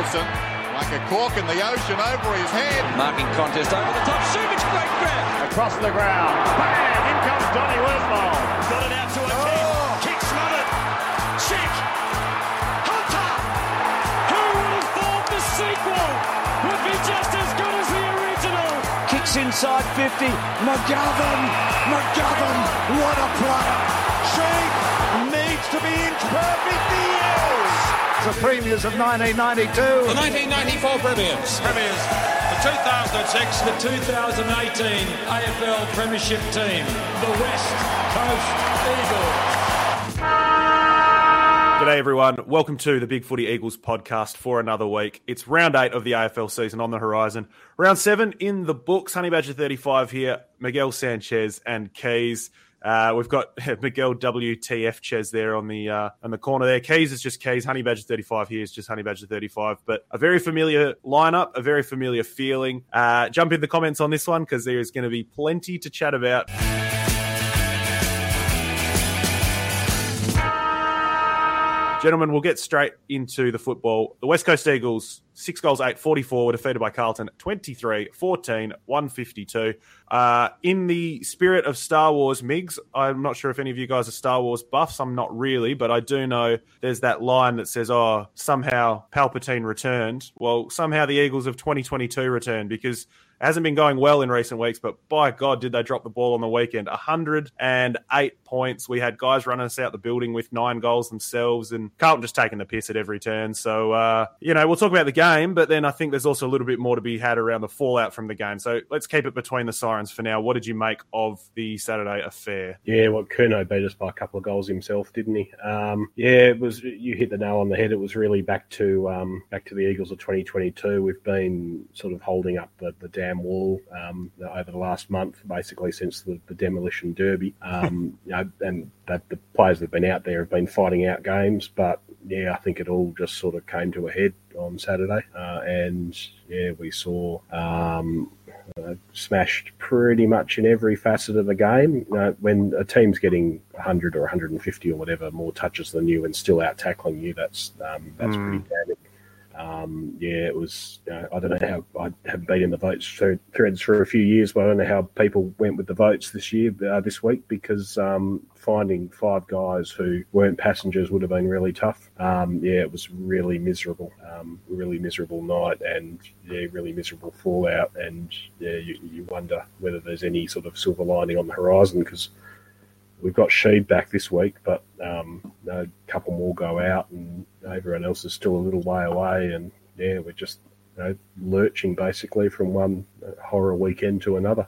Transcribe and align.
Wilson, 0.00 0.24
like 0.80 0.88
a 0.96 1.00
cork 1.12 1.36
in 1.36 1.44
the 1.44 1.60
ocean 1.60 2.00
over 2.00 2.32
his 2.32 2.48
head. 2.56 2.80
Marking 2.96 3.28
contest 3.36 3.68
over 3.68 3.92
the 3.92 4.04
top. 4.08 4.16
Subich, 4.32 4.64
great 4.72 4.92
grab. 4.96 5.52
Across 5.52 5.76
the 5.76 5.92
ground. 5.92 6.40
Bang! 6.56 7.04
In 7.04 7.16
comes 7.20 7.44
Donny 7.52 7.76
Woodmore. 7.84 8.40
Got 8.72 8.82
it 8.88 8.96
out 8.96 9.12
to 9.12 9.20
a 9.20 9.28
oh. 9.28 10.00
kick. 10.00 10.16
Kick 10.16 10.20
smothered. 10.24 10.68
Check. 11.44 11.72
Hunter. 12.88 13.30
Who 14.32 14.40
would 14.56 14.72
have 14.72 14.88
thought 14.96 15.24
the 15.28 15.40
sequel 15.52 16.08
would 16.64 16.82
be 16.88 16.96
just 17.04 17.32
as 17.36 17.50
good 17.60 17.74
as 17.76 17.88
the 17.92 18.04
original? 18.24 18.72
Kicks 19.12 19.36
inside 19.36 19.84
50. 20.00 20.32
McGovern. 20.64 21.42
McGovern. 21.92 22.60
What 22.96 23.16
a 23.20 23.28
player. 23.36 24.09
Sheed 25.60 25.68
needs 25.68 25.68
to 25.68 25.80
be 25.80 25.92
inch 25.92 26.20
perfect. 26.20 26.84
He 26.90 27.04
is. 27.20 28.24
The 28.24 28.32
premiers 28.40 28.84
of 28.84 28.98
1992. 28.98 29.76
The 29.76 30.14
1994 30.14 30.98
premiers. 31.00 31.60
Premiers. 31.60 32.00
The 32.48 32.56
2006, 32.64 33.60
the 33.62 33.74
2018 33.76 35.06
AFL 35.28 35.86
Premiership 35.92 36.40
team, 36.52 36.84
the 37.20 37.32
West 37.40 37.68
Coast 38.16 38.48
Eagles. 38.88 39.60
G'day 41.80 41.98
everyone. 41.98 42.38
Welcome 42.46 42.76
to 42.78 43.00
the 43.00 43.06
Big 43.06 43.24
Footy 43.24 43.46
Eagles 43.46 43.76
podcast 43.76 44.36
for 44.36 44.60
another 44.60 44.86
week. 44.86 45.22
It's 45.26 45.48
round 45.48 45.74
eight 45.74 45.92
of 45.92 46.04
the 46.04 46.12
AFL 46.12 46.50
season 46.50 46.80
on 46.80 46.90
the 46.90 46.98
horizon. 46.98 47.48
Round 47.76 47.98
seven 47.98 48.34
in 48.38 48.64
the 48.64 48.74
books. 48.74 49.14
Honey 49.14 49.30
Badger 49.30 49.54
35 49.54 50.10
here. 50.10 50.40
Miguel 50.58 50.92
Sanchez 50.92 51.60
and 51.66 51.92
Keys. 51.92 52.50
Uh, 52.82 53.12
we've 53.16 53.28
got 53.28 53.50
Miguel 53.82 54.14
WTF 54.14 55.00
Ches 55.00 55.30
there 55.30 55.54
on 55.54 55.68
the 55.68 55.88
uh, 55.88 56.10
on 56.22 56.30
the 56.30 56.38
corner 56.38 56.66
there. 56.66 56.80
Keys 56.80 57.12
is 57.12 57.20
just 57.20 57.40
Keys. 57.40 57.64
Honey 57.64 57.82
Badger 57.82 58.02
35 58.02 58.48
here 58.48 58.62
is 58.62 58.72
just 58.72 58.88
Honey 58.88 59.02
Badger 59.02 59.26
35. 59.26 59.78
But 59.84 60.06
a 60.10 60.18
very 60.18 60.38
familiar 60.38 60.94
lineup, 61.04 61.50
a 61.54 61.62
very 61.62 61.82
familiar 61.82 62.24
feeling. 62.24 62.84
Uh, 62.92 63.28
jump 63.28 63.52
in 63.52 63.60
the 63.60 63.68
comments 63.68 64.00
on 64.00 64.10
this 64.10 64.26
one 64.26 64.42
because 64.42 64.64
there 64.64 64.78
is 64.78 64.90
going 64.90 65.04
to 65.04 65.10
be 65.10 65.24
plenty 65.24 65.78
to 65.78 65.90
chat 65.90 66.14
about. 66.14 66.48
Gentlemen, 72.02 72.32
we'll 72.32 72.40
get 72.40 72.58
straight 72.58 72.94
into 73.10 73.52
the 73.52 73.58
football. 73.58 74.16
The 74.22 74.26
West 74.26 74.46
Coast 74.46 74.66
Eagles, 74.66 75.20
six 75.40 75.60
goals, 75.60 75.80
eight, 75.80 75.98
44, 75.98 76.46
were 76.46 76.52
defeated 76.52 76.78
by 76.78 76.90
Carlton 76.90 77.30
23 77.38 78.10
14, 78.12 78.72
152. 78.86 79.74
Uh, 80.10 80.48
in 80.62 80.86
the 80.86 81.22
spirit 81.22 81.64
of 81.66 81.76
Star 81.76 82.12
Wars, 82.12 82.42
Migs, 82.42 82.78
I'm 82.94 83.22
not 83.22 83.36
sure 83.36 83.50
if 83.50 83.58
any 83.58 83.70
of 83.70 83.78
you 83.78 83.86
guys 83.86 84.08
are 84.08 84.12
Star 84.12 84.42
Wars 84.42 84.62
buffs. 84.62 85.00
I'm 85.00 85.14
not 85.14 85.36
really, 85.36 85.74
but 85.74 85.90
I 85.90 86.00
do 86.00 86.26
know 86.26 86.58
there's 86.80 87.00
that 87.00 87.22
line 87.22 87.56
that 87.56 87.68
says, 87.68 87.90
oh, 87.90 88.28
somehow 88.34 89.04
Palpatine 89.12 89.64
returned. 89.64 90.30
Well, 90.36 90.68
somehow 90.70 91.06
the 91.06 91.14
Eagles 91.14 91.46
of 91.46 91.56
2022 91.56 92.28
returned 92.28 92.68
because 92.68 93.06
it 93.40 93.46
hasn't 93.46 93.64
been 93.64 93.74
going 93.74 93.96
well 93.96 94.20
in 94.20 94.30
recent 94.30 94.60
weeks, 94.60 94.78
but 94.78 94.96
by 95.08 95.30
God, 95.30 95.62
did 95.62 95.72
they 95.72 95.82
drop 95.82 96.02
the 96.02 96.10
ball 96.10 96.34
on 96.34 96.42
the 96.42 96.48
weekend? 96.48 96.88
108 96.88 98.44
points. 98.44 98.86
We 98.86 99.00
had 99.00 99.16
guys 99.16 99.46
running 99.46 99.64
us 99.64 99.78
out 99.78 99.92
the 99.92 99.98
building 99.98 100.34
with 100.34 100.52
nine 100.52 100.78
goals 100.78 101.08
themselves, 101.08 101.72
and 101.72 101.96
Carlton 101.96 102.20
just 102.20 102.34
taking 102.34 102.58
the 102.58 102.66
piss 102.66 102.90
at 102.90 102.96
every 102.96 103.18
turn. 103.18 103.54
So, 103.54 103.92
uh, 103.92 104.26
you 104.40 104.52
know, 104.52 104.66
we'll 104.66 104.76
talk 104.76 104.90
about 104.90 105.06
the 105.06 105.12
game, 105.12 105.29
but 105.54 105.68
then 105.68 105.84
I 105.84 105.90
think 105.90 106.10
there's 106.10 106.26
also 106.26 106.46
a 106.46 106.50
little 106.50 106.66
bit 106.66 106.78
more 106.78 106.96
to 106.96 107.02
be 107.02 107.18
had 107.18 107.38
around 107.38 107.60
the 107.60 107.68
fallout 107.68 108.14
from 108.14 108.26
the 108.26 108.34
game. 108.34 108.58
So 108.58 108.80
let's 108.90 109.06
keep 109.06 109.26
it 109.26 109.34
between 109.34 109.66
the 109.66 109.72
sirens 109.72 110.10
for 110.10 110.22
now. 110.22 110.40
What 110.40 110.54
did 110.54 110.66
you 110.66 110.74
make 110.74 111.00
of 111.12 111.40
the 111.54 111.78
Saturday 111.78 112.22
affair? 112.24 112.78
Yeah, 112.84 113.08
well, 113.08 113.24
Curnow 113.24 113.68
beat 113.68 113.84
us 113.84 113.94
by 113.94 114.08
a 114.08 114.12
couple 114.12 114.38
of 114.38 114.44
goals 114.44 114.68
himself, 114.68 115.12
didn't 115.12 115.34
he? 115.34 115.52
Um, 115.62 116.10
yeah, 116.16 116.48
it 116.48 116.60
was. 116.60 116.82
You 116.82 117.14
hit 117.14 117.30
the 117.30 117.38
nail 117.38 117.56
on 117.58 117.68
the 117.68 117.76
head. 117.76 117.92
It 117.92 117.98
was 117.98 118.16
really 118.16 118.42
back 118.42 118.68
to 118.70 119.08
um, 119.08 119.42
back 119.50 119.64
to 119.66 119.74
the 119.74 119.82
Eagles 119.82 120.10
of 120.10 120.18
2022. 120.18 121.02
We've 121.02 121.22
been 121.22 121.84
sort 121.92 122.12
of 122.12 122.22
holding 122.22 122.58
up 122.58 122.70
the, 122.78 122.94
the 123.00 123.10
wall 123.36 123.80
um, 123.92 124.30
over 124.42 124.70
the 124.70 124.78
last 124.78 125.10
month, 125.10 125.40
basically 125.46 125.92
since 125.92 126.22
the, 126.22 126.40
the 126.46 126.54
demolition 126.54 127.14
derby. 127.14 127.54
Um, 127.62 128.18
you 128.26 128.32
know, 128.32 128.50
and 128.60 128.90
the, 129.06 129.22
the 129.28 129.36
players 129.54 129.78
that 129.78 129.84
have 129.84 129.90
been 129.90 130.04
out 130.04 130.24
there 130.24 130.40
have 130.40 130.50
been 130.50 130.66
fighting 130.66 131.06
out 131.06 131.22
games, 131.22 131.68
but 131.68 132.00
yeah, 132.26 132.52
I 132.52 132.56
think 132.56 132.80
it 132.80 132.88
all 132.88 133.14
just 133.16 133.34
sort 133.38 133.54
of 133.54 133.66
came 133.66 133.92
to 133.92 134.08
a 134.08 134.12
head 134.12 134.34
on 134.60 134.78
Saturday, 134.78 135.22
uh, 135.34 135.60
and 135.64 136.16
yeah, 136.48 136.72
we 136.78 136.90
saw. 136.90 137.40
Um, 137.52 138.30
uh, 138.76 138.94
smashed 139.12 139.72
pretty 139.78 140.26
much 140.26 140.58
in 140.58 140.64
every 140.64 140.94
facet 140.94 141.36
of 141.36 141.46
the 141.46 141.54
game. 141.54 142.06
Uh, 142.16 142.32
when 142.40 142.72
a 142.78 142.84
team's 142.84 143.18
getting 143.18 143.60
100 143.72 144.14
or 144.14 144.20
150 144.20 144.92
or 144.92 144.96
whatever 144.96 145.30
more 145.32 145.52
touches 145.52 145.90
than 145.90 146.06
you 146.06 146.24
and 146.24 146.34
still 146.34 146.60
out 146.60 146.78
tackling 146.78 147.18
you, 147.18 147.34
that's 147.34 147.72
um, 147.84 148.14
that's 148.16 148.36
mm. 148.36 148.48
pretty 148.48 148.68
damning. 148.68 148.99
Um, 149.60 150.16
yeah, 150.18 150.46
it 150.46 150.56
was. 150.56 151.00
Uh, 151.10 151.24
I 151.34 151.38
don't 151.38 151.50
know 151.50 151.84
how 151.94 152.00
I 152.00 152.12
haven't 152.24 152.48
been 152.48 152.62
in 152.62 152.70
the 152.70 152.78
votes 152.78 153.06
threads 153.06 153.80
for 153.80 154.00
a 154.00 154.06
few 154.06 154.22
years, 154.22 154.52
but 154.52 154.64
I 154.64 154.68
don't 154.68 154.78
know 154.78 154.86
how 154.86 155.02
people 155.02 155.52
went 155.58 155.76
with 155.76 155.86
the 155.86 155.94
votes 155.94 156.30
this 156.30 156.52
year, 156.52 156.74
uh, 156.90 157.00
this 157.00 157.22
week, 157.22 157.46
because 157.46 157.98
um, 157.98 158.40
finding 158.54 159.10
five 159.10 159.46
guys 159.48 159.90
who 159.90 160.24
weren't 160.32 160.56
passengers 160.56 161.10
would 161.10 161.20
have 161.22 161.30
been 161.30 161.48
really 161.48 161.72
tough. 161.72 162.10
Um, 162.18 162.60
yeah, 162.64 162.80
it 162.80 162.90
was 162.90 163.10
really 163.10 163.58
miserable, 163.58 164.12
um, 164.32 164.58
really 164.68 164.98
miserable 164.98 165.42
night, 165.42 165.80
and 165.82 166.20
yeah, 166.48 166.66
really 166.72 166.92
miserable 166.92 167.32
fallout. 167.32 167.92
And 167.96 168.34
yeah, 168.60 168.76
you, 168.76 168.98
you 169.02 169.24
wonder 169.24 169.64
whether 169.78 170.00
there's 170.00 170.24
any 170.24 170.46
sort 170.46 170.64
of 170.64 170.78
silver 170.78 171.04
lining 171.04 171.36
on 171.36 171.46
the 171.46 171.54
horizon 171.54 172.00
because 172.00 172.30
we've 173.22 173.34
got 173.34 173.50
Sheed 173.50 173.86
back 173.86 174.10
this 174.10 174.30
week, 174.30 174.56
but 174.64 174.82
um, 175.02 175.52
a 175.70 175.86
couple 176.06 176.32
more 176.32 176.54
go 176.54 176.78
out, 176.78 177.10
and 177.10 177.46
everyone 177.66 178.04
else 178.04 178.24
is 178.24 178.34
still 178.34 178.56
a 178.56 178.58
little 178.58 178.80
way 178.82 179.04
away. 179.04 179.52
And 179.52 179.70
yeah, 179.96 180.18
we're 180.18 180.32
just 180.32 180.60
you 180.96 181.04
know, 181.04 181.16
lurching 181.40 181.94
basically 181.94 182.48
from 182.48 182.72
one 182.72 183.06
horror 183.42 183.74
weekend 183.74 184.22
to 184.22 184.36
another. 184.36 184.66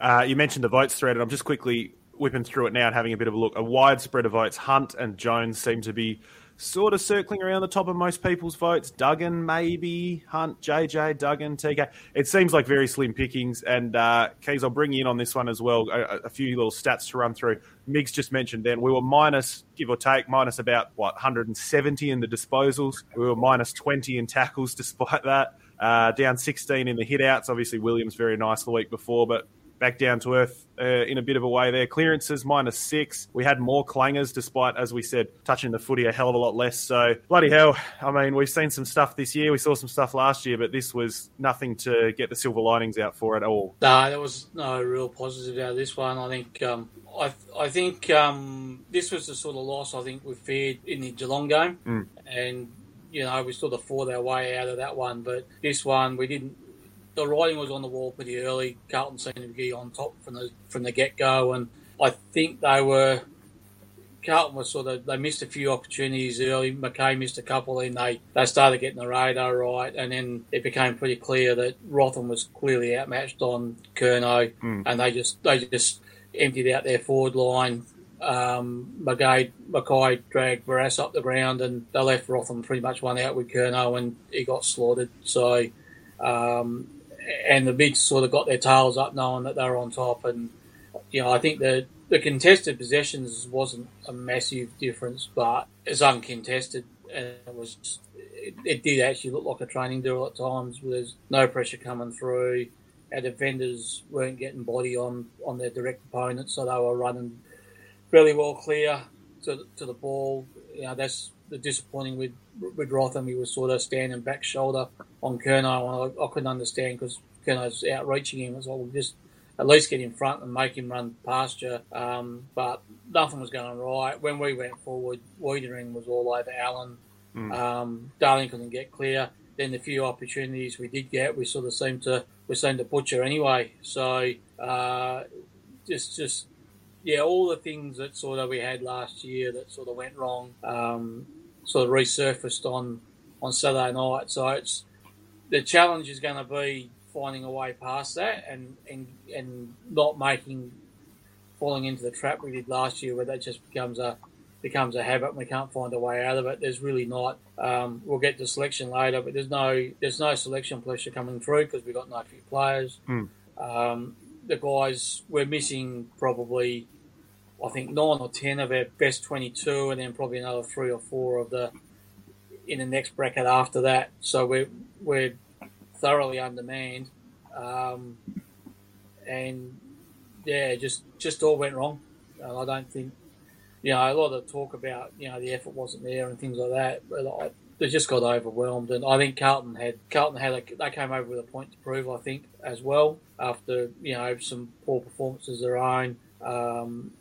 Uh, 0.00 0.24
you 0.26 0.36
mentioned 0.36 0.64
the 0.64 0.68
votes 0.68 0.94
thread, 0.94 1.16
and 1.16 1.22
I'm 1.22 1.30
just 1.30 1.44
quickly 1.44 1.94
whipping 2.16 2.44
through 2.44 2.66
it 2.66 2.72
now 2.72 2.86
and 2.86 2.94
having 2.94 3.12
a 3.12 3.16
bit 3.16 3.28
of 3.28 3.34
a 3.34 3.36
look. 3.36 3.54
A 3.56 3.62
wide 3.62 4.00
spread 4.00 4.26
of 4.26 4.32
votes. 4.32 4.56
Hunt 4.56 4.94
and 4.94 5.16
Jones 5.16 5.58
seem 5.58 5.80
to 5.82 5.92
be 5.92 6.20
sort 6.56 6.94
of 6.94 7.00
circling 7.00 7.42
around 7.42 7.62
the 7.62 7.68
top 7.68 7.88
of 7.88 7.96
most 7.96 8.22
people's 8.22 8.54
votes. 8.54 8.90
Duggan, 8.90 9.44
maybe 9.44 10.24
Hunt, 10.28 10.60
JJ, 10.60 11.18
Duggan, 11.18 11.56
TK. 11.56 11.90
It 12.14 12.28
seems 12.28 12.52
like 12.52 12.66
very 12.66 12.86
slim 12.86 13.12
pickings. 13.12 13.62
And 13.62 13.96
uh, 13.96 14.30
Keys, 14.40 14.62
I'll 14.62 14.70
bring 14.70 14.92
you 14.92 15.02
in 15.02 15.06
on 15.06 15.16
this 15.16 15.34
one 15.34 15.48
as 15.48 15.60
well. 15.60 15.88
A, 15.90 16.18
a, 16.24 16.30
few 16.30 16.56
little 16.56 16.70
stats 16.70 17.10
to 17.10 17.18
run 17.18 17.34
through. 17.34 17.60
Migs 17.88 18.12
just 18.12 18.32
mentioned 18.32 18.64
then 18.64 18.80
we 18.80 18.92
were 18.92 19.02
minus, 19.02 19.64
give 19.76 19.90
or 19.90 19.96
take, 19.96 20.28
minus 20.28 20.58
about 20.58 20.88
what 20.94 21.14
170 21.14 22.10
in 22.10 22.20
the 22.20 22.28
disposals. 22.28 23.02
We 23.16 23.26
were 23.26 23.36
minus 23.36 23.72
20 23.72 24.18
in 24.18 24.26
tackles, 24.26 24.74
despite 24.76 25.24
that. 25.24 25.58
Uh, 25.78 26.12
down 26.12 26.36
16 26.36 26.86
in 26.86 26.96
the 26.96 27.04
hitouts. 27.04 27.48
Obviously, 27.48 27.78
Williams 27.80 28.14
very 28.14 28.36
nice 28.36 28.62
the 28.62 28.70
week 28.70 28.90
before, 28.90 29.26
but 29.26 29.48
back 29.84 29.98
down 29.98 30.18
to 30.18 30.32
earth 30.32 30.66
uh, 30.80 31.04
in 31.04 31.18
a 31.18 31.22
bit 31.22 31.36
of 31.36 31.42
a 31.42 31.48
way 31.48 31.70
there. 31.70 31.86
Clearances 31.86 32.42
minus 32.42 32.78
six. 32.78 33.28
We 33.34 33.44
had 33.44 33.60
more 33.60 33.84
clangers, 33.84 34.32
despite, 34.32 34.78
as 34.78 34.94
we 34.94 35.02
said, 35.02 35.26
touching 35.44 35.72
the 35.72 35.78
footy 35.78 36.06
a 36.06 36.12
hell 36.12 36.30
of 36.30 36.34
a 36.34 36.38
lot 36.38 36.56
less. 36.56 36.80
So, 36.80 37.16
bloody 37.28 37.50
hell. 37.50 37.76
I 38.00 38.10
mean, 38.10 38.34
we've 38.34 38.48
seen 38.48 38.70
some 38.70 38.86
stuff 38.86 39.14
this 39.14 39.34
year. 39.34 39.52
We 39.52 39.58
saw 39.58 39.74
some 39.74 39.90
stuff 39.90 40.14
last 40.14 40.46
year, 40.46 40.56
but 40.56 40.72
this 40.72 40.94
was 40.94 41.28
nothing 41.38 41.76
to 41.76 42.14
get 42.16 42.30
the 42.30 42.34
silver 42.34 42.62
linings 42.62 42.96
out 42.96 43.14
for 43.14 43.36
at 43.36 43.42
all. 43.42 43.74
No, 43.82 44.08
there 44.08 44.20
was 44.20 44.46
no 44.54 44.82
real 44.82 45.10
positive 45.10 45.62
out 45.62 45.72
of 45.72 45.76
this 45.76 45.94
one. 45.98 46.16
I 46.16 46.28
think. 46.30 46.62
Um, 46.62 46.88
I, 47.20 47.30
I 47.58 47.68
think 47.68 48.08
um, 48.08 48.86
this 48.90 49.12
was 49.12 49.26
the 49.26 49.34
sort 49.34 49.54
of 49.56 49.64
loss 49.64 49.94
I 49.94 50.00
think 50.00 50.24
we 50.24 50.34
feared 50.34 50.78
in 50.86 51.02
the 51.02 51.10
Geelong 51.10 51.46
game, 51.48 51.78
mm. 51.86 52.06
and 52.26 52.72
you 53.12 53.24
know 53.24 53.42
we 53.42 53.52
sort 53.52 53.74
of 53.74 53.82
fought 53.82 54.10
our 54.10 54.22
way 54.22 54.56
out 54.56 54.68
of 54.68 54.78
that 54.78 54.96
one. 54.96 55.20
But 55.20 55.46
this 55.62 55.84
one 55.84 56.16
we 56.16 56.26
didn't 56.26 56.56
the 57.14 57.26
writing 57.26 57.58
was 57.58 57.70
on 57.70 57.82
the 57.82 57.88
wall 57.88 58.12
pretty 58.12 58.38
early. 58.40 58.76
Carlton 58.90 59.18
seemed 59.18 59.36
to 59.36 59.48
be 59.48 59.72
on 59.72 59.90
top 59.90 60.14
from 60.22 60.34
the 60.34 60.50
from 60.68 60.82
the 60.82 60.92
get 60.92 61.16
go, 61.16 61.52
and 61.52 61.68
I 62.00 62.10
think 62.10 62.60
they 62.60 62.80
were. 62.80 63.22
Carlton 64.24 64.56
was 64.56 64.70
sort 64.70 64.86
of 64.86 65.04
they 65.04 65.18
missed 65.18 65.42
a 65.42 65.46
few 65.46 65.70
opportunities 65.70 66.40
early. 66.40 66.74
McKay 66.74 67.16
missed 67.16 67.36
a 67.38 67.42
couple, 67.42 67.80
and 67.80 67.94
they 67.94 68.20
they 68.32 68.46
started 68.46 68.78
getting 68.78 68.98
the 68.98 69.06
radar 69.06 69.56
right, 69.56 69.94
and 69.94 70.12
then 70.12 70.44
it 70.50 70.62
became 70.62 70.96
pretty 70.96 71.16
clear 71.16 71.54
that 71.54 71.76
Rotham 71.86 72.28
was 72.28 72.44
clearly 72.54 72.96
outmatched 72.96 73.42
on 73.42 73.76
Curnow, 73.94 74.52
mm. 74.62 74.82
and 74.86 75.00
they 75.00 75.10
just 75.10 75.42
they 75.42 75.66
just 75.66 76.00
emptied 76.34 76.72
out 76.72 76.84
their 76.84 76.98
forward 76.98 77.34
line. 77.34 77.84
Um, 78.20 78.94
McKay, 79.02 79.50
McKay 79.70 80.22
dragged 80.30 80.66
Barrass 80.66 80.98
up 80.98 81.12
the 81.12 81.20
ground, 81.20 81.60
and 81.60 81.84
they 81.92 82.00
left 82.00 82.28
Rotham 82.28 82.62
pretty 82.62 82.80
much 82.80 83.02
one 83.02 83.18
out 83.18 83.36
with 83.36 83.50
Curnow, 83.50 83.98
and 83.98 84.16
he 84.32 84.44
got 84.44 84.64
slaughtered. 84.64 85.10
So. 85.22 85.66
Um, 86.20 86.93
and 87.46 87.66
the 87.66 87.72
bigs 87.72 88.00
sort 88.00 88.24
of 88.24 88.30
got 88.30 88.46
their 88.46 88.58
tails 88.58 88.96
up 88.96 89.14
knowing 89.14 89.44
that 89.44 89.54
they 89.54 89.64
were 89.64 89.76
on 89.76 89.90
top. 89.90 90.24
And, 90.24 90.50
you 91.10 91.22
know, 91.22 91.32
I 91.32 91.38
think 91.38 91.58
the, 91.58 91.86
the 92.08 92.18
contested 92.18 92.78
possessions 92.78 93.46
wasn't 93.48 93.88
a 94.06 94.12
massive 94.12 94.78
difference, 94.78 95.28
but 95.34 95.66
it's 95.86 96.02
uncontested. 96.02 96.84
And 97.12 97.26
it 97.46 97.54
was, 97.54 97.98
it, 98.14 98.54
it 98.64 98.82
did 98.82 99.00
actually 99.00 99.30
look 99.30 99.44
like 99.44 99.60
a 99.60 99.70
training 99.70 100.02
drill 100.02 100.26
at 100.26 100.36
times. 100.36 100.80
There's 100.82 101.14
no 101.30 101.46
pressure 101.46 101.76
coming 101.76 102.12
through. 102.12 102.68
Our 103.12 103.20
defenders 103.20 104.02
weren't 104.10 104.38
getting 104.38 104.64
body 104.64 104.96
on, 104.96 105.26
on 105.46 105.58
their 105.58 105.70
direct 105.70 106.02
opponents, 106.06 106.54
so 106.54 106.64
they 106.64 106.72
were 106.72 106.96
running 106.96 107.40
fairly 108.10 108.34
well 108.34 108.54
clear 108.54 109.02
to, 109.44 109.66
to 109.76 109.86
the 109.86 109.92
ball. 109.92 110.46
You 110.74 110.82
know, 110.82 110.94
that's 110.94 111.30
the 111.48 111.58
disappointing 111.58 112.16
with 112.16 112.32
with 112.76 112.90
Rotham. 112.90 113.26
He 113.28 113.34
was 113.34 113.52
sort 113.52 113.70
of 113.70 113.82
standing 113.82 114.20
back 114.20 114.42
shoulder 114.42 114.88
on 115.24 115.40
and 115.42 115.66
I, 115.66 116.10
I 116.22 116.26
couldn't 116.30 116.46
understand 116.46 116.98
because 116.98 117.18
Curnow's 117.46 117.82
outreaching 117.84 118.40
him. 118.40 118.54
It 118.54 118.56
was 118.58 118.66
like, 118.66 118.78
well, 118.78 118.88
just 118.92 119.14
at 119.58 119.66
least 119.66 119.90
get 119.90 120.00
in 120.00 120.12
front 120.12 120.42
and 120.42 120.52
make 120.52 120.76
him 120.76 120.90
run 120.90 121.16
past 121.24 121.62
you. 121.62 121.78
Um, 121.92 122.48
but 122.54 122.82
nothing 123.10 123.40
was 123.40 123.50
going 123.50 123.78
right. 123.78 124.20
When 124.20 124.38
we 124.38 124.52
went 124.54 124.78
forward, 124.80 125.20
Weitering 125.40 125.92
was 125.92 126.06
all 126.06 126.34
over 126.34 126.50
Allen. 126.50 126.98
Mm. 127.34 127.54
Um, 127.54 128.12
Darling 128.20 128.50
couldn't 128.50 128.70
get 128.70 128.92
clear. 128.92 129.30
Then 129.56 129.72
the 129.72 129.78
few 129.78 130.04
opportunities 130.04 130.78
we 130.78 130.88
did 130.88 131.10
get, 131.10 131.36
we 131.36 131.44
sort 131.44 131.64
of 131.64 131.72
seemed 131.72 132.02
to 132.02 132.24
we 132.48 132.54
seemed 132.56 132.78
to 132.78 132.84
butcher 132.84 133.22
anyway. 133.22 133.72
So 133.82 134.32
uh, 134.58 135.22
just 135.86 136.16
just 136.16 136.46
yeah, 137.04 137.20
all 137.20 137.48
the 137.48 137.56
things 137.56 137.98
that 137.98 138.16
sort 138.16 138.40
of 138.40 138.48
we 138.48 138.58
had 138.58 138.82
last 138.82 139.24
year 139.24 139.52
that 139.52 139.70
sort 139.70 139.88
of 139.88 139.96
went 139.96 140.16
wrong, 140.16 140.54
um, 140.64 141.26
sort 141.64 141.86
of 141.86 141.90
resurfaced 141.92 142.64
on 142.66 143.00
on 143.40 143.52
Saturday 143.52 143.92
night. 143.92 144.30
So 144.30 144.48
it's 144.48 144.84
the 145.50 145.62
challenge 145.62 146.08
is 146.08 146.20
going 146.20 146.36
to 146.36 146.44
be 146.44 146.90
finding 147.12 147.44
a 147.44 147.50
way 147.50 147.72
past 147.72 148.16
that 148.16 148.44
and 148.48 148.76
and 148.90 149.06
and 149.34 149.74
not 149.88 150.18
making 150.18 150.72
falling 151.58 151.84
into 151.84 152.02
the 152.02 152.10
trap 152.10 152.42
we 152.42 152.50
did 152.50 152.68
last 152.68 153.02
year, 153.02 153.14
where 153.14 153.24
that 153.24 153.40
just 153.40 153.64
becomes 153.68 153.98
a 153.98 154.18
becomes 154.60 154.96
a 154.96 155.02
habit 155.02 155.28
and 155.28 155.36
we 155.36 155.44
can't 155.44 155.72
find 155.72 155.92
a 155.92 155.98
way 155.98 156.24
out 156.24 156.38
of 156.38 156.46
it. 156.46 156.58
There's 156.60 156.80
really 156.80 157.04
not. 157.04 157.38
Um, 157.58 158.02
we'll 158.04 158.18
get 158.18 158.38
to 158.38 158.46
selection 158.46 158.90
later, 158.90 159.20
but 159.22 159.34
there's 159.34 159.50
no 159.50 159.90
there's 160.00 160.18
no 160.18 160.34
selection 160.34 160.82
pressure 160.82 161.10
coming 161.10 161.40
through 161.40 161.66
because 161.66 161.84
we've 161.84 161.94
got 161.94 162.08
no 162.08 162.22
few 162.22 162.40
players. 162.48 162.98
Mm. 163.08 163.28
Um, 163.56 164.16
the 164.46 164.56
guys 164.56 165.22
we're 165.28 165.46
missing 165.46 166.08
probably 166.18 166.86
I 167.64 167.68
think 167.68 167.90
nine 167.90 168.18
or 168.20 168.28
ten 168.28 168.60
of 168.60 168.72
our 168.72 168.84
best 168.98 169.22
22, 169.24 169.90
and 169.90 170.00
then 170.00 170.12
probably 170.12 170.38
another 170.38 170.62
three 170.62 170.90
or 170.90 170.98
four 170.98 171.38
of 171.38 171.50
the 171.50 171.70
in 172.66 172.78
the 172.78 172.86
next 172.86 173.16
bracket 173.16 173.46
after 173.46 173.80
that. 173.82 174.10
So 174.20 174.46
we're 174.46 174.68
we're 175.00 175.34
thoroughly 175.96 176.38
undermanned, 176.38 177.10
um, 177.54 178.18
and 179.26 179.78
yeah, 180.44 180.74
just 180.76 181.02
just 181.18 181.42
all 181.42 181.56
went 181.56 181.74
wrong. 181.74 182.00
And 182.40 182.52
I 182.56 182.64
don't 182.64 182.90
think 182.90 183.12
you 183.82 183.92
know 183.92 184.12
a 184.12 184.14
lot 184.14 184.32
of 184.32 184.50
talk 184.50 184.74
about 184.74 185.12
you 185.18 185.28
know 185.28 185.40
the 185.40 185.52
effort 185.52 185.74
wasn't 185.74 186.04
there 186.04 186.28
and 186.28 186.38
things 186.38 186.58
like 186.58 186.70
that, 186.70 187.08
but 187.08 187.26
I, 187.26 187.50
they 187.78 187.88
just 187.88 188.08
got 188.08 188.22
overwhelmed. 188.22 188.90
And 188.90 189.04
I 189.04 189.18
think 189.18 189.38
Carlton 189.38 189.76
had 189.76 189.98
Carlton 190.10 190.40
had 190.40 190.52
a, 190.52 190.76
they 190.76 190.90
came 190.90 191.12
over 191.12 191.28
with 191.28 191.38
a 191.38 191.42
point 191.42 191.72
to 191.72 191.78
prove. 191.78 192.08
I 192.08 192.18
think 192.18 192.44
as 192.62 192.82
well 192.82 193.18
after 193.38 193.90
you 194.02 194.14
know 194.14 194.38
some 194.38 194.72
poor 194.84 195.00
performances 195.00 195.60
of 195.60 195.66
their 195.66 195.78
own. 195.78 196.16
Um, 196.42 197.12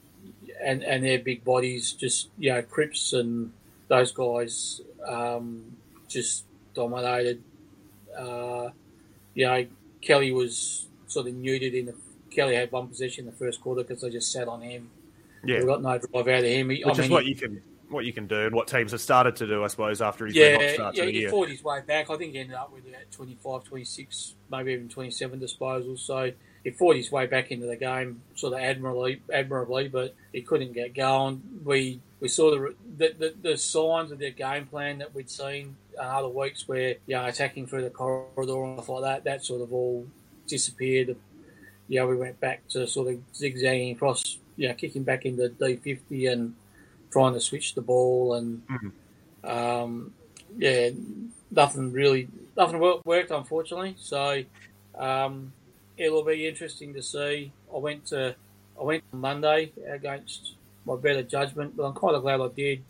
and 0.62 0.84
and 0.84 1.04
their 1.04 1.19
big 1.19 1.44
bodies 1.44 1.94
just 1.94 2.30
you 2.38 2.51
know 2.54 2.62
Cripps 2.62 3.13
and 3.13 3.51
those 3.94 4.12
guys 4.12 4.81
um, 5.07 5.75
just 6.07 6.45
dominated. 6.74 7.44
Uh, 8.18 8.69
you 9.34 9.45
know 9.45 9.66
Kelly 10.01 10.31
was 10.31 10.88
sort 11.07 11.28
of 11.28 11.34
neutered 11.34 11.74
in 11.74 11.88
the 11.88 11.95
Kelly 12.31 12.56
had 12.56 12.72
one 12.72 12.88
possession 12.88 13.25
in 13.25 13.31
the 13.31 13.38
first 13.38 13.62
quarter 13.62 13.84
because 13.84 14.01
they 14.01 14.10
just 14.10 14.31
sat 14.31 14.48
on 14.48 14.62
him. 14.62 14.90
Yeah, 15.45 15.60
we 15.60 15.66
got 15.66 15.81
no 15.81 15.98
drive 15.98 16.28
out 16.28 16.40
of 16.40 16.44
him. 16.45 16.68
Which 16.69 16.86
I 16.86 16.90
is 16.90 16.98
mean, 17.00 17.12
what 17.12 17.25
you 17.25 17.36
can 17.36 17.62
what 17.90 18.06
you 18.06 18.13
can 18.13 18.25
do 18.25 18.48
and 18.48 18.56
what 18.56 18.68
teams 18.68 18.92
have 18.92 19.01
started 19.01 19.36
to 19.36 19.45
do, 19.45 19.63
I 19.63 19.68
suppose, 19.68 20.01
after 20.01 20.25
his 20.25 20.36
yeah, 20.36 20.74
start 20.74 20.95
yeah, 20.95 21.06
to 21.06 21.12
the 21.12 21.19
he 21.19 21.28
fought 21.28 21.50
his 21.50 21.63
way 21.63 21.81
back. 21.86 22.10
I 22.10 22.18
think 22.18 22.34
he 22.34 22.40
ended 22.40 22.56
up 22.56 22.74
with 22.74 22.88
about 22.88 23.12
25, 23.12 23.63
26, 23.66 24.34
maybe 24.50 24.74
even 24.74 24.90
27 24.90 25.40
disposals. 25.40 26.00
So 26.00 26.31
he 26.63 26.72
fought 26.72 26.95
his 26.95 27.12
way 27.12 27.28
back 27.28 27.51
into 27.51 27.68
the 27.68 27.75
game 27.75 28.22
sort 28.36 28.54
of 28.54 28.60
admirably, 28.60 29.22
admirably, 29.31 29.90
but 29.90 30.16
he 30.31 30.42
couldn't 30.42 30.74
get 30.74 30.95
going. 30.95 31.44
We 31.63 32.00
we 32.23 32.29
saw 32.29 32.51
the 32.51 32.73
the, 32.97 33.13
the, 33.19 33.49
the 33.49 33.57
signs 33.57 34.09
of 34.13 34.17
their 34.17 34.31
game 34.31 34.65
plan 34.65 34.99
that 34.99 35.13
we'd 35.13 35.29
seen 35.29 35.75
in 35.91 35.99
other 35.99 36.29
weeks, 36.29 36.69
where 36.69 36.95
you 37.05 37.15
know 37.15 37.25
attacking 37.25 37.67
through 37.67 37.83
the 37.83 37.89
corridor 37.89 38.63
and 38.63 38.77
stuff 38.77 38.87
like 38.87 39.03
that. 39.03 39.23
That 39.25 39.43
sort 39.43 39.61
of 39.61 39.73
all 39.73 40.07
disappeared. 40.47 41.17
You 41.89 41.99
know, 41.99 42.07
we 42.07 42.15
went 42.15 42.39
back 42.39 42.65
to 42.69 42.87
sort 42.87 43.09
of 43.09 43.19
zigzagging 43.35 43.91
across, 43.91 44.37
you 44.55 44.69
know, 44.69 44.73
kicking 44.73 45.03
back 45.03 45.25
into 45.25 45.49
D 45.49 45.75
fifty 45.75 46.27
and 46.27 46.55
trying 47.11 47.33
to 47.33 47.41
switch 47.41 47.75
the 47.75 47.81
ball 47.81 48.35
and. 48.35 48.65
Mm-hmm. 48.67 48.89
Um, 49.45 50.13
yeah, 50.57 50.91
nothing 51.51 51.91
really, 51.91 52.29
nothing 52.55 52.79
worked, 52.79 53.31
unfortunately. 53.31 53.95
So, 53.99 54.43
um, 54.97 55.51
it'll 55.97 56.23
be 56.23 56.47
interesting 56.47 56.93
to 56.93 57.01
see. 57.01 57.51
I 57.73 57.77
went 57.77 58.05
to 58.07 58.35
I 58.79 58.83
went 58.83 59.03
Monday 59.11 59.73
against 59.85 60.53
my 60.85 60.95
better 60.95 61.24
judgment, 61.24 61.75
but 61.75 61.83
I'm 61.83 61.94
kind 61.94 62.15
of 62.15 62.21
glad 62.21 62.41
I 62.41 62.47
did. 62.50 62.83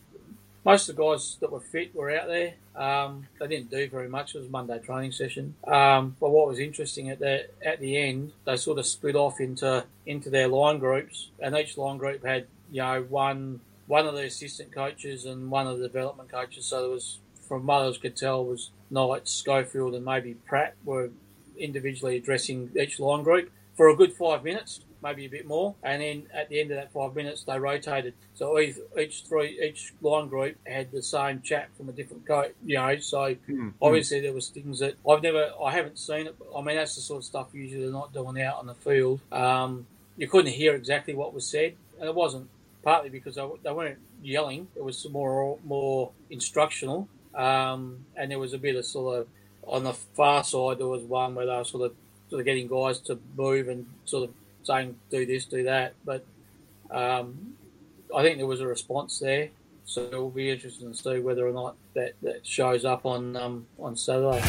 Most 0.66 0.88
of 0.88 0.96
the 0.96 1.04
guys 1.04 1.38
that 1.42 1.52
were 1.52 1.60
fit 1.60 1.94
were 1.94 2.10
out 2.10 2.28
there. 2.28 2.54
Um, 2.76 3.28
they 3.40 3.48
didn't 3.48 3.70
do 3.70 3.88
very 3.90 4.08
much. 4.08 4.34
It 4.34 4.40
was 4.40 4.48
a 4.48 4.52
Monday 4.52 4.80
training 4.80 5.12
session. 5.12 5.56
Um, 5.66 6.16
but 6.20 6.32
what 6.32 6.48
was 6.48 6.60
interesting 6.60 7.10
at 7.10 7.20
the 7.20 7.48
at 7.64 7.80
the 7.80 7.98
end, 7.98 8.32
they 8.46 8.56
sort 8.56 8.80
of 8.80 8.86
split 8.86 9.16
off 9.16 9.40
into 9.40 9.86
into 10.06 10.30
their 10.30 10.48
line 10.48 10.80
groups, 10.80 11.30
and 11.40 11.56
each 11.56 11.78
line 11.78 11.98
group 11.98 12.26
had 12.26 12.48
you 12.72 12.82
know 12.82 13.06
one 13.10 13.60
one 13.88 14.08
of 14.08 14.14
the 14.14 14.26
assistant 14.26 14.72
coaches 14.72 15.26
and 15.26 15.52
one 15.52 15.68
of 15.68 15.80
the 15.80 15.88
development 15.88 16.32
coaches. 16.32 16.66
So 16.66 16.82
there 16.82 16.90
was, 16.90 17.20
from 17.48 17.66
what 17.66 17.82
I 17.82 17.92
could 18.00 18.16
tell, 18.16 18.44
was 18.46 18.72
Knight, 18.90 19.28
Schofield, 19.28 19.94
and 19.96 20.06
maybe 20.06 20.36
Pratt 20.36 20.76
were 20.86 21.10
individually 21.58 22.18
addressing 22.18 22.72
each 22.80 23.00
line 23.00 23.24
group 23.24 23.52
for 23.76 23.90
a 23.90 23.96
good 23.96 24.14
five 24.14 24.44
minutes, 24.44 24.82
maybe 25.04 25.26
a 25.26 25.30
bit 25.30 25.46
more, 25.46 25.76
and 25.84 26.02
then 26.02 26.28
at 26.34 26.50
the 26.50 26.60
end 26.60 26.72
of 26.72 26.78
that 26.78 26.92
five 26.92 27.16
minutes 27.16 27.44
they 27.44 27.60
rotated. 27.60 28.14
So 28.34 28.58
each, 28.60 28.78
each 28.98 29.24
three 29.24 29.60
each 29.62 29.94
line 30.02 30.28
group 30.28 30.56
had 30.66 30.92
the 30.92 31.04
same 31.04 31.42
chap 31.42 31.70
from 31.78 31.90
a 31.90 31.92
different 31.92 32.26
coach, 32.26 32.54
you 32.66 32.78
know. 32.78 32.98
So 33.00 33.18
mm-hmm. 33.18 33.70
obviously 33.82 34.22
there 34.22 34.34
was 34.34 34.50
things 34.50 34.80
that 34.80 34.96
I've 35.08 35.22
never, 35.22 35.52
I 35.64 35.72
haven't 35.72 36.00
seen 36.00 36.28
it. 36.28 36.36
I 36.56 36.62
mean 36.62 36.76
that's 36.76 36.96
the 36.96 37.02
sort 37.02 37.20
of 37.20 37.26
stuff 37.26 37.50
usually 37.54 37.84
they're 37.84 37.92
not 37.92 38.14
doing 38.14 38.42
out 38.42 38.58
on 38.58 38.68
the 38.68 38.76
field. 38.76 39.20
Um, 39.32 39.86
you 40.18 40.28
couldn't 40.28 40.54
hear 40.54 40.74
exactly 40.74 41.14
what 41.14 41.34
was 41.34 41.46
said, 41.46 41.76
and 42.00 42.10
it 42.10 42.16
wasn't 42.16 42.50
partly 42.84 43.10
because 43.10 43.36
they, 43.36 43.48
they 43.64 43.72
weren't 43.72 44.00
yelling. 44.24 44.68
It 44.76 44.84
was 44.84 45.08
more 45.10 45.60
more 45.64 46.12
instructional, 46.30 47.08
um, 47.36 48.06
and 48.16 48.32
there 48.32 48.40
was 48.40 48.54
a 48.54 48.58
bit 48.58 48.76
of 48.76 48.86
sort 48.86 49.20
of 49.20 49.28
on 49.66 49.84
the 49.84 49.94
far 49.94 50.44
side, 50.44 50.80
there 50.80 50.88
was 50.88 51.04
one 51.04 51.36
where 51.36 51.46
they 51.46 51.56
were 51.56 51.64
sort 51.64 51.86
of 51.86 51.96
sort 52.30 52.40
of 52.40 52.46
getting 52.46 52.68
guys 52.68 53.00
to 53.00 53.20
move 53.38 53.68
and 53.68 53.86
sort 54.06 54.30
of 54.30 54.36
saying 54.64 54.96
do 55.10 55.26
this, 55.26 55.46
do 55.46 55.64
that. 55.64 55.94
But 56.06 56.26
um, 56.92 57.54
I 58.16 58.22
think 58.24 58.38
there 58.38 58.48
was 58.48 58.62
a 58.62 58.68
response 58.68 59.20
there, 59.20 59.50
so 59.86 60.04
it 60.04 60.14
will 60.14 60.30
be 60.30 60.50
interesting 60.50 60.92
to 60.92 60.98
see 60.98 61.20
whether 61.20 61.48
or 61.48 61.54
not 61.54 61.76
that, 61.94 62.14
that 62.22 62.46
shows 62.46 62.86
up 62.86 63.06
on 63.06 63.36
um, 63.36 63.66
on 63.80 63.96
Saturday. 63.96 64.42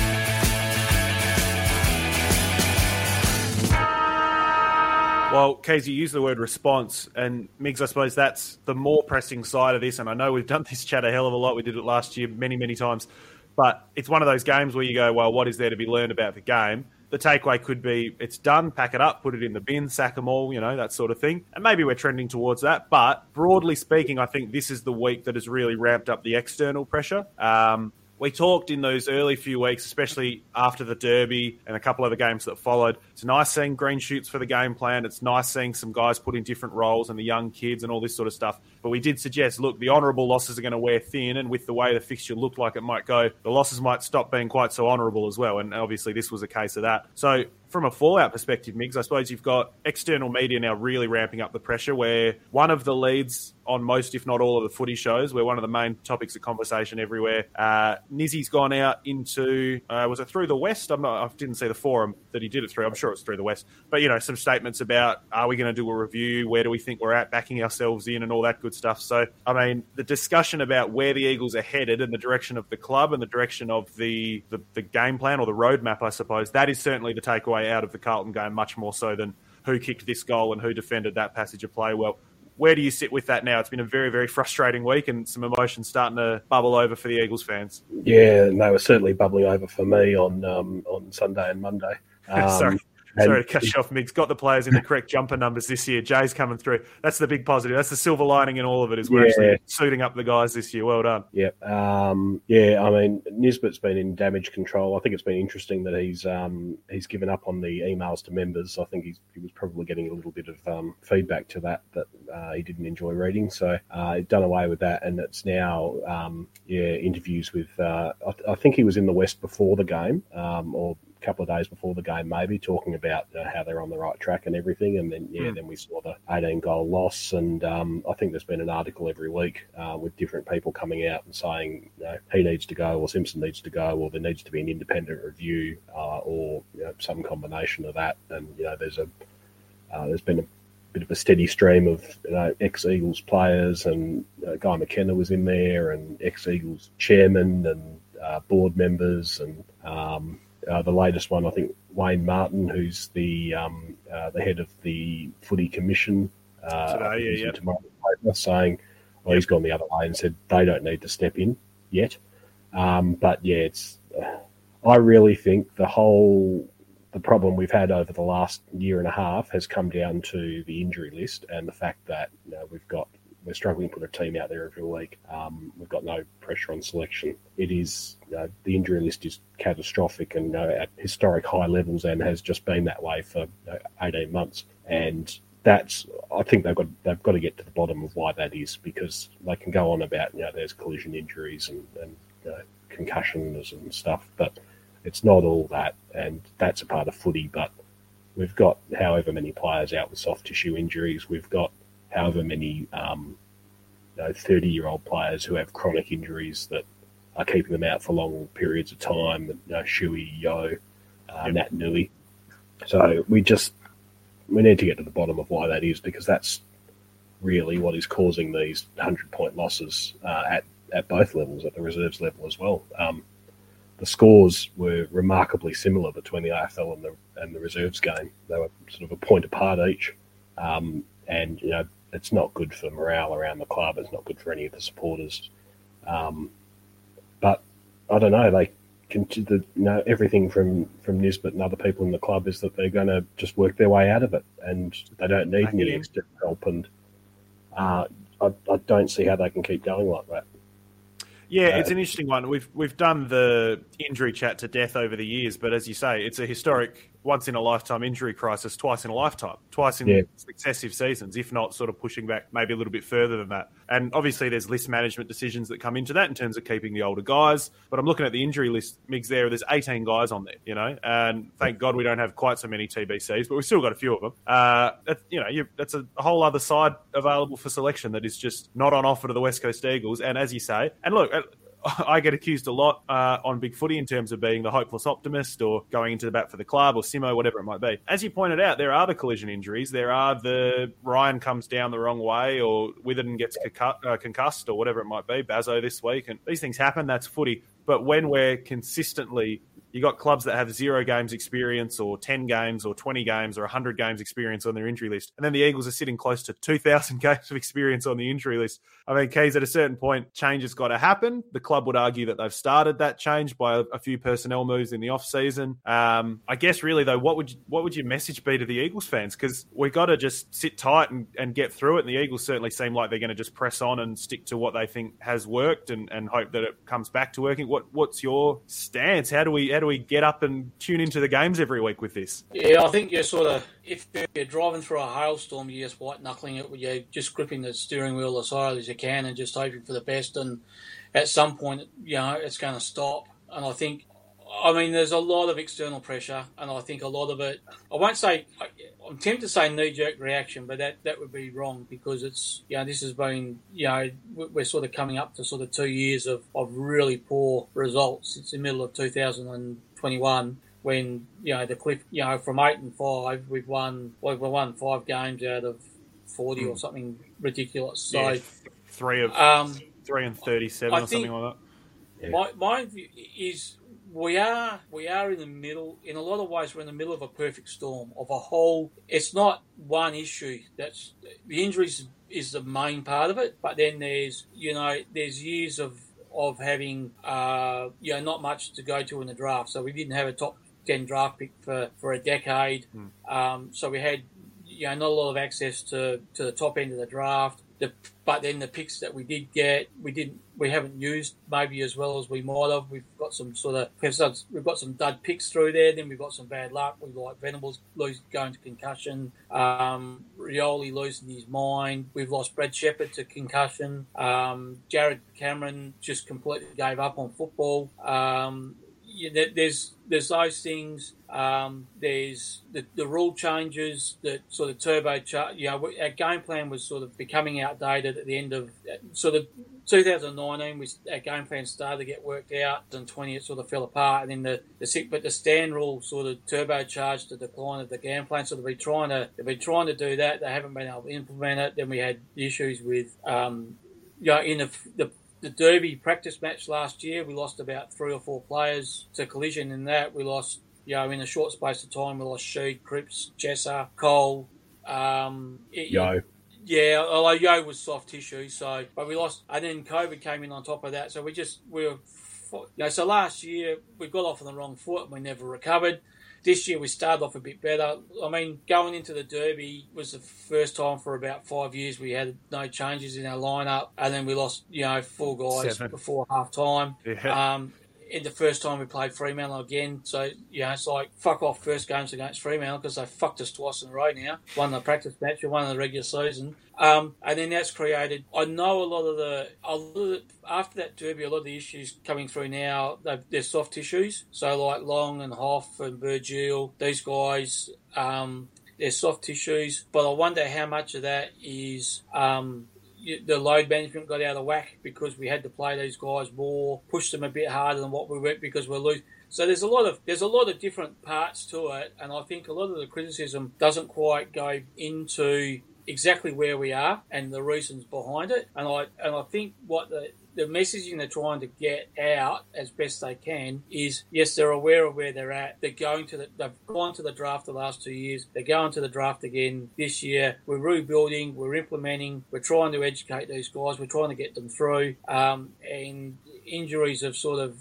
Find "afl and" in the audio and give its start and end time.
226.51-227.05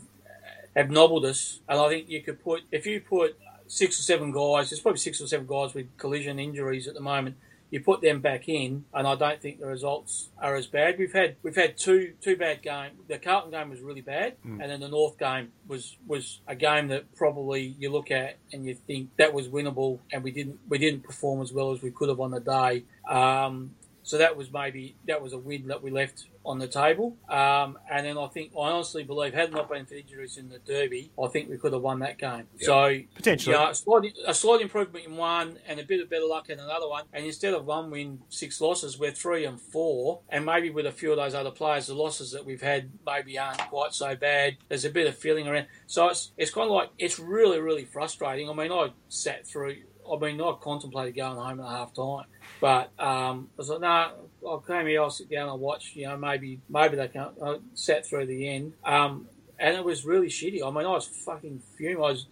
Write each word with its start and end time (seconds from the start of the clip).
have 0.76 0.90
nobbled 0.90 1.26
us. 1.26 1.60
And 1.68 1.80
I 1.80 1.90
think 1.90 2.10
you 2.10 2.22
could 2.22 2.44
put 2.44 2.62
if 2.72 2.86
you 2.86 3.02
put 3.02 3.38
six 3.68 4.00
or 4.00 4.04
seven 4.04 4.32
guys, 4.32 4.70
there's 4.70 4.80
probably 4.80 5.00
six 5.00 5.22
or 5.22 5.28
seven 5.28 5.48
guys 5.48 5.74
with 5.74 5.96
collision 5.98 6.40
injuries 6.40 6.88
at 6.88 6.94
the 6.94 7.02
moment. 7.02 7.38
You 7.74 7.80
put 7.80 8.02
them 8.02 8.22
back 8.22 8.48
in, 8.48 8.86
and 8.94 9.08
I 9.08 9.16
don't 9.16 9.42
think 9.42 9.60
the 9.60 9.66
results 9.66 10.30
are 10.40 10.56
as 10.56 10.68
bad. 10.68 11.00
We've 11.00 11.12
had 11.12 11.38
we've 11.42 11.56
had 11.56 11.76
two 11.76 12.14
two 12.22 12.36
bad 12.38 12.62
games. 12.62 13.00
The 13.08 13.18
Carlton 13.18 13.50
game 13.50 13.72
was 13.72 13.82
really 13.82 14.02
bad, 14.02 14.36
and 14.62 14.70
then 14.70 14.80
the 14.80 14.90
North 14.90 15.18
game 15.18 15.52
was 15.68 15.98
was 16.06 16.40
a 16.48 16.56
game 16.56 16.90
that 16.90 17.16
probably 17.16 17.76
you 17.80 17.90
look 17.90 18.12
at 18.12 18.38
and 18.52 18.64
you 18.64 18.76
think 18.76 19.10
that 19.18 19.34
was 19.34 19.48
winnable, 19.48 19.98
and 20.12 20.24
we 20.24 20.30
didn't 20.30 20.60
we 20.70 20.78
didn't 20.78 21.02
perform 21.04 21.42
as 21.42 21.52
well 21.52 21.72
as 21.72 21.82
we 21.82 21.90
could 21.90 22.10
have 22.10 22.20
on 22.20 22.30
the 22.30 22.40
day. 22.40 22.84
Um, 23.10 23.74
so 24.04 24.20
that 24.20 24.38
was 24.38 24.54
maybe 24.54 24.96
that 25.08 25.24
was 25.24 25.34
a 25.34 25.40
win 25.40 25.70
that 25.70 25.82
we 25.82 25.90
left 25.90 26.28
on 26.45 26.60
the 26.60 26.67
table. 26.67 27.17
Um, 27.29 27.77
and 27.89 28.06
then 28.06 28.17
I 28.17 28.27
think 28.27 28.51
I 28.53 28.69
honestly 28.69 29.03
believe 29.03 29.34
had 29.34 29.49
it 29.49 29.53
not 29.53 29.69
been 29.69 29.86
for 29.86 29.95
injuries 29.95 30.38
in 30.38 30.49
the 30.49 30.60
Derby, 30.60 31.12
I 31.21 31.27
think 31.27 31.49
we 31.49 31.58
could 31.58 31.73
have 31.73 31.82
won 31.82 31.99
that 31.99 32.17
game. 32.17 32.47
So 32.60 32.99
Potentially. 33.15 33.56
yeah, 33.56 33.71
a 33.71 33.75
slight, 33.75 34.17
a 34.25 34.34
slight 34.34 34.62
improvement 34.62 35.06
in 35.06 35.15
one 35.15 35.58
and 35.67 35.79
a 35.79 35.84
bit 35.84 36.01
of 36.01 36.10
better 36.10 36.25
luck 36.25 36.49
in 36.49 36.60
another 36.60 36.88
one. 36.88 37.06
And 37.13 37.25
instead 37.25 37.53
of 37.53 37.65
one 37.65 37.91
win, 37.91 38.19
six 38.29 38.60
losses, 38.62 38.99
we're 38.99 39.12
three 39.12 39.45
and 39.45 39.60
four. 39.60 40.21
And 40.29 40.45
maybe 40.45 40.69
with 40.69 40.86
a 40.86 40.91
few 40.91 41.12
of 41.12 41.17
those 41.17 41.34
other 41.34 41.51
players, 41.51 41.88
the 41.88 41.93
losses 41.93 42.32
that 42.32 42.45
we've 42.45 42.62
had 42.62 42.91
maybe 43.06 43.38
aren't 43.38 43.60
quite 43.69 43.93
so 43.93 44.15
bad. 44.15 44.58
There's 44.69 44.86
a 44.86 44.89
bit 44.89 45.08
of 45.08 45.17
feeling 45.17 45.47
around. 45.47 45.67
So 45.88 46.08
it's 46.10 46.32
it's 46.38 46.51
kind 46.51 46.65
of 46.65 46.71
like 46.71 46.89
it's 46.97 47.19
really 47.19 47.60
really 47.60 47.86
frustrating. 47.86 48.49
I 48.49 48.53
mean, 48.53 48.71
I 48.71 48.89
sat 49.10 49.47
through. 49.47 49.77
I 50.12 50.18
mean, 50.18 50.42
I 50.42 50.54
contemplated 50.60 51.16
going 51.16 51.38
home 51.38 51.60
at 51.60 51.68
half 51.68 51.94
time, 51.94 52.26
but 52.60 52.92
um, 53.00 53.50
I 53.54 53.58
was 53.58 53.70
like, 53.70 53.82
no, 53.82 54.12
nah, 54.44 54.56
I 54.56 54.68
came 54.68 54.88
here. 54.88 55.02
I'll 55.02 55.10
sit 55.10 55.30
down 55.30 55.50
and 55.50 55.60
watch. 55.60 55.94
You 55.96 56.08
know, 56.08 56.18
maybe 56.18 56.60
maybe 56.70 56.98
they 56.98 57.08
can't. 57.08 57.32
I 57.44 57.58
sat 57.74 58.06
through 58.06 58.26
the 58.26 58.50
end, 58.50 58.74
um, 58.84 59.28
and 59.60 59.76
it 59.76 59.84
was 59.84 60.06
really 60.06 60.28
shitty. 60.28 60.66
I 60.66 60.70
mean, 60.70 60.86
I 60.86 60.92
was 60.92 61.06
fucking 61.06 61.62
fuming. 61.78 61.98
I 61.98 62.00
was, 62.00 62.28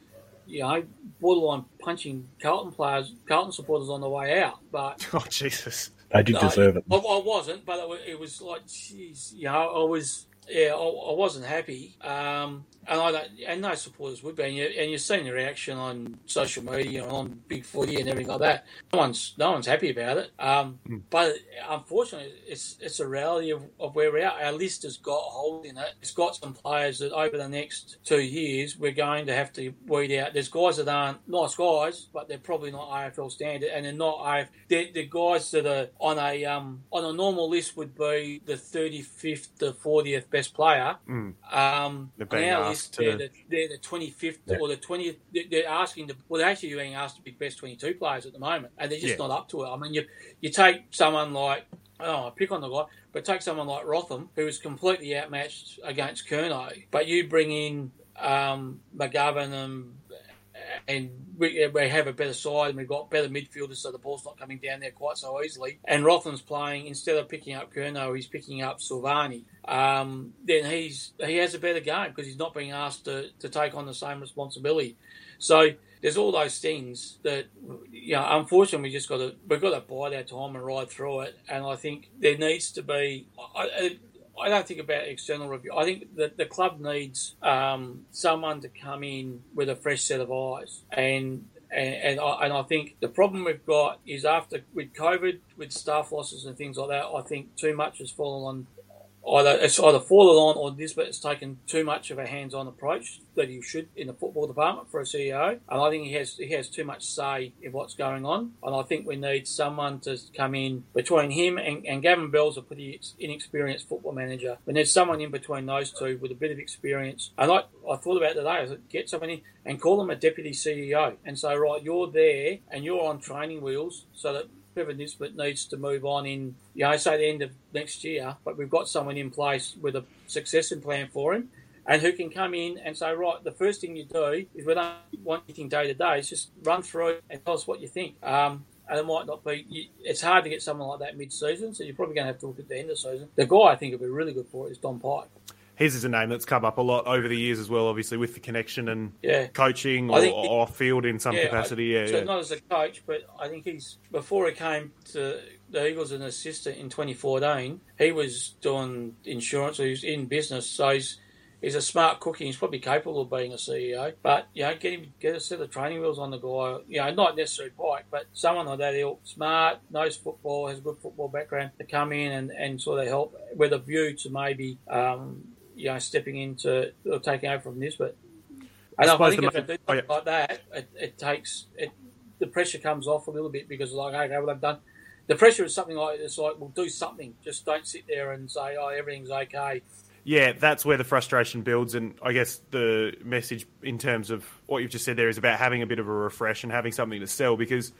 you 0.45 0.61
know, 0.61 0.83
borderline 1.19 1.65
punching 1.79 2.27
Carlton 2.41 2.71
players, 2.73 3.13
Carlton 3.27 3.51
supporters 3.53 3.89
on 3.89 4.01
the 4.01 4.09
way 4.09 4.41
out. 4.41 4.59
But 4.71 5.07
Oh 5.13 5.23
Jesus! 5.29 5.91
They 6.11 6.23
did 6.23 6.39
deserve 6.39 6.77
it. 6.77 6.83
I, 6.91 6.95
I 6.95 7.21
wasn't, 7.23 7.65
but 7.65 7.79
it 7.79 7.87
was, 7.87 7.99
it 8.05 8.19
was 8.19 8.41
like, 8.41 8.65
jeez, 8.67 9.33
you 9.33 9.45
know, 9.45 9.81
I 9.81 9.89
was, 9.89 10.25
yeah, 10.49 10.73
I, 10.73 10.83
I 10.83 11.13
wasn't 11.13 11.45
happy. 11.45 11.95
Um, 12.01 12.65
and 12.87 12.99
I 12.99 13.11
don't, 13.11 13.27
and 13.47 13.61
no 13.61 13.73
supporters 13.75 14.23
would 14.23 14.35
be. 14.35 14.43
And, 14.43 14.55
you, 14.55 14.65
and 14.65 14.91
you've 14.91 15.01
seen 15.01 15.23
the 15.25 15.31
reaction 15.31 15.77
on 15.77 16.19
social 16.25 16.63
media 16.63 17.03
and 17.03 17.11
on 17.11 17.41
Big 17.47 17.65
Footy 17.65 17.99
and 17.99 18.09
everything 18.09 18.31
like 18.31 18.41
that. 18.41 18.65
No 18.93 18.99
one's, 18.99 19.33
no 19.37 19.51
one's 19.51 19.67
happy 19.67 19.91
about 19.91 20.17
it. 20.17 20.31
Um, 20.39 20.79
But 21.09 21.35
unfortunately, 21.69 22.33
it's 22.47 22.77
it's 22.79 22.99
a 22.99 23.07
reality 23.07 23.51
of, 23.51 23.63
of 23.79 23.95
where 23.95 24.11
we 24.11 24.21
are. 24.21 24.41
Our 24.41 24.51
list 24.51 24.83
has 24.83 24.97
got 24.97 25.19
holes 25.21 25.65
in 25.65 25.77
it. 25.77 25.93
It's 26.01 26.11
got 26.11 26.35
some 26.35 26.53
players 26.53 26.99
that 26.99 27.11
over 27.11 27.37
the 27.37 27.49
next 27.49 27.97
two 28.03 28.21
years 28.21 28.77
we're 28.77 28.91
going 28.91 29.27
to 29.27 29.33
have 29.35 29.53
to 29.53 29.73
weed 29.87 30.17
out. 30.17 30.33
There's 30.33 30.49
guys 30.49 30.77
that 30.77 30.87
aren't 30.87 31.27
nice 31.27 31.55
guys, 31.55 32.07
but 32.13 32.27
they're 32.27 32.37
probably 32.37 32.71
not 32.71 32.89
AFL 32.89 33.31
standard, 33.31 33.69
and 33.69 33.85
they're 33.85 33.93
not 33.93 34.21
AF. 34.25 34.49
They're, 34.67 34.87
they're 34.93 35.03
guys 35.03 35.51
that 35.51 35.65
are 35.65 35.87
on 35.99 36.17
a 36.17 36.45
um, 36.45 36.83
on 36.91 37.05
a 37.05 37.13
normal 37.13 37.49
list 37.49 37.77
would 37.77 37.95
be 37.97 38.41
the 38.45 38.53
35th 38.53 39.57
to 39.59 39.71
40th 39.73 40.29
best 40.29 40.53
player. 40.53 40.95
Mm. 41.07 41.33
Um, 41.51 42.11
to- 42.73 43.01
they're 43.03 43.17
the, 43.17 43.29
they're 43.49 43.67
the 43.69 43.77
25th 43.77 44.39
Yeah. 44.45 44.57
or 44.59 44.67
the 44.67 44.77
20th. 44.77 45.17
They're, 45.49 45.67
asking 45.67 46.07
to, 46.09 46.15
well, 46.29 46.39
they're 46.39 46.49
actually 46.49 46.73
being 46.73 46.95
asked 46.95 47.15
to 47.17 47.21
be 47.21 47.31
best 47.31 47.57
22 47.59 47.95
players 47.95 48.25
at 48.25 48.33
the 48.33 48.39
moment, 48.39 48.73
and 48.77 48.91
they're 48.91 48.99
just 48.99 49.11
Yeah. 49.19 49.27
not 49.27 49.31
up 49.31 49.49
to 49.49 49.63
it. 49.63 49.69
I 49.69 49.77
mean, 49.77 49.93
you 49.93 50.05
you 50.41 50.49
take 50.49 50.83
someone 50.91 51.33
like, 51.33 51.65
oh, 51.99 52.27
I 52.27 52.31
pick 52.35 52.51
on 52.51 52.61
the 52.61 52.67
guy, 52.69 52.85
but 53.11 53.25
take 53.25 53.41
someone 53.41 53.67
like 53.67 53.85
Rotham, 53.85 54.29
who 54.35 54.45
was 54.45 54.57
completely 54.57 55.15
outmatched 55.17 55.79
against 55.83 56.27
Curnow, 56.27 56.85
but 56.91 57.07
you 57.07 57.27
bring 57.27 57.51
in 57.51 57.91
um, 58.17 58.79
McGovern 58.95 59.51
and 59.53 59.93
and 60.87 61.09
we, 61.37 61.67
we 61.67 61.89
have 61.89 62.07
a 62.07 62.13
better 62.13 62.33
side 62.33 62.69
and 62.69 62.77
we've 62.77 62.87
got 62.87 63.09
better 63.09 63.29
midfielders, 63.29 63.77
so 63.77 63.91
the 63.91 63.97
ball's 63.97 64.25
not 64.25 64.39
coming 64.39 64.59
down 64.59 64.79
there 64.79 64.91
quite 64.91 65.17
so 65.17 65.41
easily. 65.41 65.79
And 65.85 66.05
Rotham's 66.05 66.41
playing 66.41 66.87
instead 66.87 67.17
of 67.17 67.29
picking 67.29 67.53
up 67.53 67.73
Curnow, 67.73 68.15
he's 68.15 68.27
picking 68.27 68.61
up 68.61 68.79
Silvagni. 68.79 69.43
Um, 69.65 70.33
then 70.43 70.65
he's 70.65 71.13
he 71.23 71.37
has 71.37 71.53
a 71.53 71.59
better 71.59 71.79
game 71.79 72.09
because 72.09 72.25
he's 72.25 72.37
not 72.37 72.53
being 72.53 72.71
asked 72.71 73.05
to, 73.05 73.29
to 73.39 73.49
take 73.49 73.75
on 73.75 73.85
the 73.85 73.93
same 73.93 74.19
responsibility. 74.21 74.97
So 75.37 75.71
there's 76.01 76.17
all 76.17 76.31
those 76.31 76.57
things 76.59 77.19
that 77.23 77.45
you 77.91 78.15
know. 78.15 78.25
Unfortunately, 78.29 78.89
we 78.89 78.93
just 78.93 79.07
got 79.07 79.17
to 79.17 79.35
we've 79.47 79.61
got 79.61 79.71
to 79.71 79.81
bide 79.81 80.13
our 80.13 80.23
time 80.23 80.55
and 80.55 80.65
ride 80.65 80.89
through 80.89 81.21
it. 81.21 81.37
And 81.47 81.63
I 81.65 81.75
think 81.75 82.09
there 82.19 82.37
needs 82.37 82.71
to 82.73 82.81
be. 82.81 83.27
I, 83.55 83.97
I 84.41 84.49
don't 84.49 84.67
think 84.67 84.79
about 84.79 85.07
external 85.07 85.47
review. 85.47 85.73
I 85.75 85.83
think 85.83 86.15
that 86.15 86.37
the 86.37 86.45
club 86.45 86.79
needs 86.79 87.35
um, 87.41 88.05
someone 88.11 88.61
to 88.61 88.69
come 88.69 89.03
in 89.03 89.41
with 89.53 89.69
a 89.69 89.75
fresh 89.75 90.01
set 90.01 90.19
of 90.19 90.31
eyes. 90.31 90.81
And 90.91 91.47
and 91.71 91.95
and 91.95 92.19
I, 92.19 92.45
and 92.45 92.53
I 92.53 92.63
think 92.63 92.97
the 92.99 93.07
problem 93.07 93.45
we've 93.45 93.65
got 93.65 93.99
is 94.05 94.25
after 94.25 94.61
with 94.73 94.93
COVID, 94.93 95.39
with 95.57 95.71
staff 95.71 96.11
losses 96.11 96.45
and 96.45 96.57
things 96.57 96.77
like 96.77 96.89
that, 96.89 97.05
I 97.05 97.21
think 97.21 97.55
too 97.55 97.75
much 97.75 97.99
has 97.99 98.11
fallen 98.11 98.43
on 98.45 98.67
either 99.27 99.57
it's 99.61 99.79
either 99.79 99.99
fallen 99.99 100.35
on 100.35 100.57
or 100.57 100.75
Nisbet 100.75 101.07
has 101.07 101.19
taken 101.19 101.59
too 101.67 101.83
much 101.83 102.11
of 102.11 102.17
a 102.17 102.27
hands-on 102.27 102.67
approach 102.67 103.21
that 103.35 103.49
he 103.49 103.61
should 103.61 103.89
in 103.95 104.07
the 104.07 104.13
football 104.13 104.47
department 104.47 104.89
for 104.89 104.99
a 104.99 105.03
CEO, 105.03 105.59
and 105.69 105.81
I 105.81 105.89
think 105.89 106.05
he 106.05 106.13
has 106.13 106.35
he 106.35 106.51
has 106.51 106.69
too 106.69 106.83
much 106.83 107.03
say 107.03 107.53
in 107.61 107.71
what's 107.71 107.93
going 107.93 108.25
on. 108.25 108.53
And 108.63 108.75
I 108.75 108.83
think 108.83 109.07
we 109.07 109.15
need 109.15 109.47
someone 109.47 109.99
to 110.01 110.17
come 110.35 110.55
in 110.55 110.83
between 110.93 111.31
him 111.31 111.57
and, 111.57 111.85
and 111.85 112.01
Gavin 112.01 112.31
Bell's 112.31 112.57
a 112.57 112.61
pretty 112.61 112.99
inexperienced 113.19 113.87
football 113.87 114.11
manager. 114.11 114.57
We 114.65 114.73
need 114.73 114.87
someone 114.87 115.21
in 115.21 115.31
between 115.31 115.65
those 115.65 115.91
two 115.91 116.17
with 116.21 116.31
a 116.31 116.35
bit 116.35 116.51
of 116.51 116.59
experience. 116.59 117.31
And 117.37 117.51
I, 117.51 117.63
I 117.89 117.97
thought 117.97 118.17
about 118.17 118.35
today, 118.35 118.49
I 118.49 118.67
said, 118.67 118.89
get 118.89 119.09
someone 119.09 119.29
in 119.29 119.41
and 119.65 119.79
call 119.79 119.97
them 119.97 120.09
a 120.09 120.15
deputy 120.15 120.51
CEO 120.51 121.15
and 121.23 121.37
say, 121.37 121.55
right, 121.55 121.83
you're 121.83 122.11
there 122.11 122.59
and 122.69 122.83
you're 122.83 123.03
on 123.03 123.19
training 123.19 123.61
wheels 123.61 124.05
so 124.13 124.33
that 124.33 124.45
Trevor 124.73 124.93
Nisbet 124.93 125.35
needs 125.35 125.65
to 125.65 125.77
move 125.77 126.05
on 126.05 126.25
in, 126.25 126.55
you 126.73 126.85
know, 126.85 126.95
say 126.97 127.17
the 127.17 127.27
end 127.27 127.41
of 127.41 127.51
next 127.73 128.03
year, 128.03 128.35
but 128.45 128.57
we've 128.57 128.69
got 128.69 128.87
someone 128.87 129.17
in 129.17 129.29
place 129.29 129.75
with 129.81 129.95
a 129.95 130.05
succession 130.27 130.81
plan 130.81 131.07
for 131.11 131.33
him 131.33 131.49
and 131.85 132.01
who 132.01 132.13
can 132.13 132.29
come 132.29 132.53
in 132.53 132.77
and 132.77 132.95
say, 132.95 133.11
right, 133.13 133.43
the 133.43 133.51
first 133.51 133.81
thing 133.81 133.95
you 133.95 134.05
do 134.05 134.45
is 134.55 134.65
we 134.65 134.73
don't 134.73 134.95
want 135.23 135.43
anything 135.47 135.67
day 135.67 135.87
to 135.87 135.93
day, 135.93 136.19
it's 136.19 136.29
just 136.29 136.51
run 136.63 136.81
through 136.81 137.17
and 137.29 137.43
tell 137.43 137.55
us 137.55 137.67
what 137.67 137.81
you 137.81 137.87
think. 137.87 138.15
Um, 138.23 138.65
and 138.87 138.99
it 138.99 139.05
might 139.05 139.25
not 139.25 139.43
be, 139.43 139.89
it's 140.01 140.21
hard 140.21 140.43
to 140.43 140.49
get 140.49 140.61
someone 140.61 140.87
like 140.89 140.99
that 140.99 141.17
mid 141.17 141.31
season, 141.31 141.73
so 141.73 141.83
you're 141.83 141.95
probably 141.95 142.15
going 142.15 142.27
to 142.27 142.33
have 142.33 142.39
to 142.41 142.47
look 142.47 142.59
at 142.59 142.67
the 142.67 142.75
end 142.77 142.89
of 142.89 142.97
the 142.97 142.97
season. 142.97 143.29
The 143.35 143.45
guy 143.45 143.71
I 143.71 143.75
think 143.75 143.93
would 143.93 144.01
be 144.01 144.07
really 144.07 144.33
good 144.33 144.47
for 144.51 144.67
it 144.67 144.71
is 144.71 144.77
Don 144.77 144.99
Pyke. 144.99 145.29
His 145.75 145.95
is 145.95 146.03
a 146.03 146.09
name 146.09 146.29
that's 146.29 146.45
come 146.45 146.63
up 146.65 146.77
a 146.77 146.81
lot 146.81 147.07
over 147.07 147.27
the 147.27 147.37
years 147.37 147.59
as 147.59 147.69
well, 147.69 147.87
obviously 147.87 148.17
with 148.17 148.33
the 148.33 148.39
connection 148.39 148.89
and 148.89 149.13
yeah. 149.21 149.47
coaching 149.47 150.09
or, 150.09 150.23
or 150.25 150.61
off 150.61 150.75
field 150.75 151.05
in 151.05 151.19
some 151.19 151.35
yeah, 151.35 151.45
capacity. 151.45 151.85
Yeah, 151.85 152.05
so 152.07 152.17
yeah. 152.17 152.23
not 152.23 152.39
as 152.39 152.51
a 152.51 152.61
coach, 152.61 153.03
but 153.05 153.21
I 153.39 153.47
think 153.47 153.65
he's 153.65 153.97
before 154.11 154.47
he 154.47 154.53
came 154.53 154.91
to 155.11 155.39
the 155.69 155.87
Eagles 155.87 156.11
as 156.11 156.19
an 156.19 156.27
assistant 156.27 156.77
in 156.77 156.89
2014. 156.89 157.79
He 157.97 158.11
was 158.11 158.55
doing 158.61 159.15
insurance. 159.25 159.77
So 159.77 159.83
he 159.83 159.91
was 159.91 160.03
in 160.03 160.25
business, 160.25 160.67
so 160.67 160.89
he's 160.89 161.17
he's 161.61 161.75
a 161.75 161.81
smart 161.81 162.19
cookie. 162.19 162.45
He's 162.45 162.57
probably 162.57 162.79
capable 162.79 163.21
of 163.21 163.29
being 163.29 163.53
a 163.53 163.55
CEO. 163.55 164.13
But 164.21 164.47
you 164.53 164.63
know, 164.63 164.75
get 164.75 164.93
him 164.93 165.13
get 165.19 165.35
a 165.35 165.39
set 165.39 165.61
of 165.61 165.69
training 165.69 166.01
wheels 166.01 166.19
on 166.19 166.31
the 166.31 166.37
guy. 166.37 166.83
You 166.87 167.01
know, 167.01 167.13
not 167.13 167.37
necessarily 167.37 167.73
Pyke, 167.77 168.05
but 168.11 168.25
someone 168.33 168.65
like 168.65 168.79
that. 168.79 168.95
He'll 168.95 169.19
smart, 169.23 169.79
knows 169.89 170.17
football, 170.17 170.67
has 170.67 170.79
a 170.79 170.81
good 170.81 170.97
football 171.01 171.29
background 171.29 171.71
to 171.77 171.85
come 171.85 172.11
in 172.11 172.31
and, 172.31 172.51
and 172.51 172.81
sort 172.81 172.99
of 172.99 173.07
help 173.07 173.35
with 173.55 173.73
a 173.73 173.79
view 173.79 174.15
to 174.17 174.29
maybe 174.29 174.77
um, 174.89 175.43
you 175.81 175.87
know 175.87 175.99
stepping 175.99 176.37
into 176.37 176.93
or 177.11 177.19
taking 177.19 177.49
over 177.49 177.63
from 177.63 177.79
this, 177.79 177.95
but 177.95 178.15
I, 178.97 179.05
I 179.05 179.29
think 179.29 179.43
if 179.43 179.55
it 179.55 179.81
oh, 179.87 179.93
yeah. 179.93 180.01
like 180.07 180.25
that, 180.25 180.61
it, 180.73 180.89
it 180.95 181.17
takes 181.17 181.65
it. 181.75 181.91
The 182.39 182.47
pressure 182.47 182.77
comes 182.77 183.07
off 183.07 183.27
a 183.27 183.31
little 183.31 183.49
bit 183.49 183.67
because 183.67 183.91
like 183.91 184.13
okay, 184.13 184.37
well 184.37 184.49
I've 184.49 184.61
done. 184.61 184.77
The 185.27 185.35
pressure 185.35 185.63
is 185.63 185.73
something 185.73 185.95
like 185.95 186.19
it's 186.19 186.37
like, 186.37 186.59
well, 186.59 186.71
do 186.75 186.89
something. 186.89 187.33
Just 187.43 187.65
don't 187.65 187.87
sit 187.87 188.03
there 188.07 188.31
and 188.31 188.49
say, 188.49 188.75
oh, 188.79 188.87
everything's 188.87 189.29
okay. 189.29 189.81
Yeah, 190.23 190.53
that's 190.53 190.85
where 190.85 190.97
the 190.97 191.03
frustration 191.03 191.63
builds, 191.63 191.95
and 191.95 192.13
I 192.21 192.33
guess 192.33 192.61
the 192.69 193.15
message 193.23 193.65
in 193.81 193.97
terms 193.97 194.29
of 194.29 194.45
what 194.67 194.79
you've 194.79 194.91
just 194.91 195.05
said 195.05 195.17
there 195.17 195.29
is 195.29 195.39
about 195.39 195.57
having 195.57 195.81
a 195.81 195.87
bit 195.87 195.97
of 195.97 196.07
a 196.07 196.11
refresh 196.11 196.63
and 196.63 196.71
having 196.71 196.91
something 196.91 197.19
to 197.19 197.27
sell 197.27 197.57
because. 197.57 197.91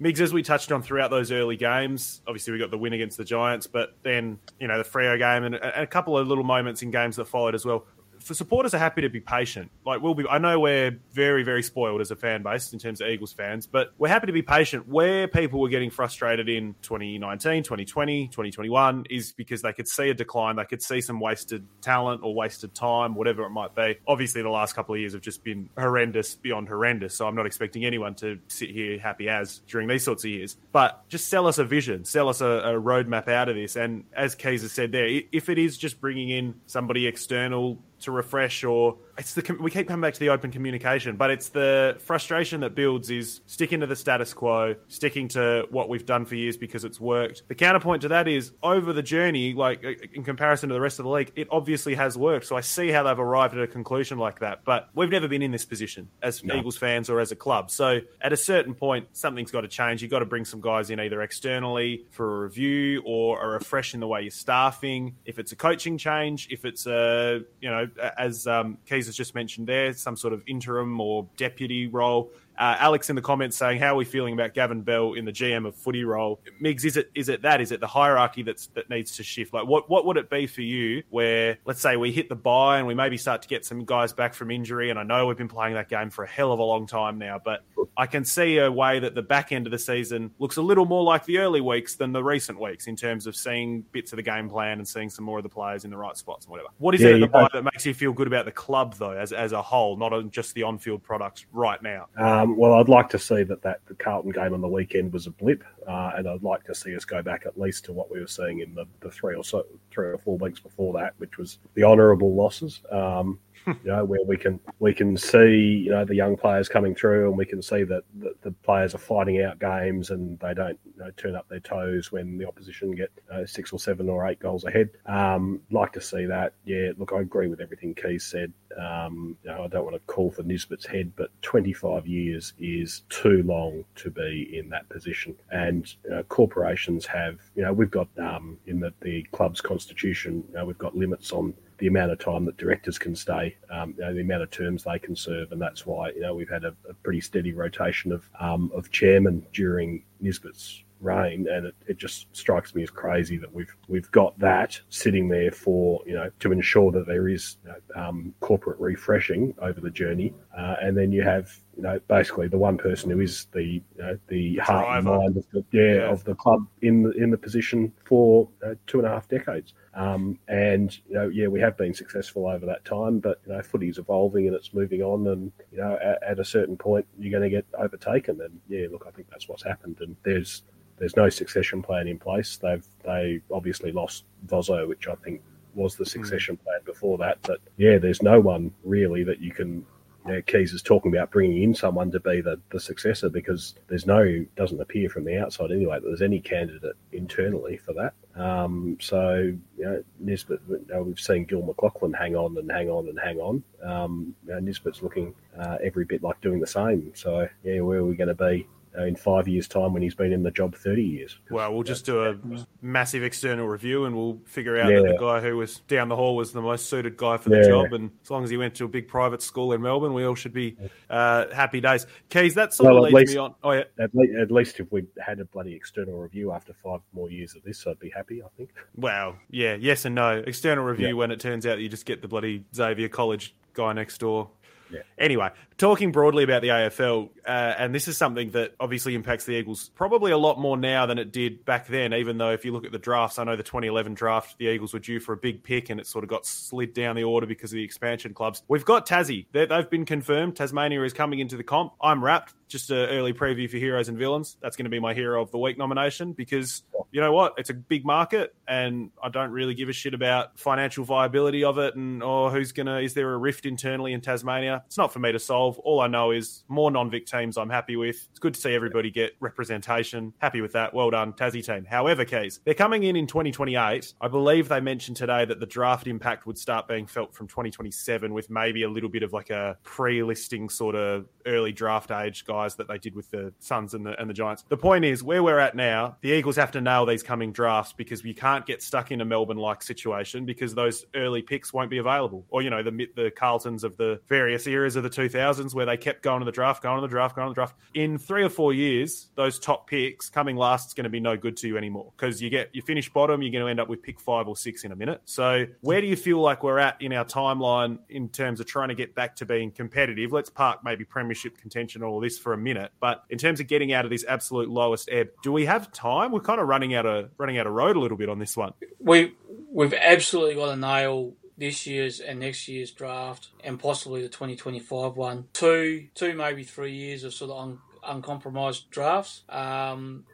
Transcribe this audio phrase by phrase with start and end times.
[0.00, 3.18] Migs, as we touched on throughout those early games, obviously we got the win against
[3.18, 6.82] the Giants, but then you know the Freo game and a couple of little moments
[6.82, 7.84] in games that followed as well
[8.22, 9.70] for supporters are happy to be patient.
[9.84, 13.00] Like we'll be, I know we're very, very spoiled as a fan base in terms
[13.00, 14.88] of Eagles fans, but we're happy to be patient.
[14.88, 20.14] Where people were getting frustrated in 2019, 2020, 2021 is because they could see a
[20.14, 23.96] decline, they could see some wasted talent or wasted time, whatever it might be.
[24.06, 27.16] Obviously, the last couple of years have just been horrendous beyond horrendous.
[27.16, 30.56] So I'm not expecting anyone to sit here happy as during these sorts of years.
[30.72, 33.76] But just sell us a vision, sell us a, a roadmap out of this.
[33.76, 38.10] And as Keys has said there, if it is just bringing in somebody external to
[38.10, 41.96] refresh or it's the we keep coming back to the open communication but it's the
[42.00, 46.34] frustration that builds is sticking to the status quo sticking to what we've done for
[46.34, 47.42] years because it's worked.
[47.48, 50.98] The counterpoint to that is over the journey like uh, in comparison to the rest
[50.98, 52.46] of the league it obviously has worked.
[52.46, 55.42] So i see how they've arrived at a conclusion like that but we've never been
[55.42, 56.54] in this position as no.
[56.56, 57.70] eagles fans or as a club.
[57.70, 60.02] So at a certain point something's got to change.
[60.02, 63.94] You've got to bring some guys in either externally for a review or a refresh
[63.94, 65.16] in the way you're staffing.
[65.24, 69.34] If it's a coaching change if it's a you know as um, Keys has just
[69.34, 72.30] mentioned there, some sort of interim or deputy role.
[72.60, 75.32] Uh, Alex in the comments saying, "How are we feeling about Gavin Bell in the
[75.32, 77.62] GM of footy role?" Migs, is it is it that?
[77.62, 79.54] Is it the hierarchy that's that needs to shift?
[79.54, 81.02] Like, what what would it be for you?
[81.08, 84.12] Where let's say we hit the buy and we maybe start to get some guys
[84.12, 86.58] back from injury, and I know we've been playing that game for a hell of
[86.58, 87.64] a long time now, but
[87.96, 90.84] I can see a way that the back end of the season looks a little
[90.84, 94.18] more like the early weeks than the recent weeks in terms of seeing bits of
[94.18, 96.50] the game plan and seeing some more of the players in the right spots and
[96.50, 96.68] whatever.
[96.76, 98.96] What is yeah, it at the buy that makes you feel good about the club
[98.98, 102.08] though, as as a whole, not just the on field products right now?
[102.18, 105.26] Um, well, I'd like to see that, that the Carlton game on the weekend was
[105.26, 108.10] a blip, uh, and I'd like to see us go back at least to what
[108.10, 111.14] we were seeing in the, the three or so three or four weeks before that,
[111.18, 112.80] which was the honourable losses.
[112.90, 116.94] Um, you know, where we can we can see you know the young players coming
[116.94, 120.54] through, and we can see that the, the players are fighting out games, and they
[120.54, 123.10] don't you know, turn up their toes when the opposition get
[123.46, 124.90] six or seven or eight goals ahead.
[125.06, 126.54] Um, like to see that.
[126.64, 128.52] Yeah, look, I agree with everything Keith said.
[128.80, 133.02] Um, you know, I don't want to call for Nisbet's head, but 25 years is
[133.08, 135.34] too long to be in that position.
[135.50, 135.92] And
[136.28, 140.78] corporations have, you know, we've got um, in the, the club's constitution, you know, we've
[140.78, 144.20] got limits on the amount of time that directors can stay, um, you know, the
[144.20, 146.94] amount of terms they can serve, and that's why you know we've had a, a
[147.02, 152.74] pretty steady rotation of um, of chairman during Nisbet's reign, and it, it just strikes
[152.74, 156.92] me as crazy that we've we've got that sitting there for you know to ensure
[156.92, 161.22] that there is you know, um, corporate refreshing over the journey, uh, and then you
[161.22, 161.46] have
[161.76, 165.36] you know, basically the one person who is the you know, the heart and mind
[165.36, 166.12] of the yeah, Yeah.
[166.12, 169.72] of the club in the in the position for uh, two and a half decades.
[169.94, 173.62] Um, and you know, yeah, we have been successful over that time, but you know,
[173.62, 177.06] footy is evolving and it's moving on, and you know, at, at a certain point,
[177.18, 178.40] you're going to get overtaken.
[178.42, 179.96] And yeah, look, I think that's what's happened.
[180.00, 180.62] And there's
[180.98, 182.58] there's no succession plan in place.
[182.58, 185.40] They've they obviously lost Vozo, which I think
[185.74, 187.38] was the succession plan before that.
[187.42, 189.86] But yeah, there's no one really that you can.
[190.26, 194.06] You Keys is talking about bringing in someone to be the, the successor because there's
[194.06, 198.14] no doesn't appear from the outside anyway that there's any candidate internally for that.
[198.40, 202.90] Um, so you know, Nisbet, you know, we've seen Gil McLachlan hang on and hang
[202.90, 203.62] on and hang on.
[203.82, 207.12] Um, you know, Nisbet's looking uh, every bit like doing the same.
[207.14, 208.66] So yeah, where are we going to be
[208.98, 211.38] in five years' time when he's been in the job thirty years?
[211.50, 212.36] Well, we'll just do a
[212.82, 216.34] massive external review and we'll figure out that the guy who was down the hall
[216.36, 217.68] was the most suited guy for the Yeah.
[217.68, 217.92] job.
[217.92, 220.34] And as long as he went to a big private school in Melbourne, we all
[220.34, 220.76] should be
[221.08, 222.06] uh, happy days.
[222.30, 223.54] Keys, that sort Well, of leads least- me on.
[223.62, 223.84] Oh, yeah.
[223.98, 227.54] At, le- at least if we had a bloody external review after five more years
[227.54, 228.42] of this, I'd be happy.
[228.42, 228.70] I think.
[228.96, 230.42] Well, yeah, yes and no.
[230.46, 231.12] External review Yeah.
[231.14, 234.50] when it turns out you just get the bloody Xavier College guy next door.
[234.92, 235.00] Yeah.
[235.18, 239.52] Anyway, talking broadly about the AFL, uh, and this is something that obviously impacts the
[239.52, 242.12] Eagles probably a lot more now than it did back then.
[242.12, 244.92] Even though if you look at the drafts, I know the 2011 draft, the Eagles
[244.92, 247.46] were due for a big pick, and it sort of got slid down the order
[247.46, 248.62] because of the expansion clubs.
[248.68, 250.56] We've got Tassie; They- they've been confirmed.
[250.56, 251.92] Tasmania is coming into the comp.
[252.00, 252.54] I'm wrapped.
[252.70, 254.56] Just an early preview for Heroes and Villains.
[254.62, 257.54] That's going to be my Hero of the Week nomination because you know what?
[257.58, 261.78] It's a big market, and I don't really give a shit about financial viability of
[261.78, 263.00] it, and or who's gonna.
[263.00, 264.84] Is there a rift internally in Tasmania?
[264.86, 265.78] It's not for me to solve.
[265.80, 267.58] All I know is more non-Vic teams.
[267.58, 268.28] I'm happy with.
[268.30, 270.32] It's good to see everybody get representation.
[270.38, 270.94] Happy with that.
[270.94, 271.84] Well done, Tassie team.
[271.84, 274.14] However, Keys, they're coming in in 2028.
[274.20, 278.32] I believe they mentioned today that the draft impact would start being felt from 2027,
[278.32, 282.76] with maybe a little bit of like a pre-listing sort of early draft age guys
[282.76, 284.64] that they did with the Suns and the and the Giants.
[284.68, 287.92] The point is, where we're at now, the Eagles have to nail these coming drafts
[287.92, 291.98] because we can't get stuck in a Melbourne-like situation because those early picks won't be
[291.98, 292.44] available.
[292.50, 295.96] Or you know, the the Carltons of the various eras of the 2000s where they
[295.96, 297.76] kept going to the draft, going to the draft, going to the draft.
[297.94, 301.36] In three or four years, those top picks coming last is going to be no
[301.36, 303.88] good to you anymore because you get you finish bottom, you're going to end up
[303.88, 305.20] with pick five or six in a minute.
[305.24, 308.88] So where do you feel like we're at in our timeline in terms of trying
[308.88, 310.32] to get back to being competitive?
[310.32, 313.66] Let's park maybe premiership contention or all this for a minute, but in terms of
[313.66, 316.32] getting out of this absolute lowest ebb, do we have time?
[316.32, 318.56] We're kind of running out of running out of road a little bit on this
[318.56, 318.72] one.
[318.98, 319.34] We
[319.72, 325.16] we've absolutely got to nail this year's and next year's draft, and possibly the 2025
[325.16, 325.46] one.
[325.52, 329.42] Two, two maybe three years of sort of un, uncompromised drafts.
[329.48, 330.24] Um,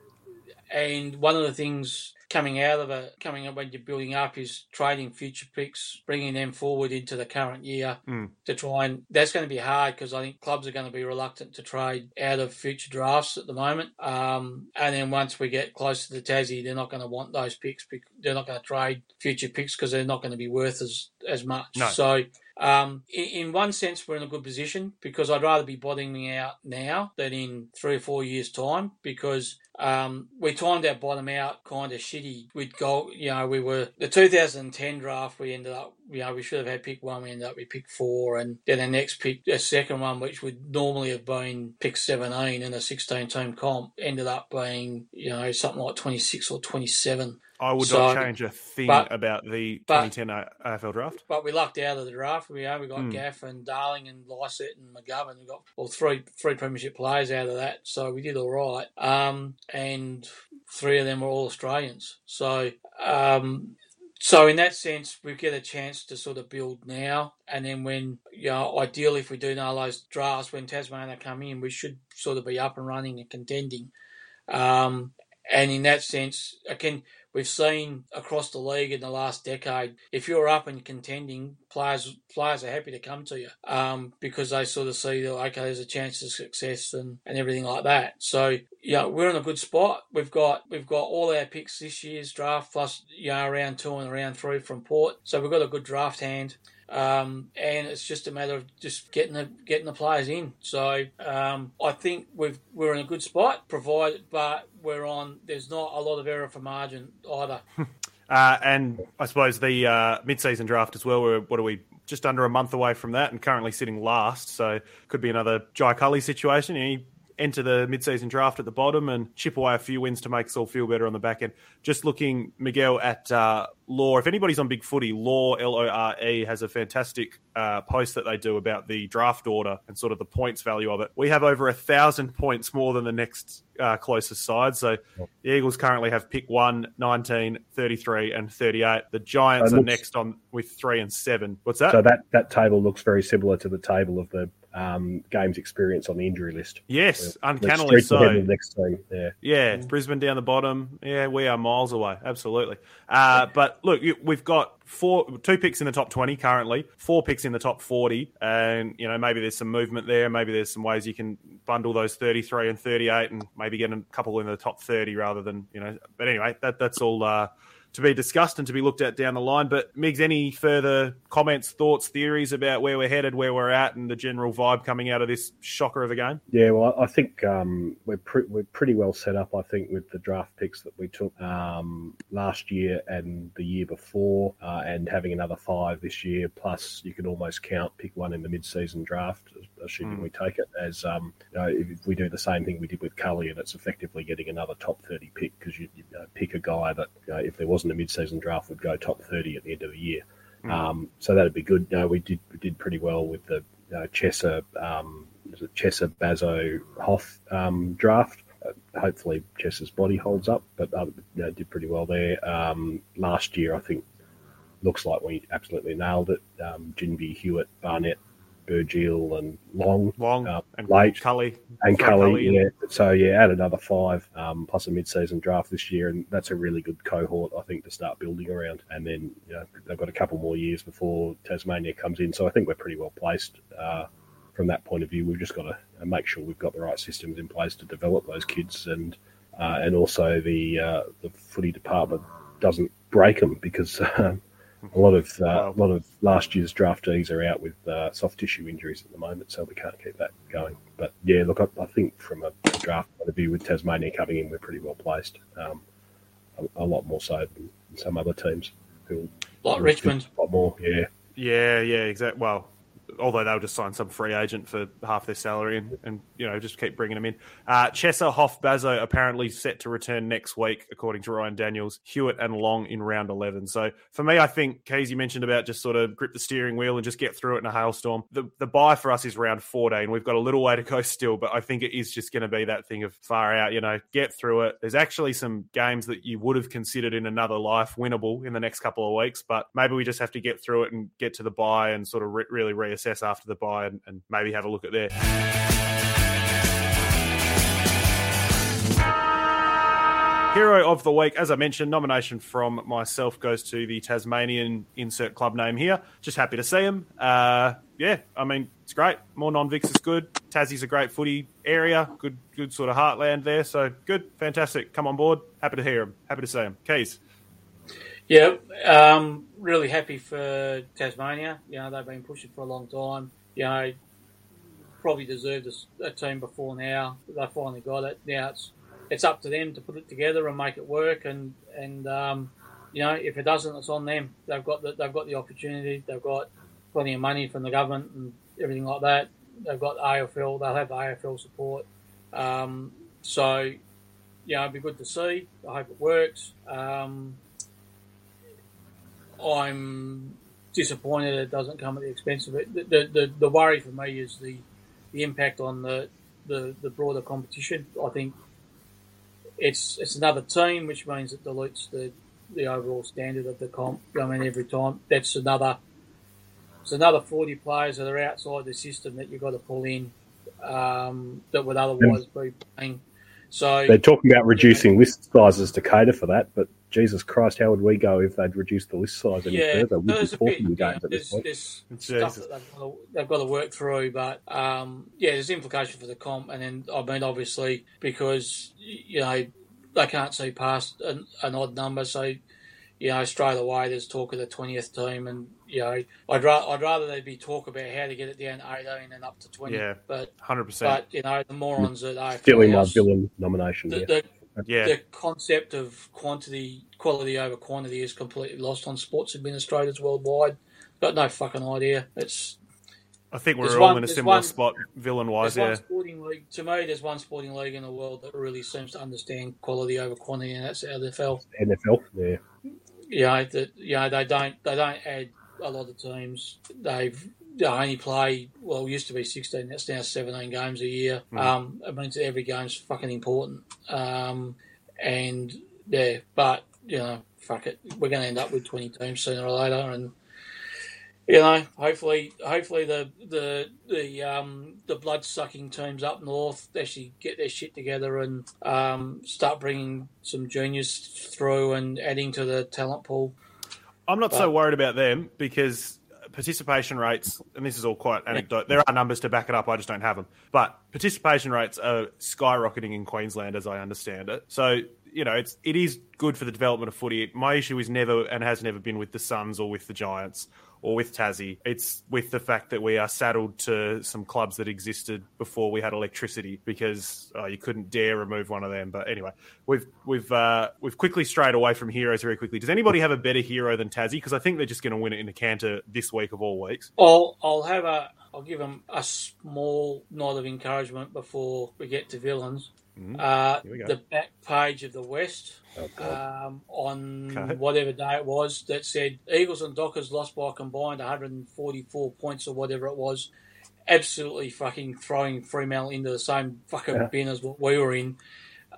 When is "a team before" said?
326.03-326.75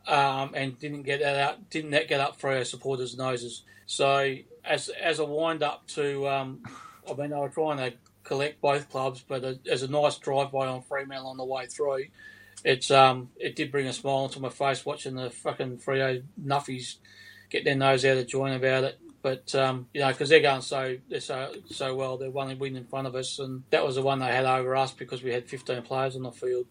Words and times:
um, 0.06 0.52
and 0.54 0.78
didn't 0.78 1.02
get 1.04 1.20
that 1.20 1.36
out. 1.36 1.70
Didn't 1.70 1.90
that 1.92 2.08
get 2.08 2.20
up 2.20 2.42
our 2.44 2.64
supporters' 2.64 3.16
noses? 3.16 3.62
So 3.86 4.36
as 4.64 4.88
as 4.88 5.18
a 5.20 5.24
wind 5.24 5.62
up 5.62 5.86
to, 5.88 6.28
um, 6.28 6.62
I 7.08 7.14
mean, 7.14 7.30
they 7.30 7.36
were 7.36 7.48
trying 7.48 7.78
to 7.78 7.96
collect 8.24 8.60
both 8.60 8.90
clubs, 8.90 9.24
but 9.26 9.44
a, 9.44 9.58
as 9.70 9.82
a 9.82 9.88
nice 9.88 10.18
drive 10.18 10.52
by 10.52 10.66
on 10.66 10.82
Fremantle 10.82 11.30
on 11.30 11.36
the 11.38 11.44
way 11.44 11.66
through, 11.66 12.04
it's 12.64 12.90
um 12.90 13.30
it 13.38 13.56
did 13.56 13.70
bring 13.70 13.86
a 13.86 13.92
smile 13.92 14.24
onto 14.24 14.40
my 14.40 14.48
face 14.48 14.84
watching 14.84 15.14
the 15.14 15.30
fucking 15.30 15.78
Freo 15.78 16.22
Nuffies 16.42 16.96
get 17.50 17.64
their 17.64 17.76
nose 17.76 18.04
out 18.04 18.16
of 18.16 18.26
joint 18.26 18.56
about 18.56 18.84
it. 18.84 18.98
But 19.20 19.54
um, 19.54 19.88
you 19.92 20.00
know, 20.00 20.08
because 20.08 20.28
they're 20.28 20.40
going 20.40 20.62
so 20.62 20.96
they're 21.08 21.20
so 21.20 21.52
so 21.70 21.94
well, 21.94 22.18
they're 22.18 22.30
one 22.30 22.56
win 22.58 22.76
in 22.76 22.84
front 22.84 23.06
of 23.06 23.14
us, 23.14 23.38
and 23.38 23.64
that 23.70 23.84
was 23.84 23.96
the 23.96 24.02
one 24.02 24.20
they 24.20 24.26
had 24.26 24.44
over 24.44 24.76
us 24.76 24.92
because 24.92 25.22
we 25.22 25.32
had 25.32 25.48
15 25.48 25.82
players 25.82 26.14
on 26.14 26.22
the 26.22 26.30
field. 26.30 26.66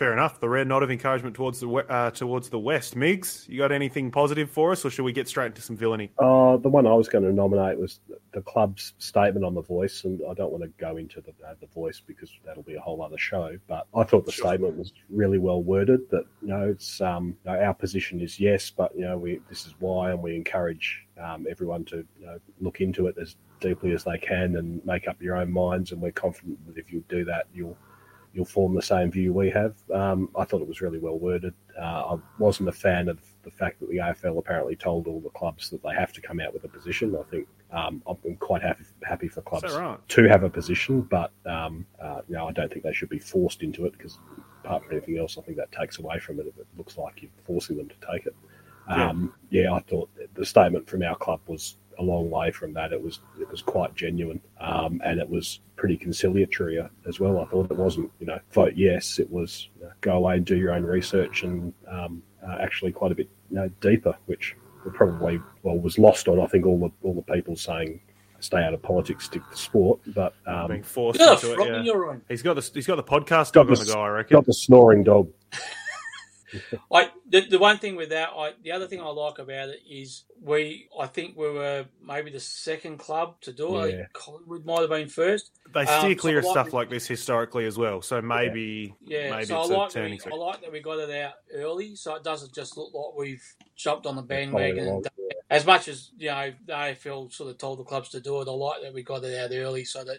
Fair 0.00 0.14
enough. 0.14 0.40
The 0.40 0.48
red 0.48 0.66
nod 0.66 0.82
of 0.82 0.90
encouragement 0.90 1.36
towards 1.36 1.60
the 1.60 1.68
uh, 1.68 2.10
towards 2.12 2.48
the 2.48 2.58
West. 2.58 2.94
Migs, 2.94 3.46
you 3.50 3.58
got 3.58 3.70
anything 3.70 4.10
positive 4.10 4.50
for 4.50 4.72
us, 4.72 4.82
or 4.82 4.88
should 4.88 5.02
we 5.02 5.12
get 5.12 5.28
straight 5.28 5.48
into 5.48 5.60
some 5.60 5.76
villainy? 5.76 6.10
Uh, 6.18 6.56
the 6.56 6.70
one 6.70 6.86
I 6.86 6.94
was 6.94 7.06
going 7.06 7.24
to 7.24 7.30
nominate 7.30 7.78
was 7.78 8.00
the 8.32 8.40
club's 8.40 8.94
statement 8.96 9.44
on 9.44 9.54
the 9.54 9.60
voice, 9.60 10.04
and 10.04 10.18
I 10.26 10.32
don't 10.32 10.52
want 10.52 10.62
to 10.62 10.70
go 10.78 10.96
into 10.96 11.20
the, 11.20 11.32
uh, 11.46 11.52
the 11.60 11.66
voice 11.66 12.00
because 12.00 12.32
that'll 12.46 12.62
be 12.62 12.76
a 12.76 12.80
whole 12.80 13.02
other 13.02 13.18
show. 13.18 13.58
But 13.68 13.88
I 13.94 14.04
thought 14.04 14.24
the 14.24 14.32
statement 14.32 14.78
was 14.78 14.94
really 15.10 15.36
well 15.36 15.62
worded. 15.62 16.08
That 16.08 16.24
you 16.40 16.48
know, 16.48 16.70
it's 16.70 17.02
um, 17.02 17.36
you 17.44 17.52
know, 17.52 17.60
our 17.60 17.74
position 17.74 18.22
is 18.22 18.40
yes, 18.40 18.70
but 18.70 18.96
you 18.96 19.02
know, 19.02 19.18
we 19.18 19.40
this 19.50 19.66
is 19.66 19.74
why, 19.80 20.12
and 20.12 20.22
we 20.22 20.34
encourage 20.34 21.06
um, 21.22 21.46
everyone 21.46 21.84
to 21.84 21.96
you 22.18 22.24
know, 22.24 22.38
look 22.58 22.80
into 22.80 23.06
it 23.06 23.16
as 23.20 23.36
deeply 23.60 23.92
as 23.92 24.04
they 24.04 24.16
can 24.16 24.56
and 24.56 24.82
make 24.86 25.06
up 25.08 25.20
your 25.20 25.36
own 25.36 25.52
minds. 25.52 25.92
And 25.92 26.00
we're 26.00 26.10
confident 26.10 26.58
that 26.68 26.78
if 26.78 26.90
you 26.90 27.04
do 27.10 27.22
that, 27.26 27.48
you'll 27.52 27.76
you'll 28.32 28.44
form 28.44 28.74
the 28.74 28.82
same 28.82 29.10
view 29.10 29.32
we 29.32 29.50
have. 29.50 29.74
Um, 29.92 30.28
I 30.36 30.44
thought 30.44 30.60
it 30.60 30.68
was 30.68 30.80
really 30.80 30.98
well 30.98 31.18
worded. 31.18 31.54
Uh, 31.78 32.14
I 32.14 32.18
wasn't 32.38 32.68
a 32.68 32.72
fan 32.72 33.08
of 33.08 33.18
the 33.42 33.50
fact 33.50 33.80
that 33.80 33.88
the 33.88 33.96
AFL 33.96 34.38
apparently 34.38 34.76
told 34.76 35.06
all 35.06 35.20
the 35.20 35.30
clubs 35.30 35.70
that 35.70 35.82
they 35.82 35.94
have 35.94 36.12
to 36.12 36.20
come 36.20 36.40
out 36.40 36.52
with 36.52 36.64
a 36.64 36.68
position. 36.68 37.16
I 37.16 37.22
think 37.30 37.48
um, 37.72 38.02
I'm 38.06 38.36
quite 38.36 38.62
happy 38.62 38.84
happy 39.02 39.28
for 39.28 39.42
clubs 39.42 39.74
right? 39.74 39.98
to 40.08 40.28
have 40.28 40.42
a 40.42 40.50
position, 40.50 41.02
but 41.02 41.32
um, 41.46 41.86
uh, 42.00 42.20
you 42.28 42.36
know, 42.36 42.48
I 42.48 42.52
don't 42.52 42.70
think 42.70 42.84
they 42.84 42.92
should 42.92 43.08
be 43.08 43.18
forced 43.18 43.62
into 43.62 43.86
it 43.86 43.92
because 43.92 44.18
apart 44.64 44.84
from 44.84 44.92
anything 44.92 45.18
else, 45.18 45.38
I 45.38 45.42
think 45.42 45.56
that 45.56 45.72
takes 45.72 45.98
away 45.98 46.18
from 46.18 46.38
it 46.40 46.46
if 46.46 46.58
it 46.58 46.66
looks 46.76 46.98
like 46.98 47.22
you're 47.22 47.30
forcing 47.44 47.76
them 47.76 47.88
to 47.88 47.94
take 48.10 48.26
it. 48.26 48.34
Um, 48.88 49.34
yeah. 49.50 49.72
I 49.72 49.80
thought 49.80 50.10
the 50.34 50.44
statement 50.44 50.88
from 50.88 51.02
our 51.02 51.16
club 51.16 51.40
was 51.46 51.76
a 51.98 52.02
long 52.02 52.30
way 52.30 52.50
from 52.50 52.72
that. 52.74 52.92
It 52.92 53.02
was 53.02 53.20
it 53.40 53.50
was 53.50 53.62
quite 53.62 53.94
genuine, 53.94 54.40
um, 54.60 55.00
and 55.04 55.20
it 55.20 55.28
was 55.28 55.60
pretty 55.76 55.96
conciliatory 55.96 56.78
uh, 56.78 56.88
as 57.08 57.20
well. 57.20 57.38
I 57.38 57.44
thought 57.46 57.70
it 57.70 57.76
wasn't 57.76 58.10
you 58.20 58.26
know 58.26 58.38
vote 58.52 58.74
yes. 58.76 59.18
It 59.18 59.30
was 59.30 59.68
you 59.78 59.86
know, 59.86 59.92
go 60.00 60.16
away 60.16 60.36
and 60.36 60.44
do 60.44 60.56
your 60.56 60.72
own 60.72 60.84
research 60.84 61.42
and 61.42 61.72
um, 61.88 62.22
uh, 62.46 62.56
actually 62.60 62.92
quite 62.92 63.12
a 63.12 63.14
bit 63.14 63.28
you 63.50 63.56
know, 63.56 63.68
deeper, 63.80 64.16
which 64.26 64.56
probably 64.94 65.40
well 65.62 65.78
was 65.78 65.98
lost 65.98 66.26
on 66.26 66.40
I 66.40 66.46
think 66.46 66.64
all 66.64 66.78
the 66.78 66.90
all 67.06 67.14
the 67.14 67.32
people 67.32 67.54
saying 67.54 68.00
stay 68.40 68.62
out 68.64 68.74
of 68.74 68.82
politics, 68.82 69.26
stick 69.26 69.42
to 69.50 69.56
sport. 69.56 70.00
But 70.14 70.34
um, 70.46 70.68
Being 70.68 70.82
forced 70.82 71.20
You 71.20 71.26
got 71.26 71.44
a 71.44 71.52
into 71.52 71.62
it. 71.62 71.68
Yeah. 71.68 71.82
your 71.82 72.00
room. 72.00 72.22
He's 72.28 72.42
got 72.42 72.54
the 72.54 72.70
he's 72.74 72.86
got 72.86 72.96
the 72.96 73.02
podcast 73.02 73.52
got 73.52 73.66
dog 73.66 73.68
on 73.68 73.74
the, 73.74 73.84
the 73.84 73.92
go. 73.92 74.00
I 74.00 74.08
reckon. 74.08 74.36
got 74.36 74.46
the 74.46 74.54
snoring 74.54 75.04
dog. 75.04 75.30
I 76.92 77.10
the, 77.28 77.42
the 77.42 77.58
one 77.58 77.78
thing 77.78 77.96
with 77.96 78.10
that, 78.10 78.30
I 78.36 78.52
the 78.62 78.72
other 78.72 78.86
thing 78.88 79.00
I 79.00 79.08
like 79.08 79.38
about 79.38 79.70
it 79.70 79.80
is 79.88 80.24
we 80.42 80.88
I 80.98 81.06
think 81.06 81.36
we 81.36 81.50
were 81.50 81.86
maybe 82.04 82.30
the 82.30 82.40
second 82.40 82.98
club 82.98 83.40
to 83.42 83.52
do 83.52 83.78
it. 83.80 83.96
Yeah. 83.96 84.06
Collingwood 84.12 84.64
might 84.66 84.80
have 84.80 84.90
been 84.90 85.08
first. 85.08 85.52
They 85.72 85.86
Um, 85.86 85.86
steer 85.86 86.14
so 86.18 86.20
clear 86.22 86.38
of 86.38 86.44
I 86.44 86.48
like 86.48 86.54
stuff 86.54 86.66
it. 86.66 86.74
like 86.74 86.90
this 86.90 87.06
historically 87.06 87.66
as 87.66 87.78
well. 87.78 88.02
So 88.02 88.20
maybe 88.22 88.94
Yeah, 89.00 89.30
maybe 89.30 89.44
so 89.44 89.60
it's 89.60 89.70
I 89.70 89.74
a 89.74 89.78
like, 89.78 89.90
turning 89.90 90.18
we, 90.26 90.32
I 90.32 90.36
like 90.36 90.60
that 90.62 90.72
we 90.72 90.80
got 90.80 90.98
it 91.00 91.10
out 91.24 91.34
early, 91.54 91.96
so 91.96 92.14
it 92.16 92.24
doesn't 92.24 92.52
just 92.54 92.76
look 92.76 92.92
like 92.94 93.16
we've 93.16 93.56
jumped 93.76 94.06
on 94.06 94.16
the 94.16 94.22
bandwagon. 94.22 94.86
along, 94.86 94.96
And 94.96 95.04
done 95.04 95.12
it. 95.18 95.36
As 95.50 95.66
much 95.66 95.88
as 95.88 96.10
you 96.18 96.28
know, 96.30 96.52
the 96.66 96.72
AFL 96.72 97.32
sort 97.32 97.50
of 97.50 97.58
told 97.58 97.78
the 97.78 97.84
clubs 97.84 98.10
to 98.10 98.20
do 98.20 98.40
it. 98.40 98.48
I 98.48 98.52
like 98.52 98.82
that 98.82 98.94
we 98.94 99.02
got 99.02 99.24
it 99.24 99.38
out 99.38 99.56
early, 99.56 99.84
so 99.84 100.04
that 100.04 100.18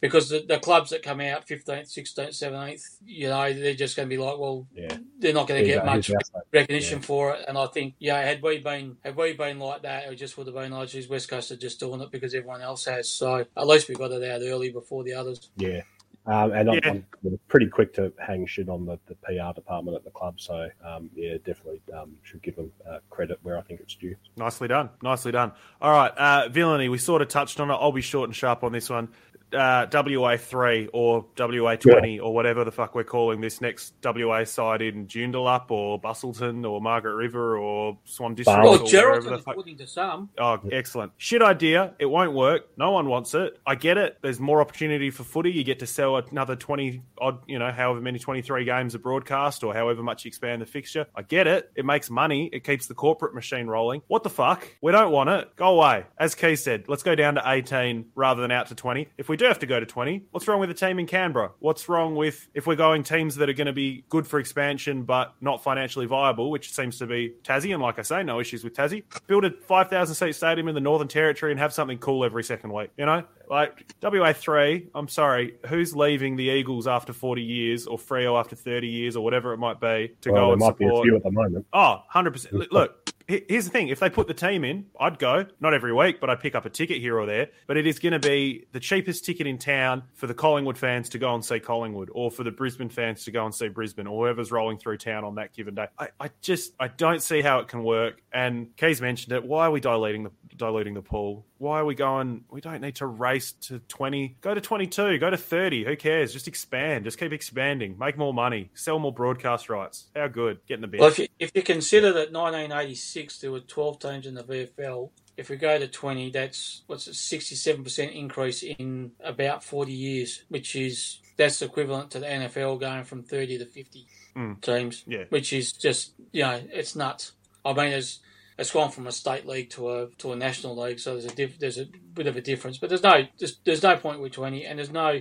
because 0.00 0.28
the, 0.30 0.44
the 0.48 0.58
clubs 0.58 0.90
that 0.90 1.02
come 1.02 1.20
out 1.20 1.46
fifteenth, 1.46 1.88
sixteenth, 1.88 2.34
seventeenth, 2.34 2.82
you 3.04 3.28
know, 3.28 3.52
they're 3.52 3.74
just 3.74 3.96
going 3.96 4.08
to 4.08 4.14
be 4.14 4.20
like, 4.20 4.38
well, 4.38 4.66
Yeah. 4.74 4.96
they're 5.18 5.34
not 5.34 5.46
going 5.46 5.62
to 5.62 5.66
get 5.66 5.84
much 5.84 6.06
here's 6.08 6.30
our- 6.34 6.42
recognition 6.52 7.00
for 7.00 7.34
it. 7.34 7.44
And 7.46 7.58
I 7.58 7.66
think, 7.66 7.94
yeah, 7.98 8.20
had 8.20 8.42
we 8.42 8.58
been 8.58 8.96
had 9.04 9.16
we 9.16 9.32
been 9.34 9.58
like 9.58 9.82
that, 9.82 10.10
it 10.10 10.16
just 10.16 10.38
would 10.38 10.46
have 10.46 10.56
been 10.56 10.72
like, 10.72 10.88
geez, 10.88 11.08
West 11.08 11.28
Coast 11.28 11.50
are 11.52 11.56
just 11.56 11.80
doing 11.80 12.00
it 12.00 12.10
because 12.10 12.34
everyone 12.34 12.62
else 12.62 12.84
has. 12.86 13.10
So 13.10 13.44
at 13.56 13.66
least 13.66 13.88
we 13.88 13.94
got 13.94 14.10
it 14.12 14.22
out 14.28 14.40
early 14.42 14.70
before 14.70 15.04
the 15.04 15.12
others. 15.14 15.50
Yeah. 15.56 15.82
Um, 16.26 16.52
and 16.52 16.68
Yeah. 16.74 16.80
I'm, 16.84 17.06
I'm 17.24 17.40
pretty 17.48 17.66
quick 17.66 17.94
to 17.94 18.12
hang 18.24 18.46
shit 18.46 18.68
on 18.68 18.84
the, 18.84 18.98
the 19.06 19.14
PR 19.16 19.54
department 19.54 19.96
at 19.96 20.04
the 20.04 20.10
club. 20.10 20.38
So, 20.38 20.68
um, 20.86 21.08
yeah, 21.14 21.36
definitely 21.44 21.80
um, 21.98 22.12
should 22.22 22.42
give 22.42 22.56
them 22.56 22.70
uh, 22.88 22.98
credit 23.08 23.38
where 23.42 23.56
I 23.56 23.62
think 23.62 23.80
it's 23.80 23.94
due. 23.94 24.14
Nicely 24.36 24.68
done. 24.68 24.90
Nicely 25.02 25.32
done. 25.32 25.52
All 25.80 25.90
right, 25.92 26.12
uh, 26.16 26.48
villainy. 26.50 26.90
We 26.90 26.98
sort 26.98 27.22
of 27.22 27.28
touched 27.28 27.58
on 27.58 27.70
it. 27.70 27.74
I'll 27.74 27.90
be 27.90 28.02
short 28.02 28.28
and 28.28 28.36
sharp 28.36 28.62
on 28.62 28.70
this 28.72 28.90
one. 28.90 29.08
Uh, 29.52 29.86
WA 29.92 30.36
three 30.36 30.88
or 30.92 31.26
WA 31.38 31.76
twenty 31.76 32.20
or 32.20 32.32
whatever 32.32 32.64
the 32.64 32.70
fuck 32.70 32.94
we're 32.94 33.04
calling 33.04 33.40
this 33.40 33.60
next 33.60 33.94
WA 34.04 34.44
side 34.44 34.82
in 34.82 35.06
Joondalup 35.06 35.70
or 35.70 36.00
Busselton 36.00 36.68
or 36.68 36.80
Margaret 36.80 37.14
River 37.16 37.58
or 37.58 37.98
Swan 38.04 38.34
District 38.34 38.62
Well, 38.62 38.72
Well, 38.72 38.80
or 38.80 38.84
wherever 38.84 39.20
Geraldton 39.20 39.30
the 39.30 39.38
fuck. 39.38 39.66
to 39.78 39.86
some. 39.86 40.28
Oh, 40.38 40.60
excellent. 40.70 41.12
Shit 41.16 41.42
idea. 41.42 41.94
It 41.98 42.06
won't 42.06 42.32
work. 42.32 42.68
No 42.76 42.90
one 42.92 43.08
wants 43.08 43.34
it. 43.34 43.58
I 43.66 43.74
get 43.74 43.98
it. 43.98 44.18
There's 44.22 44.40
more 44.40 44.60
opportunity 44.60 45.10
for 45.10 45.24
footy. 45.24 45.50
You 45.50 45.64
get 45.64 45.78
to 45.80 45.86
sell 45.86 46.16
another 46.16 46.56
20 46.56 47.02
odd, 47.18 47.38
you 47.48 47.58
know, 47.58 47.70
however 47.72 48.00
many 48.00 48.18
23 48.18 48.64
games 48.64 48.94
of 48.94 49.02
broadcast 49.02 49.64
or 49.64 49.74
however 49.74 50.02
much 50.02 50.24
you 50.24 50.28
expand 50.28 50.62
the 50.62 50.66
fixture. 50.66 51.06
I 51.14 51.22
get 51.22 51.46
it. 51.46 51.70
It 51.74 51.84
makes 51.84 52.10
money. 52.10 52.48
It 52.52 52.64
keeps 52.64 52.86
the 52.86 52.94
corporate 52.94 53.34
machine 53.34 53.66
rolling. 53.66 54.02
What 54.06 54.22
the 54.22 54.30
fuck? 54.30 54.66
We 54.80 54.92
don't 54.92 55.10
want 55.12 55.30
it. 55.30 55.56
Go 55.56 55.78
away. 55.80 56.04
As 56.18 56.34
Key 56.34 56.56
said, 56.56 56.84
let's 56.88 57.02
go 57.02 57.14
down 57.14 57.34
to 57.34 57.42
18 57.44 58.06
rather 58.14 58.42
than 58.42 58.50
out 58.50 58.68
to 58.68 58.74
20. 58.74 59.08
If 59.18 59.28
we 59.28 59.36
do 59.40 59.46
have 59.46 59.58
to 59.60 59.66
go 59.66 59.80
to 59.80 59.86
20. 59.86 60.24
What's 60.30 60.46
wrong 60.46 60.60
with 60.60 60.70
a 60.70 60.74
team 60.74 60.98
in 60.98 61.06
Canberra? 61.06 61.52
What's 61.60 61.88
wrong 61.88 62.14
with 62.14 62.48
if 62.54 62.66
we're 62.66 62.76
going 62.76 63.02
teams 63.02 63.36
that 63.36 63.48
are 63.48 63.54
going 63.54 63.66
to 63.66 63.72
be 63.72 64.04
good 64.10 64.26
for 64.26 64.38
expansion 64.38 65.04
but 65.04 65.34
not 65.40 65.62
financially 65.62 66.06
viable, 66.06 66.50
which 66.50 66.72
seems 66.72 66.98
to 66.98 67.06
be 67.06 67.34
Tassie? 67.42 67.72
And 67.72 67.82
like 67.82 67.98
I 67.98 68.02
say, 68.02 68.22
no 68.22 68.38
issues 68.38 68.62
with 68.62 68.74
Tassie. 68.74 69.02
Build 69.26 69.46
a 69.46 69.50
5,000 69.50 70.14
seat 70.14 70.34
stadium 70.34 70.68
in 70.68 70.74
the 70.74 70.80
Northern 70.80 71.08
Territory 71.08 71.52
and 71.52 71.58
have 71.58 71.72
something 71.72 71.98
cool 71.98 72.22
every 72.22 72.44
second 72.44 72.72
week. 72.72 72.90
You 72.98 73.06
know, 73.06 73.24
like 73.48 73.92
WA 74.02 74.32
three. 74.32 74.88
I'm 74.94 75.08
sorry, 75.08 75.56
who's 75.66 75.96
leaving 75.96 76.36
the 76.36 76.44
Eagles 76.44 76.86
after 76.86 77.12
40 77.12 77.42
years 77.42 77.86
or 77.86 77.98
Freo 77.98 78.38
after 78.38 78.54
30 78.54 78.86
years 78.88 79.16
or 79.16 79.24
whatever 79.24 79.52
it 79.52 79.58
might 79.58 79.80
be 79.80 80.14
to 80.20 80.32
well, 80.32 80.40
go 80.40 80.46
there 80.46 80.52
and 80.52 80.60
might 80.60 80.66
support? 80.66 80.78
be 80.78 80.98
a 80.98 81.02
few 81.02 81.16
at 81.16 81.22
the 81.22 81.30
moment. 81.32 81.66
Oh, 81.72 82.02
100%. 82.14 82.68
Look, 82.70 82.99
here's 83.30 83.64
the 83.64 83.70
thing. 83.70 83.88
If 83.88 84.00
they 84.00 84.10
put 84.10 84.26
the 84.26 84.34
team 84.34 84.64
in, 84.64 84.86
I'd 84.98 85.18
go. 85.18 85.46
Not 85.60 85.74
every 85.74 85.92
week, 85.92 86.20
but 86.20 86.30
I'd 86.30 86.40
pick 86.40 86.54
up 86.54 86.64
a 86.64 86.70
ticket 86.70 86.98
here 86.98 87.18
or 87.18 87.26
there. 87.26 87.48
But 87.66 87.76
it 87.76 87.86
is 87.86 87.98
going 87.98 88.12
to 88.12 88.18
be 88.18 88.66
the 88.72 88.80
cheapest 88.80 89.24
ticket 89.24 89.46
in 89.46 89.58
town 89.58 90.04
for 90.14 90.26
the 90.26 90.34
Collingwood 90.34 90.78
fans 90.78 91.08
to 91.10 91.18
go 91.18 91.34
and 91.34 91.44
see 91.44 91.60
Collingwood 91.60 92.10
or 92.12 92.30
for 92.30 92.44
the 92.44 92.50
Brisbane 92.50 92.88
fans 92.88 93.24
to 93.24 93.30
go 93.30 93.44
and 93.44 93.54
see 93.54 93.68
Brisbane 93.68 94.06
or 94.06 94.24
whoever's 94.24 94.50
rolling 94.50 94.78
through 94.78 94.98
town 94.98 95.24
on 95.24 95.36
that 95.36 95.52
given 95.52 95.74
day. 95.74 95.86
I, 95.98 96.08
I 96.18 96.30
just, 96.40 96.72
I 96.80 96.88
don't 96.88 97.22
see 97.22 97.42
how 97.42 97.60
it 97.60 97.68
can 97.68 97.84
work. 97.84 98.22
And 98.32 98.76
Keys 98.76 99.00
mentioned 99.00 99.32
it. 99.32 99.44
Why 99.44 99.66
are 99.66 99.70
we 99.70 99.80
dilating 99.80 100.24
the, 100.24 100.30
diluting 100.56 100.94
the 100.94 101.02
pool? 101.02 101.46
Why 101.58 101.80
are 101.80 101.84
we 101.84 101.94
going, 101.94 102.44
we 102.50 102.60
don't 102.60 102.80
need 102.80 102.96
to 102.96 103.06
race 103.06 103.52
to 103.52 103.80
20. 103.80 104.36
Go 104.40 104.54
to 104.54 104.60
22, 104.60 105.18
go 105.18 105.28
to 105.28 105.36
30. 105.36 105.84
Who 105.84 105.96
cares? 105.96 106.32
Just 106.32 106.48
expand. 106.48 107.04
Just 107.04 107.18
keep 107.18 107.32
expanding. 107.32 107.98
Make 107.98 108.16
more 108.16 108.32
money. 108.32 108.70
Sell 108.74 108.98
more 108.98 109.12
broadcast 109.12 109.68
rights. 109.68 110.06
How 110.16 110.28
good? 110.28 110.60
Get 110.66 110.76
in 110.76 110.80
the 110.80 110.86
bin. 110.86 111.00
Well, 111.00 111.10
if 111.10 111.18
you, 111.18 111.28
if 111.38 111.50
you 111.54 111.62
consider 111.62 112.12
that 112.14 112.32
1986 113.20 113.38
there 113.40 113.50
were 113.52 113.60
12 113.60 113.98
teams 113.98 114.26
in 114.26 114.34
the 114.34 114.42
VFL, 114.44 115.10
if 115.36 115.48
we 115.48 115.56
go 115.56 115.78
to 115.78 115.88
20, 115.88 116.30
that's 116.30 116.82
what's 116.86 117.06
a 117.06 117.10
67% 117.10 118.14
increase 118.14 118.62
in 118.62 119.12
about 119.22 119.64
40 119.64 119.92
years, 119.92 120.44
which 120.48 120.76
is 120.76 121.20
that's 121.36 121.62
equivalent 121.62 122.10
to 122.10 122.18
the 122.20 122.26
NFL 122.26 122.78
going 122.80 123.04
from 123.04 123.22
30 123.22 123.58
to 123.58 123.64
50 123.66 124.06
Mm. 124.36 124.60
teams, 124.60 125.02
Yeah. 125.08 125.24
which 125.30 125.52
is 125.52 125.72
just 125.72 126.12
you 126.30 126.42
know 126.42 126.62
it's 126.72 126.94
nuts. 126.94 127.32
I 127.64 127.72
mean, 127.72 127.88
it's 127.92 128.20
it's 128.56 128.70
gone 128.70 128.90
from 128.92 129.08
a 129.08 129.12
state 129.12 129.44
league 129.44 129.70
to 129.70 129.90
a 129.90 130.06
to 130.18 130.32
a 130.32 130.36
national 130.36 130.76
league, 130.80 131.00
so 131.00 131.14
there's 131.14 131.24
a 131.24 131.34
diff, 131.34 131.58
there's 131.58 131.78
a 131.78 131.86
bit 132.14 132.28
of 132.28 132.36
a 132.36 132.40
difference. 132.40 132.78
But 132.78 132.90
there's 132.90 133.02
no 133.02 133.26
there's, 133.40 133.56
there's 133.64 133.82
no 133.82 133.96
point 133.96 134.20
with 134.20 134.30
20, 134.32 134.64
and 134.66 134.78
there's 134.78 134.92
no 134.92 135.20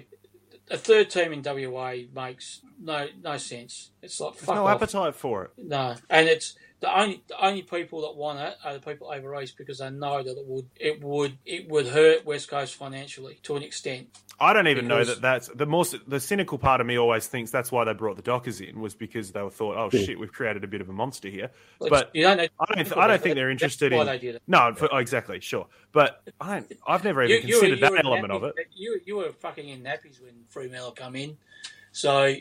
a 0.69 0.77
third 0.77 1.09
team 1.09 1.33
in 1.33 1.41
WA 1.41 2.03
makes 2.13 2.61
no 2.79 3.07
no 3.23 3.37
sense. 3.37 3.89
It's 4.03 4.19
like 4.19 4.33
There's 4.33 4.45
fuck 4.45 4.55
no 4.55 4.67
off. 4.67 4.75
appetite 4.75 5.15
for 5.15 5.45
it. 5.45 5.51
No, 5.57 5.95
and 6.07 6.27
it's 6.29 6.55
the 6.81 6.97
only 6.99 7.21
the 7.27 7.45
only 7.45 7.61
people 7.61 8.01
that 8.01 8.15
want 8.15 8.39
it 8.39 8.55
are 8.63 8.73
the 8.73 8.79
people 8.79 9.11
over 9.11 9.39
east 9.41 9.57
because 9.57 9.79
they 9.79 9.89
know 9.89 10.23
that 10.23 10.31
it 10.37 10.45
would 10.47 10.65
it 10.79 11.03
would 11.03 11.37
it 11.45 11.67
would 11.69 11.87
hurt 11.87 12.25
West 12.25 12.47
Coast 12.49 12.75
financially 12.75 13.39
to 13.43 13.55
an 13.57 13.63
extent. 13.63 14.07
I 14.41 14.53
don't 14.53 14.69
even 14.69 14.87
know 14.87 15.03
that 15.03 15.19
that's 15.21 15.49
the 15.49 15.65
most 15.65 15.95
the 16.07 16.21
cynical 16.21 16.57
part 16.57 16.79
of 16.79 16.87
me 16.87 16.97
always 16.97 17.27
thinks 17.27 17.51
that's 17.51 17.73
why 17.73 17.83
they 17.83 17.91
brought 17.91 18.15
the 18.15 18.21
Dockers 18.21 18.61
in 18.61 18.79
was 18.79 18.95
because 18.95 19.33
they 19.33 19.41
were 19.41 19.49
thought, 19.49 19.75
oh 19.75 19.89
Yeah. 19.91 20.05
shit, 20.05 20.19
we've 20.19 20.31
created 20.31 20.63
a 20.63 20.67
bit 20.67 20.79
of 20.79 20.87
a 20.87 20.93
monster 20.93 21.27
here. 21.27 21.51
But 21.79 21.89
But 21.89 22.11
you 22.15 22.23
don't 22.23 22.37
know- 22.37 22.43
I 22.43 22.65
don't, 22.65 22.75
think 22.77 22.87
th- 22.87 22.97
I 22.97 23.07
don't 23.07 23.21
think 23.21 23.31
it. 23.33 23.35
they're 23.35 23.49
That's 23.49 23.61
interested 23.63 23.91
why 23.91 23.99
in. 24.01 24.07
they 24.07 24.17
did 24.19 24.35
it. 24.35 24.41
No, 24.47 24.73
for, 24.73 24.87
oh, 24.93 24.97
exactly, 24.97 25.41
sure. 25.41 25.67
But 25.91 26.21
I 26.39 26.59
don't. 26.61 26.71
I've 26.87 27.03
never 27.03 27.23
even 27.23 27.31
You- 27.31 27.35
you 27.49 27.53
considered 27.59 27.75
you 27.79 27.81
that 27.81 27.91
were 27.91 27.97
in 27.97 28.05
element 28.05 28.31
of 28.31 28.43
it. 28.45 28.55
You 28.73 29.01
you 29.05 29.17
were 29.17 29.31
fucking 29.33 29.67
in 29.67 29.83
nappies 29.83 30.21
when 30.23 30.45
Fremantle 30.47 30.91
come 30.93 31.17
in, 31.17 31.37
so 31.91 32.35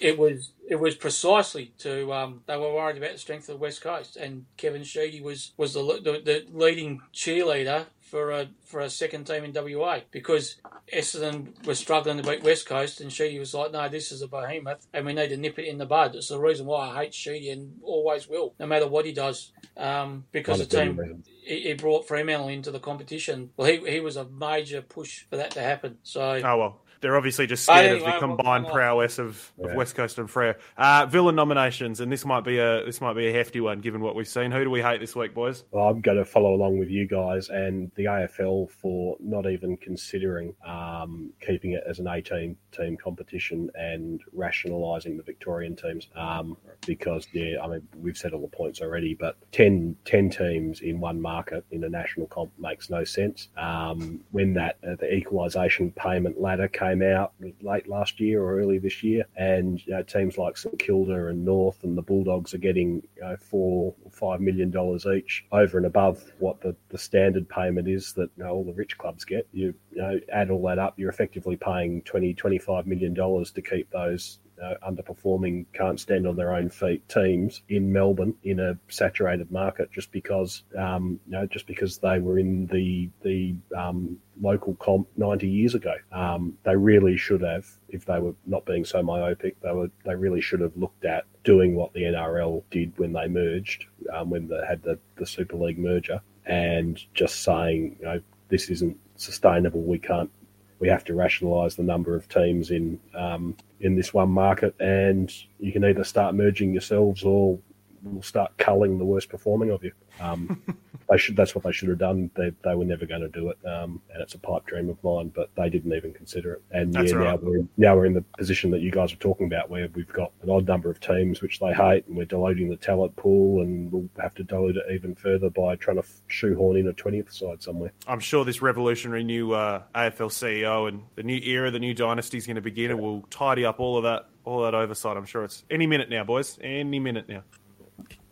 it 0.00 0.18
was 0.18 0.52
it 0.68 0.76
was 0.76 0.94
precisely 0.94 1.72
to 1.78 2.12
um, 2.12 2.40
they 2.46 2.56
were 2.56 2.72
worried 2.74 2.96
about 2.96 3.12
the 3.12 3.18
strength 3.18 3.48
of 3.48 3.56
the 3.56 3.60
West 3.60 3.82
Coast, 3.82 4.16
and 4.16 4.46
Kevin 4.56 4.84
Sheedy 4.84 5.20
was 5.20 5.52
was 5.56 5.74
the 5.74 5.82
the, 5.82 6.22
the 6.24 6.44
leading 6.52 7.00
cheerleader 7.12 7.86
for 8.00 8.30
a 8.30 8.48
for 8.64 8.80
a 8.80 8.90
second 8.90 9.26
team 9.26 9.44
in 9.44 9.52
WA 9.52 10.00
because 10.10 10.56
Essendon 10.92 11.66
was 11.66 11.78
struggling 11.78 12.16
to 12.16 12.22
beat 12.22 12.42
West 12.42 12.66
Coast, 12.66 13.00
and 13.00 13.12
Sheedy 13.12 13.38
was 13.38 13.54
like, 13.54 13.72
"No, 13.72 13.88
this 13.88 14.12
is 14.12 14.22
a 14.22 14.28
behemoth, 14.28 14.86
and 14.92 15.04
we 15.04 15.12
need 15.12 15.28
to 15.28 15.36
nip 15.36 15.58
it 15.58 15.66
in 15.66 15.78
the 15.78 15.86
bud." 15.86 16.14
It's 16.14 16.28
the 16.28 16.38
reason 16.38 16.66
why 16.66 16.90
I 16.90 17.04
hate 17.04 17.14
Sheedy 17.14 17.50
and 17.50 17.80
always 17.82 18.28
will, 18.28 18.54
no 18.58 18.66
matter 18.66 18.86
what 18.86 19.04
he 19.04 19.12
does, 19.12 19.52
um, 19.76 20.24
because 20.32 20.58
the 20.58 20.66
team 20.66 21.24
he, 21.42 21.60
he 21.62 21.72
brought 21.74 22.06
Fremantle 22.06 22.48
into 22.48 22.70
the 22.70 22.80
competition. 22.80 23.50
Well, 23.56 23.68
he 23.68 23.90
he 23.90 24.00
was 24.00 24.16
a 24.16 24.24
major 24.26 24.80
push 24.80 25.24
for 25.28 25.36
that 25.36 25.50
to 25.52 25.60
happen. 25.60 25.98
So 26.02 26.40
Oh 26.44 26.58
well, 26.58 26.80
they're 27.00 27.16
obviously 27.16 27.46
just 27.46 27.64
scared 27.64 27.84
anyway, 27.84 27.98
of 27.98 28.04
the 28.20 28.26
we'll 28.26 28.36
combined 28.36 28.66
come 28.66 28.74
prowess 28.74 29.18
of, 29.18 29.52
of 29.62 29.74
West 29.74 29.94
Coast 29.94 30.18
and 30.18 30.28
Freo. 30.28 30.54
Uh, 30.76 31.06
villain 31.06 31.34
nominations, 31.34 32.00
and 32.00 32.10
this 32.10 32.24
might 32.24 32.44
be 32.44 32.58
a 32.58 32.84
this 32.84 33.00
might 33.00 33.14
be 33.14 33.28
a 33.28 33.32
hefty 33.32 33.60
one 33.60 33.80
given 33.80 34.00
what 34.00 34.14
we've 34.14 34.28
seen. 34.28 34.50
Who 34.50 34.64
do 34.64 34.70
we 34.70 34.82
hate 34.82 35.00
this 35.00 35.14
week, 35.14 35.34
boys? 35.34 35.64
Well, 35.70 35.88
I'm 35.88 36.00
going 36.00 36.18
to 36.18 36.24
follow 36.24 36.54
along 36.54 36.78
with 36.78 36.90
you 36.90 37.06
guys 37.06 37.48
and 37.48 37.90
the 37.94 38.04
AFL 38.04 38.70
for 38.70 39.16
not 39.20 39.46
even 39.46 39.76
considering 39.76 40.54
um, 40.66 41.32
keeping 41.40 41.72
it 41.72 41.82
as 41.88 41.98
an 41.98 42.08
18 42.08 42.56
team 42.72 42.96
competition 42.96 43.70
and 43.74 44.20
rationalising 44.32 45.16
the 45.16 45.22
Victorian 45.22 45.76
teams. 45.76 46.08
Um, 46.14 46.56
because, 46.86 47.26
yeah, 47.32 47.62
I 47.62 47.68
mean, 47.68 47.88
we've 47.96 48.16
said 48.16 48.32
all 48.32 48.40
the 48.40 48.48
points 48.48 48.80
already, 48.80 49.14
but 49.14 49.36
10, 49.52 49.96
10 50.04 50.30
teams 50.30 50.80
in 50.80 51.00
one 51.00 51.20
market 51.20 51.64
in 51.70 51.84
a 51.84 51.88
national 51.88 52.26
comp 52.26 52.52
makes 52.58 52.90
no 52.90 53.04
sense. 53.04 53.48
Um, 53.56 54.20
when 54.32 54.54
that 54.54 54.78
uh, 54.86 54.96
the 54.96 55.12
equalisation 55.12 55.92
payment 55.92 56.40
ladder 56.40 56.68
came 56.68 56.93
out 57.02 57.32
late 57.62 57.88
last 57.88 58.20
year 58.20 58.42
or 58.42 58.58
early 58.58 58.78
this 58.78 59.02
year, 59.02 59.24
and 59.36 59.84
you 59.86 59.92
know, 59.92 60.02
teams 60.02 60.38
like 60.38 60.56
St 60.56 60.78
Kilda 60.78 61.28
and 61.28 61.44
North 61.44 61.84
and 61.84 61.96
the 61.96 62.02
Bulldogs 62.02 62.54
are 62.54 62.58
getting 62.58 63.02
you 63.16 63.22
know, 63.22 63.36
four 63.36 63.94
or 64.04 64.10
five 64.10 64.40
million 64.40 64.70
dollars 64.70 65.06
each 65.06 65.44
over 65.52 65.76
and 65.76 65.86
above 65.86 66.22
what 66.38 66.60
the, 66.60 66.74
the 66.90 66.98
standard 66.98 67.48
payment 67.48 67.88
is 67.88 68.12
that 68.14 68.30
you 68.36 68.44
know, 68.44 68.50
all 68.50 68.64
the 68.64 68.72
rich 68.72 68.96
clubs 68.98 69.24
get. 69.24 69.48
You, 69.52 69.74
you 69.90 70.02
know, 70.02 70.20
add 70.32 70.50
all 70.50 70.62
that 70.66 70.78
up, 70.78 70.98
you're 70.98 71.10
effectively 71.10 71.56
paying 71.56 72.02
20, 72.02 72.34
25 72.34 72.86
million 72.86 73.14
dollars 73.14 73.50
to 73.52 73.62
keep 73.62 73.90
those 73.90 74.38
uh, 74.62 74.74
underperforming, 74.88 75.66
can't 75.72 75.98
stand 75.98 76.26
on 76.26 76.36
their 76.36 76.54
own 76.54 76.70
feet 76.70 77.08
teams 77.08 77.62
in 77.68 77.92
Melbourne 77.92 78.34
in 78.42 78.60
a 78.60 78.78
saturated 78.88 79.50
market 79.50 79.90
just 79.92 80.12
because, 80.12 80.62
um, 80.76 81.20
you 81.26 81.32
know, 81.32 81.46
just 81.46 81.66
because 81.66 81.98
they 81.98 82.18
were 82.18 82.38
in 82.38 82.66
the 82.66 83.10
the 83.22 83.54
um, 83.76 84.18
local 84.40 84.74
comp 84.76 85.08
90 85.16 85.48
years 85.48 85.74
ago. 85.74 85.94
Um, 86.12 86.56
they 86.64 86.76
really 86.76 87.16
should 87.16 87.42
have, 87.42 87.66
if 87.88 88.04
they 88.04 88.18
were 88.18 88.34
not 88.46 88.64
being 88.64 88.84
so 88.84 89.02
myopic, 89.02 89.60
they 89.60 89.72
were 89.72 89.90
they 90.04 90.14
really 90.14 90.40
should 90.40 90.60
have 90.60 90.76
looked 90.76 91.04
at 91.04 91.24
doing 91.44 91.74
what 91.74 91.92
the 91.92 92.02
NRL 92.02 92.62
did 92.70 92.96
when 92.98 93.12
they 93.12 93.28
merged, 93.28 93.86
um, 94.12 94.30
when 94.30 94.48
they 94.48 94.60
had 94.66 94.82
the, 94.82 94.98
the 95.16 95.26
Super 95.26 95.56
League 95.56 95.78
merger, 95.78 96.20
and 96.46 97.00
just 97.14 97.42
saying, 97.42 97.96
you 98.00 98.06
know, 98.06 98.20
this 98.48 98.68
isn't 98.70 98.96
sustainable. 99.16 99.82
We 99.82 99.98
can't 99.98 100.30
we 100.78 100.88
have 100.88 101.04
to 101.04 101.14
rationalise 101.14 101.76
the 101.76 101.82
number 101.82 102.14
of 102.14 102.28
teams 102.28 102.70
in 102.70 103.00
um, 103.14 103.56
in 103.80 103.94
this 103.94 104.12
one 104.12 104.30
market, 104.30 104.74
and 104.80 105.32
you 105.58 105.72
can 105.72 105.84
either 105.84 106.04
start 106.04 106.34
merging 106.34 106.72
yourselves 106.72 107.22
or 107.22 107.58
we'll 108.02 108.22
start 108.22 108.56
culling 108.58 108.98
the 108.98 109.04
worst 109.04 109.28
performing 109.28 109.70
of 109.70 109.82
you. 109.82 109.92
Um, 110.20 110.62
they 111.08 111.18
should. 111.18 111.36
That's 111.36 111.54
what 111.54 111.64
they 111.64 111.72
should 111.72 111.88
have 111.88 111.98
done. 111.98 112.30
They, 112.36 112.52
they 112.64 112.74
were 112.74 112.84
never 112.84 113.06
going 113.06 113.20
to 113.20 113.28
do 113.28 113.50
it, 113.50 113.58
um, 113.66 114.00
and 114.12 114.22
it's 114.22 114.34
a 114.34 114.38
pipe 114.38 114.66
dream 114.66 114.88
of 114.88 115.02
mine. 115.04 115.32
But 115.34 115.50
they 115.56 115.68
didn't 115.68 115.92
even 115.92 116.12
consider 116.12 116.54
it. 116.54 116.62
And 116.70 116.92
That's 116.92 117.12
yeah, 117.12 117.18
all 117.18 117.24
now 117.24 117.36
we're 117.36 117.56
in, 117.56 117.68
now 117.76 117.96
we're 117.96 118.06
in 118.06 118.14
the 118.14 118.24
position 118.38 118.70
that 118.70 118.80
you 118.80 118.90
guys 118.90 119.12
are 119.12 119.16
talking 119.16 119.46
about, 119.46 119.70
where 119.70 119.88
we've 119.94 120.12
got 120.12 120.32
an 120.42 120.50
odd 120.50 120.66
number 120.66 120.90
of 120.90 121.00
teams 121.00 121.42
which 121.42 121.60
they 121.60 121.72
hate, 121.72 122.06
and 122.06 122.16
we're 122.16 122.24
diluting 122.24 122.68
the 122.68 122.76
talent 122.76 123.14
pool, 123.16 123.62
and 123.62 123.92
we'll 123.92 124.08
have 124.18 124.34
to 124.34 124.44
dilute 124.44 124.76
it 124.76 124.84
even 124.92 125.14
further 125.14 125.50
by 125.50 125.76
trying 125.76 126.00
to 126.00 126.08
shoehorn 126.26 126.76
in 126.76 126.88
a 126.88 126.92
twentieth 126.92 127.32
side 127.32 127.62
somewhere. 127.62 127.92
I'm 128.06 128.20
sure 128.20 128.44
this 128.44 128.62
revolutionary 128.62 129.24
new 129.24 129.52
uh, 129.52 129.82
AFL 129.94 130.30
CEO 130.30 130.88
and 130.88 131.02
the 131.16 131.22
new 131.22 131.38
era, 131.42 131.70
the 131.70 131.78
new 131.78 131.94
dynasty 131.94 132.38
is 132.38 132.46
going 132.46 132.56
to 132.56 132.62
begin, 132.62 132.90
and 132.90 133.00
we'll 133.00 133.22
tidy 133.30 133.64
up 133.64 133.80
all 133.80 133.96
of 133.96 134.04
that, 134.04 134.28
all 134.44 134.62
that 134.62 134.74
oversight. 134.74 135.16
I'm 135.16 135.26
sure 135.26 135.44
it's 135.44 135.64
any 135.70 135.86
minute 135.86 136.08
now, 136.08 136.24
boys. 136.24 136.58
Any 136.62 136.98
minute 136.98 137.28
now. 137.28 137.42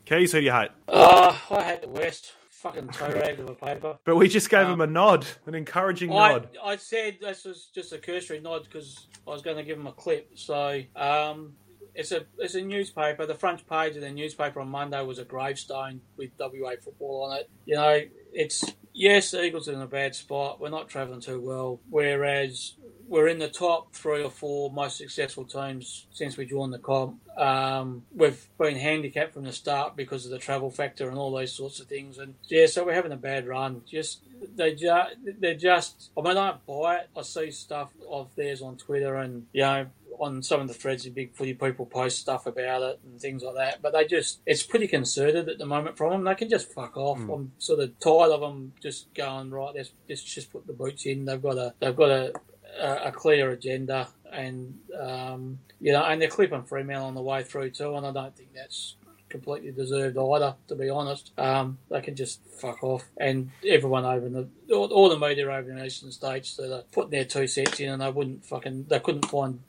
Keys, 0.04 0.32
who 0.32 0.40
do 0.40 0.44
you 0.46 0.52
hate? 0.52 0.70
uh, 0.88 1.36
I 1.50 1.62
hate 1.62 1.82
the 1.82 1.88
West. 1.88 2.32
Fucking 2.50 2.88
toe 2.90 3.10
rag 3.10 3.40
of 3.40 3.48
a 3.50 3.54
paper. 3.56 3.98
But 4.04 4.14
we 4.14 4.28
just 4.28 4.48
gave 4.48 4.66
Um, 4.66 4.74
him 4.74 4.80
a 4.82 4.86
nod, 4.86 5.26
an 5.46 5.54
encouraging 5.56 6.12
I, 6.12 6.32
nod. 6.34 6.48
I 6.62 6.76
said 6.76 7.18
this 7.20 7.44
was 7.44 7.68
just 7.74 7.92
a 7.92 7.98
cursory 7.98 8.38
nod 8.38 8.62
because 8.64 9.08
I 9.26 9.30
was 9.30 9.42
going 9.42 9.56
to 9.56 9.64
give 9.64 9.76
him 9.78 9.88
a 9.88 9.92
clip. 9.92 10.30
So 10.38 10.80
um, 10.94 11.54
it's 11.96 12.12
a 12.12 12.24
it's 12.38 12.54
a 12.54 12.60
newspaper. 12.62 13.26
The 13.26 13.34
front 13.34 13.68
page 13.68 13.96
of 13.96 14.02
the 14.02 14.12
newspaper 14.12 14.60
on 14.60 14.68
Monday 14.68 15.02
was 15.02 15.18
a 15.18 15.24
gravestone 15.24 16.02
with 16.16 16.30
WA 16.38 16.74
football 16.80 17.24
on 17.32 17.38
it. 17.40 17.50
You 17.66 17.74
know, 17.74 18.00
it's 18.32 18.64
yes, 18.92 19.34
Eagles 19.34 19.68
are 19.68 19.74
in 19.74 19.80
a 19.80 19.86
bad 19.86 20.14
spot. 20.14 20.60
We're 20.60 20.70
not 20.70 20.88
travelling 20.88 21.20
too 21.20 21.40
well. 21.40 21.80
Whereas 21.90 22.74
we're 23.08 23.28
in 23.28 23.38
the 23.38 23.48
top 23.48 23.94
three 23.94 24.22
or 24.22 24.30
four 24.30 24.70
most 24.72 24.96
successful 24.96 25.44
teams 25.44 26.06
since 26.12 26.36
we 26.36 26.46
joined 26.46 26.72
the 26.72 26.78
comp. 26.78 27.20
Um, 27.38 28.04
we've 28.14 28.48
been 28.58 28.76
handicapped 28.76 29.34
from 29.34 29.44
the 29.44 29.52
start 29.52 29.96
because 29.96 30.24
of 30.24 30.30
the 30.30 30.38
travel 30.38 30.70
factor 30.70 31.08
and 31.08 31.18
all 31.18 31.30
those 31.30 31.52
sorts 31.52 31.80
of 31.80 31.88
things. 31.88 32.18
And 32.18 32.34
yeah, 32.48 32.66
so 32.66 32.84
we're 32.84 32.94
having 32.94 33.12
a 33.12 33.16
bad 33.16 33.46
run. 33.46 33.82
Just 33.86 34.22
they 34.56 34.74
just 34.74 35.14
they're 35.38 35.54
just. 35.54 36.10
I 36.16 36.22
mean, 36.22 36.36
I 36.36 36.54
buy 36.66 36.96
it. 36.96 37.10
I 37.16 37.22
see 37.22 37.50
stuff 37.50 37.90
of 38.10 38.34
theirs 38.34 38.62
on 38.62 38.76
Twitter 38.76 39.16
and 39.16 39.46
you 39.52 39.62
know 39.62 39.86
on 40.18 40.42
some 40.42 40.60
of 40.60 40.68
the 40.68 40.74
threads, 40.74 41.04
the 41.04 41.10
big 41.10 41.34
footy 41.34 41.54
people 41.54 41.86
post 41.86 42.18
stuff 42.18 42.46
about 42.46 42.82
it 42.82 43.00
and 43.04 43.20
things 43.20 43.42
like 43.42 43.56
that. 43.56 43.82
But 43.82 43.92
they 43.92 44.06
just, 44.06 44.40
it's 44.46 44.62
pretty 44.62 44.86
concerted 44.88 45.48
at 45.48 45.58
the 45.58 45.66
moment 45.66 45.96
from 45.96 46.10
them. 46.10 46.24
They 46.24 46.34
can 46.34 46.48
just 46.48 46.72
fuck 46.72 46.96
off. 46.96 47.18
I'm 47.18 47.52
sort 47.58 47.80
of 47.80 47.98
tired 48.00 48.32
of 48.32 48.40
them 48.40 48.72
just 48.80 49.12
going 49.14 49.50
right. 49.50 49.74
Let's, 49.74 49.92
let's 50.08 50.22
just 50.22 50.52
put 50.52 50.66
the 50.66 50.72
boots 50.72 51.06
in. 51.06 51.24
They've 51.24 51.42
got 51.42 51.58
a, 51.58 51.74
they've 51.80 51.96
got 51.96 52.10
a, 52.10 52.32
a, 52.80 52.94
a 53.08 53.12
clear 53.12 53.50
agenda, 53.50 54.08
and 54.32 54.78
um, 54.98 55.58
you 55.80 55.92
know, 55.92 56.04
and 56.04 56.20
they're 56.20 56.28
clipping 56.28 56.62
Fremantle 56.62 57.06
on 57.06 57.14
the 57.14 57.22
way 57.22 57.42
through 57.42 57.70
too, 57.70 57.94
and 57.96 58.06
I 58.06 58.12
don't 58.12 58.36
think 58.36 58.54
that's 58.54 58.96
completely 59.28 59.72
deserved 59.72 60.16
either. 60.16 60.54
To 60.68 60.74
be 60.74 60.90
honest, 60.90 61.32
um, 61.38 61.78
they 61.90 62.00
can 62.00 62.14
just 62.14 62.40
fuck 62.60 62.82
off, 62.84 63.04
and 63.18 63.50
everyone 63.66 64.04
over 64.04 64.26
in 64.26 64.32
the 64.32 64.48
all, 64.74 64.92
all 64.92 65.08
the 65.08 65.18
media 65.18 65.44
over 65.50 65.70
in 65.70 65.76
the 65.76 65.84
eastern 65.84 66.12
states 66.12 66.56
that 66.56 66.74
are 66.74 66.82
putting 66.92 67.10
their 67.10 67.24
two 67.24 67.46
cents 67.46 67.80
in, 67.80 67.90
and 67.90 68.02
they 68.02 68.10
wouldn't 68.10 68.44
fucking 68.44 68.86
they 68.88 69.00
couldn't 69.00 69.26
find 69.26 69.60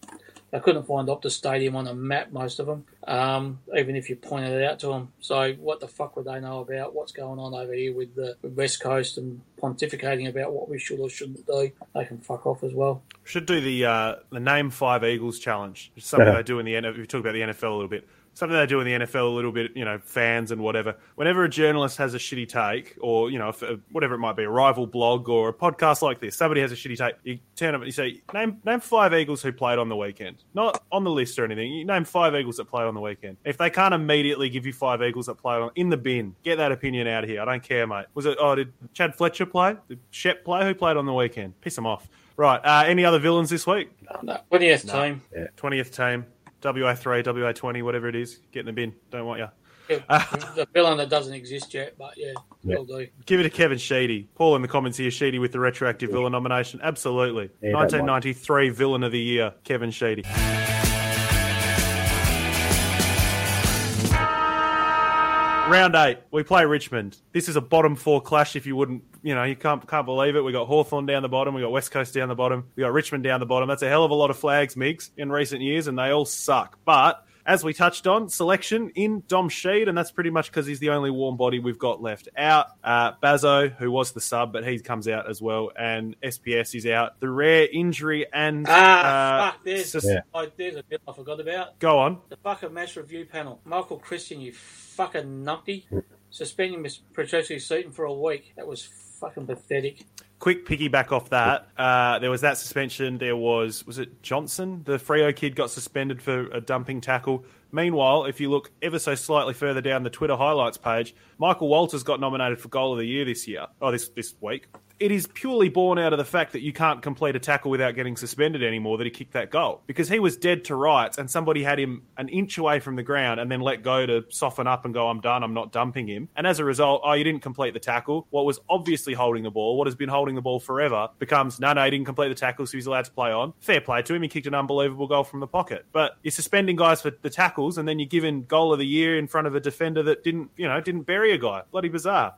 they 0.53 0.59
couldn't 0.59 0.85
find 0.85 1.07
Optus 1.07 1.31
Stadium 1.31 1.75
on 1.75 1.87
a 1.87 1.95
map, 1.95 2.31
most 2.31 2.59
of 2.59 2.67
them, 2.67 2.85
um, 3.07 3.59
even 3.75 3.95
if 3.95 4.07
you 4.07 4.15
pointed 4.15 4.51
it 4.51 4.63
out 4.63 4.77
to 4.81 4.87
them. 4.87 5.11
So, 5.19 5.53
what 5.53 5.79
the 5.79 5.87
fuck 5.87 6.15
would 6.15 6.25
they 6.25 6.39
know 6.39 6.59
about 6.59 6.93
what's 6.93 7.11
going 7.11 7.39
on 7.39 7.55
over 7.55 7.73
here 7.73 7.91
with 7.91 8.13
the 8.13 8.37
West 8.43 8.79
Coast 8.79 9.17
and 9.17 9.41
pontificating 9.59 10.29
about 10.29 10.53
what 10.53 10.69
we 10.69 10.77
should 10.77 10.99
or 10.99 11.09
shouldn't 11.09 11.47
do? 11.47 11.71
They 11.95 12.05
can 12.05 12.19
fuck 12.19 12.45
off 12.45 12.63
as 12.63 12.71
well. 12.71 13.01
Should 13.23 13.47
do 13.47 13.61
the 13.61 13.85
uh, 13.85 14.15
the 14.29 14.39
name 14.39 14.69
five 14.69 15.03
Eagles 15.03 15.39
challenge. 15.39 15.91
It's 15.95 16.07
something 16.07 16.31
they 16.31 16.43
do 16.43 16.59
in 16.59 16.67
the 16.67 16.75
NFL. 16.75 16.99
We 16.99 17.07
talk 17.07 17.21
about 17.21 17.33
the 17.33 17.41
NFL 17.41 17.63
a 17.63 17.73
little 17.73 17.87
bit. 17.87 18.07
Something 18.35 18.57
they 18.57 18.65
do 18.65 18.79
in 18.79 18.85
the 18.85 19.05
NFL 19.05 19.27
a 19.27 19.35
little 19.35 19.51
bit, 19.51 19.71
you 19.75 19.85
know, 19.85 19.99
fans 20.03 20.51
and 20.51 20.61
whatever. 20.61 20.95
Whenever 21.15 21.43
a 21.43 21.49
journalist 21.49 21.97
has 21.97 22.15
a 22.15 22.17
shitty 22.17 22.47
take, 22.49 22.97
or 22.99 23.29
you 23.29 23.37
know, 23.37 23.49
if, 23.49 23.61
uh, 23.61 23.75
whatever 23.91 24.15
it 24.15 24.19
might 24.19 24.35
be, 24.35 24.43
a 24.43 24.49
rival 24.49 24.87
blog 24.87 25.29
or 25.29 25.49
a 25.49 25.53
podcast 25.53 26.01
like 26.01 26.19
this, 26.19 26.35
somebody 26.35 26.61
has 26.61 26.71
a 26.71 26.75
shitty 26.75 26.97
take. 26.97 27.15
You 27.23 27.39
turn 27.55 27.75
up 27.75 27.81
and 27.81 27.85
you 27.87 27.91
say, 27.91 28.21
"Name 28.33 28.59
name 28.65 28.79
five 28.79 29.13
Eagles 29.13 29.43
who 29.43 29.51
played 29.51 29.77
on 29.77 29.87
the 29.87 29.95
weekend, 29.95 30.43
not 30.55 30.83
on 30.91 31.03
the 31.03 31.11
list 31.11 31.37
or 31.37 31.45
anything. 31.45 31.71
You 31.71 31.85
name 31.85 32.05
five 32.05 32.33
Eagles 32.33 32.57
that 32.57 32.65
played 32.65 32.85
on 32.85 32.95
the 32.95 33.01
weekend. 33.01 33.37
If 33.45 33.57
they 33.57 33.69
can't 33.69 33.93
immediately 33.93 34.49
give 34.49 34.65
you 34.65 34.73
five 34.73 35.03
Eagles 35.03 35.27
that 35.27 35.35
played 35.35 35.61
on 35.61 35.69
in 35.75 35.89
the 35.89 35.97
bin, 35.97 36.35
get 36.43 36.55
that 36.57 36.71
opinion 36.71 37.07
out 37.07 37.23
of 37.23 37.29
here. 37.29 37.41
I 37.41 37.45
don't 37.45 37.63
care, 37.63 37.85
mate. 37.85 38.05
Was 38.15 38.25
it? 38.25 38.37
Oh, 38.39 38.55
did 38.55 38.73
Chad 38.93 39.15
Fletcher 39.15 39.45
play? 39.45 39.75
Did 39.87 39.99
Shep 40.09 40.43
play? 40.43 40.65
Who 40.65 40.73
played 40.73 40.97
on 40.97 41.05
the 41.05 41.13
weekend? 41.13 41.59
Piss 41.61 41.75
them 41.75 41.85
off. 41.85 42.09
Right. 42.35 42.59
Uh, 42.63 42.83
any 42.87 43.05
other 43.05 43.19
villains 43.19 43.51
this 43.51 43.67
week? 43.67 43.91
No, 44.23 44.39
twentieth 44.49 44.91
team. 44.91 45.21
Twentieth 45.55 45.95
team. 45.95 46.25
WA 46.63 46.95
three, 46.95 47.21
WA 47.25 47.51
twenty, 47.51 47.81
whatever 47.81 48.07
it 48.07 48.15
is. 48.15 48.39
Get 48.51 48.61
in 48.61 48.65
the 48.67 48.73
bin. 48.73 48.93
Don't 49.11 49.25
want 49.25 49.39
you. 49.39 49.47
Yeah, 49.89 49.97
the 50.55 50.65
villain 50.73 50.97
that 50.99 51.09
doesn't 51.09 51.33
exist 51.33 51.73
yet, 51.73 51.95
but 51.97 52.13
yeah, 52.17 52.31
Yeah. 52.63 52.77
will 52.77 52.85
do. 52.85 53.05
Give 53.25 53.41
it 53.41 53.43
to 53.43 53.49
Kevin 53.49 53.77
Sheedy. 53.77 54.29
Paul 54.35 54.55
in 54.55 54.61
the 54.61 54.67
comments 54.69 54.97
here, 54.97 55.11
Sheedy 55.11 55.39
with 55.39 55.51
the 55.51 55.59
retroactive 55.59 56.09
villain 56.09 56.31
nomination. 56.31 56.79
Absolutely. 56.81 57.49
Yeah, 57.61 57.73
1993 57.73 58.69
villain 58.69 59.03
of 59.03 59.11
the 59.11 59.19
year, 59.19 59.53
Kevin 59.65 59.91
Sheedy. 59.91 60.23
Round 65.73 65.95
eight, 65.95 66.19
we 66.29 66.43
play 66.43 66.65
Richmond. 66.65 67.17
This 67.31 67.49
is 67.49 67.55
a 67.55 67.61
bottom 67.61 67.95
four 67.95 68.21
clash. 68.21 68.55
If 68.55 68.67
you 68.67 68.75
wouldn't, 68.75 69.03
you 69.23 69.33
know, 69.33 69.43
you 69.43 69.55
can't 69.55 69.87
can't 69.87 70.05
believe 70.05 70.35
it. 70.35 70.41
We 70.41 70.51
got 70.51 70.67
Hawthorn 70.67 71.07
down 71.07 71.23
the 71.23 71.29
bottom, 71.29 71.55
we 71.55 71.61
got 71.61 71.71
West 71.71 71.89
Coast 71.89 72.13
down 72.13 72.29
the 72.29 72.35
bottom, 72.35 72.65
we 72.75 72.81
got 72.81 72.93
Richmond 72.93 73.23
down 73.23 73.39
the 73.39 73.47
bottom. 73.47 73.67
That's 73.67 73.81
a 73.81 73.89
hell 73.89 74.03
of 74.03 74.11
a 74.11 74.13
lot 74.13 74.29
of 74.29 74.37
flags, 74.37 74.75
Migs, 74.75 75.09
in 75.17 75.31
recent 75.31 75.63
years, 75.63 75.87
and 75.87 75.97
they 75.97 76.11
all 76.11 76.25
suck. 76.25 76.77
But 76.85 77.25
as 77.45 77.63
we 77.63 77.73
touched 77.73 78.07
on, 78.07 78.29
selection 78.29 78.89
in 78.95 79.23
Dom 79.27 79.49
Sheed, 79.49 79.89
and 79.89 79.97
that's 79.97 80.11
pretty 80.11 80.29
much 80.29 80.49
because 80.51 80.65
he's 80.65 80.79
the 80.79 80.89
only 80.91 81.11
warm 81.11 81.35
body 81.37 81.59
we've 81.59 81.77
got 81.79 82.01
left 82.01 82.29
out. 82.37 82.67
Uh, 82.83 83.13
Bazo, 83.21 83.73
who 83.75 83.91
was 83.91 84.11
the 84.13 84.21
sub, 84.21 84.53
but 84.53 84.65
he 84.65 84.79
comes 84.79 85.07
out 85.07 85.29
as 85.29 85.41
well, 85.41 85.71
and 85.77 86.15
SPS 86.21 86.73
is 86.75 86.85
out. 86.85 87.19
The 87.19 87.29
rare 87.29 87.67
injury 87.71 88.25
and 88.33 88.65
Ah, 88.69 88.71
uh, 88.71 89.51
fuck, 89.51 89.63
there's, 89.63 89.91
sus- 89.91 90.05
Yeah. 90.05 90.21
oh, 90.33 90.47
there's 90.57 90.75
a 90.75 90.83
bit 90.83 91.01
I 91.07 91.11
forgot 91.13 91.39
about. 91.39 91.79
go 91.79 91.99
on. 91.99 92.19
The 92.29 92.37
fucking 92.37 92.73
match 92.73 92.95
review 92.95 93.25
panel. 93.25 93.59
Michael 93.65 93.97
Christian, 93.99 94.39
you 94.41 94.53
fucking 94.53 95.43
numpty. 95.43 95.83
Suspending 96.29 96.81
Miss 96.81 96.97
Patricia 96.97 97.59
Seaton 97.59 97.91
for 97.91 98.05
a 98.05 98.13
week. 98.13 98.53
That 98.55 98.65
was 98.65 98.83
fucking 99.19 99.45
pathetic. 99.45 100.05
Quick 100.43 100.65
piggyback 100.65 101.13
off 101.13 101.29
that. 101.29 101.69
Uh, 101.77 102.19
there 102.19 102.29
was 102.29 102.41
that 102.41 102.57
suspension. 102.57 103.17
There 103.17 103.37
was 103.37 103.85
was 103.87 103.97
it 103.97 104.21
Johnson, 104.21 104.81
the 104.83 104.97
Freo 104.97 105.33
kid, 105.33 105.55
got 105.55 105.69
suspended 105.69 106.21
for 106.21 106.47
a 106.47 106.59
dumping 106.59 106.99
tackle. 106.99 107.45
Meanwhile, 107.71 108.25
if 108.25 108.41
you 108.41 108.51
look 108.51 108.69
ever 108.81 108.99
so 108.99 109.15
slightly 109.15 109.53
further 109.53 109.79
down 109.79 110.03
the 110.03 110.09
Twitter 110.09 110.35
highlights 110.35 110.75
page, 110.75 111.15
Michael 111.37 111.69
Walters 111.69 112.03
got 112.03 112.19
nominated 112.19 112.59
for 112.59 112.67
goal 112.67 112.91
of 112.91 112.99
the 112.99 113.05
year 113.05 113.23
this 113.23 113.47
year. 113.47 113.67
Oh, 113.81 113.89
this 113.89 114.09
this 114.09 114.35
week. 114.41 114.67
It 114.99 115.11
is 115.11 115.27
purely 115.27 115.69
born 115.69 115.97
out 115.99 116.13
of 116.13 116.17
the 116.17 116.25
fact 116.25 116.53
that 116.53 116.61
you 116.61 116.71
can't 116.71 117.01
complete 117.01 117.35
a 117.35 117.39
tackle 117.39 117.71
without 117.71 117.95
getting 117.95 118.15
suspended 118.15 118.63
anymore. 118.63 118.97
That 118.97 119.05
he 119.05 119.11
kicked 119.11 119.33
that 119.33 119.49
goal 119.49 119.81
because 119.87 120.07
he 120.07 120.19
was 120.19 120.37
dead 120.37 120.65
to 120.65 120.75
rights, 120.75 121.17
and 121.17 121.29
somebody 121.29 121.63
had 121.63 121.79
him 121.79 122.03
an 122.17 122.29
inch 122.29 122.57
away 122.57 122.79
from 122.79 122.95
the 122.95 123.03
ground 123.03 123.39
and 123.39 123.51
then 123.51 123.59
let 123.59 123.83
go 123.83 124.05
to 124.05 124.23
soften 124.29 124.67
up 124.67 124.85
and 124.85 124.93
go, 124.93 125.09
"I'm 125.09 125.19
done. 125.19 125.43
I'm 125.43 125.53
not 125.53 125.71
dumping 125.71 126.07
him." 126.07 126.29
And 126.35 126.47
as 126.47 126.59
a 126.59 126.65
result, 126.65 127.01
oh, 127.03 127.13
you 127.13 127.23
didn't 127.23 127.41
complete 127.41 127.73
the 127.73 127.79
tackle. 127.79 128.27
What 128.29 128.45
was 128.45 128.59
obviously 128.69 129.13
holding 129.13 129.43
the 129.43 129.51
ball, 129.51 129.77
what 129.77 129.87
has 129.87 129.95
been 129.95 130.09
holding 130.09 130.35
the 130.35 130.41
ball 130.41 130.59
forever, 130.59 131.09
becomes 131.19 131.59
no, 131.59 131.73
no, 131.73 131.83
he 131.83 131.91
didn't 131.91 132.05
complete 132.05 132.29
the 132.29 132.35
tackle, 132.35 132.65
so 132.65 132.77
he's 132.77 132.85
allowed 132.85 133.05
to 133.05 133.11
play 133.11 133.31
on. 133.31 133.53
Fair 133.59 133.81
play 133.81 134.01
to 134.03 134.13
him. 134.13 134.21
He 134.21 134.27
kicked 134.27 134.47
an 134.47 134.55
unbelievable 134.55 135.07
goal 135.07 135.23
from 135.23 135.39
the 135.39 135.47
pocket. 135.47 135.85
But 135.91 136.17
you're 136.23 136.31
suspending 136.31 136.75
guys 136.75 137.01
for 137.01 137.11
the 137.21 137.29
tackles, 137.29 137.77
and 137.77 137.87
then 137.87 137.99
you're 137.99 138.07
giving 138.07 138.45
goal 138.45 138.71
of 138.71 138.79
the 138.79 138.87
year 138.87 139.17
in 139.17 139.27
front 139.27 139.47
of 139.47 139.55
a 139.55 139.59
defender 139.59 140.03
that 140.03 140.23
didn't, 140.23 140.51
you 140.55 140.67
know, 140.67 140.79
didn't 140.79 141.03
bury 141.03 141.33
a 141.33 141.37
guy. 141.37 141.63
Bloody 141.71 141.89
bizarre. 141.89 142.35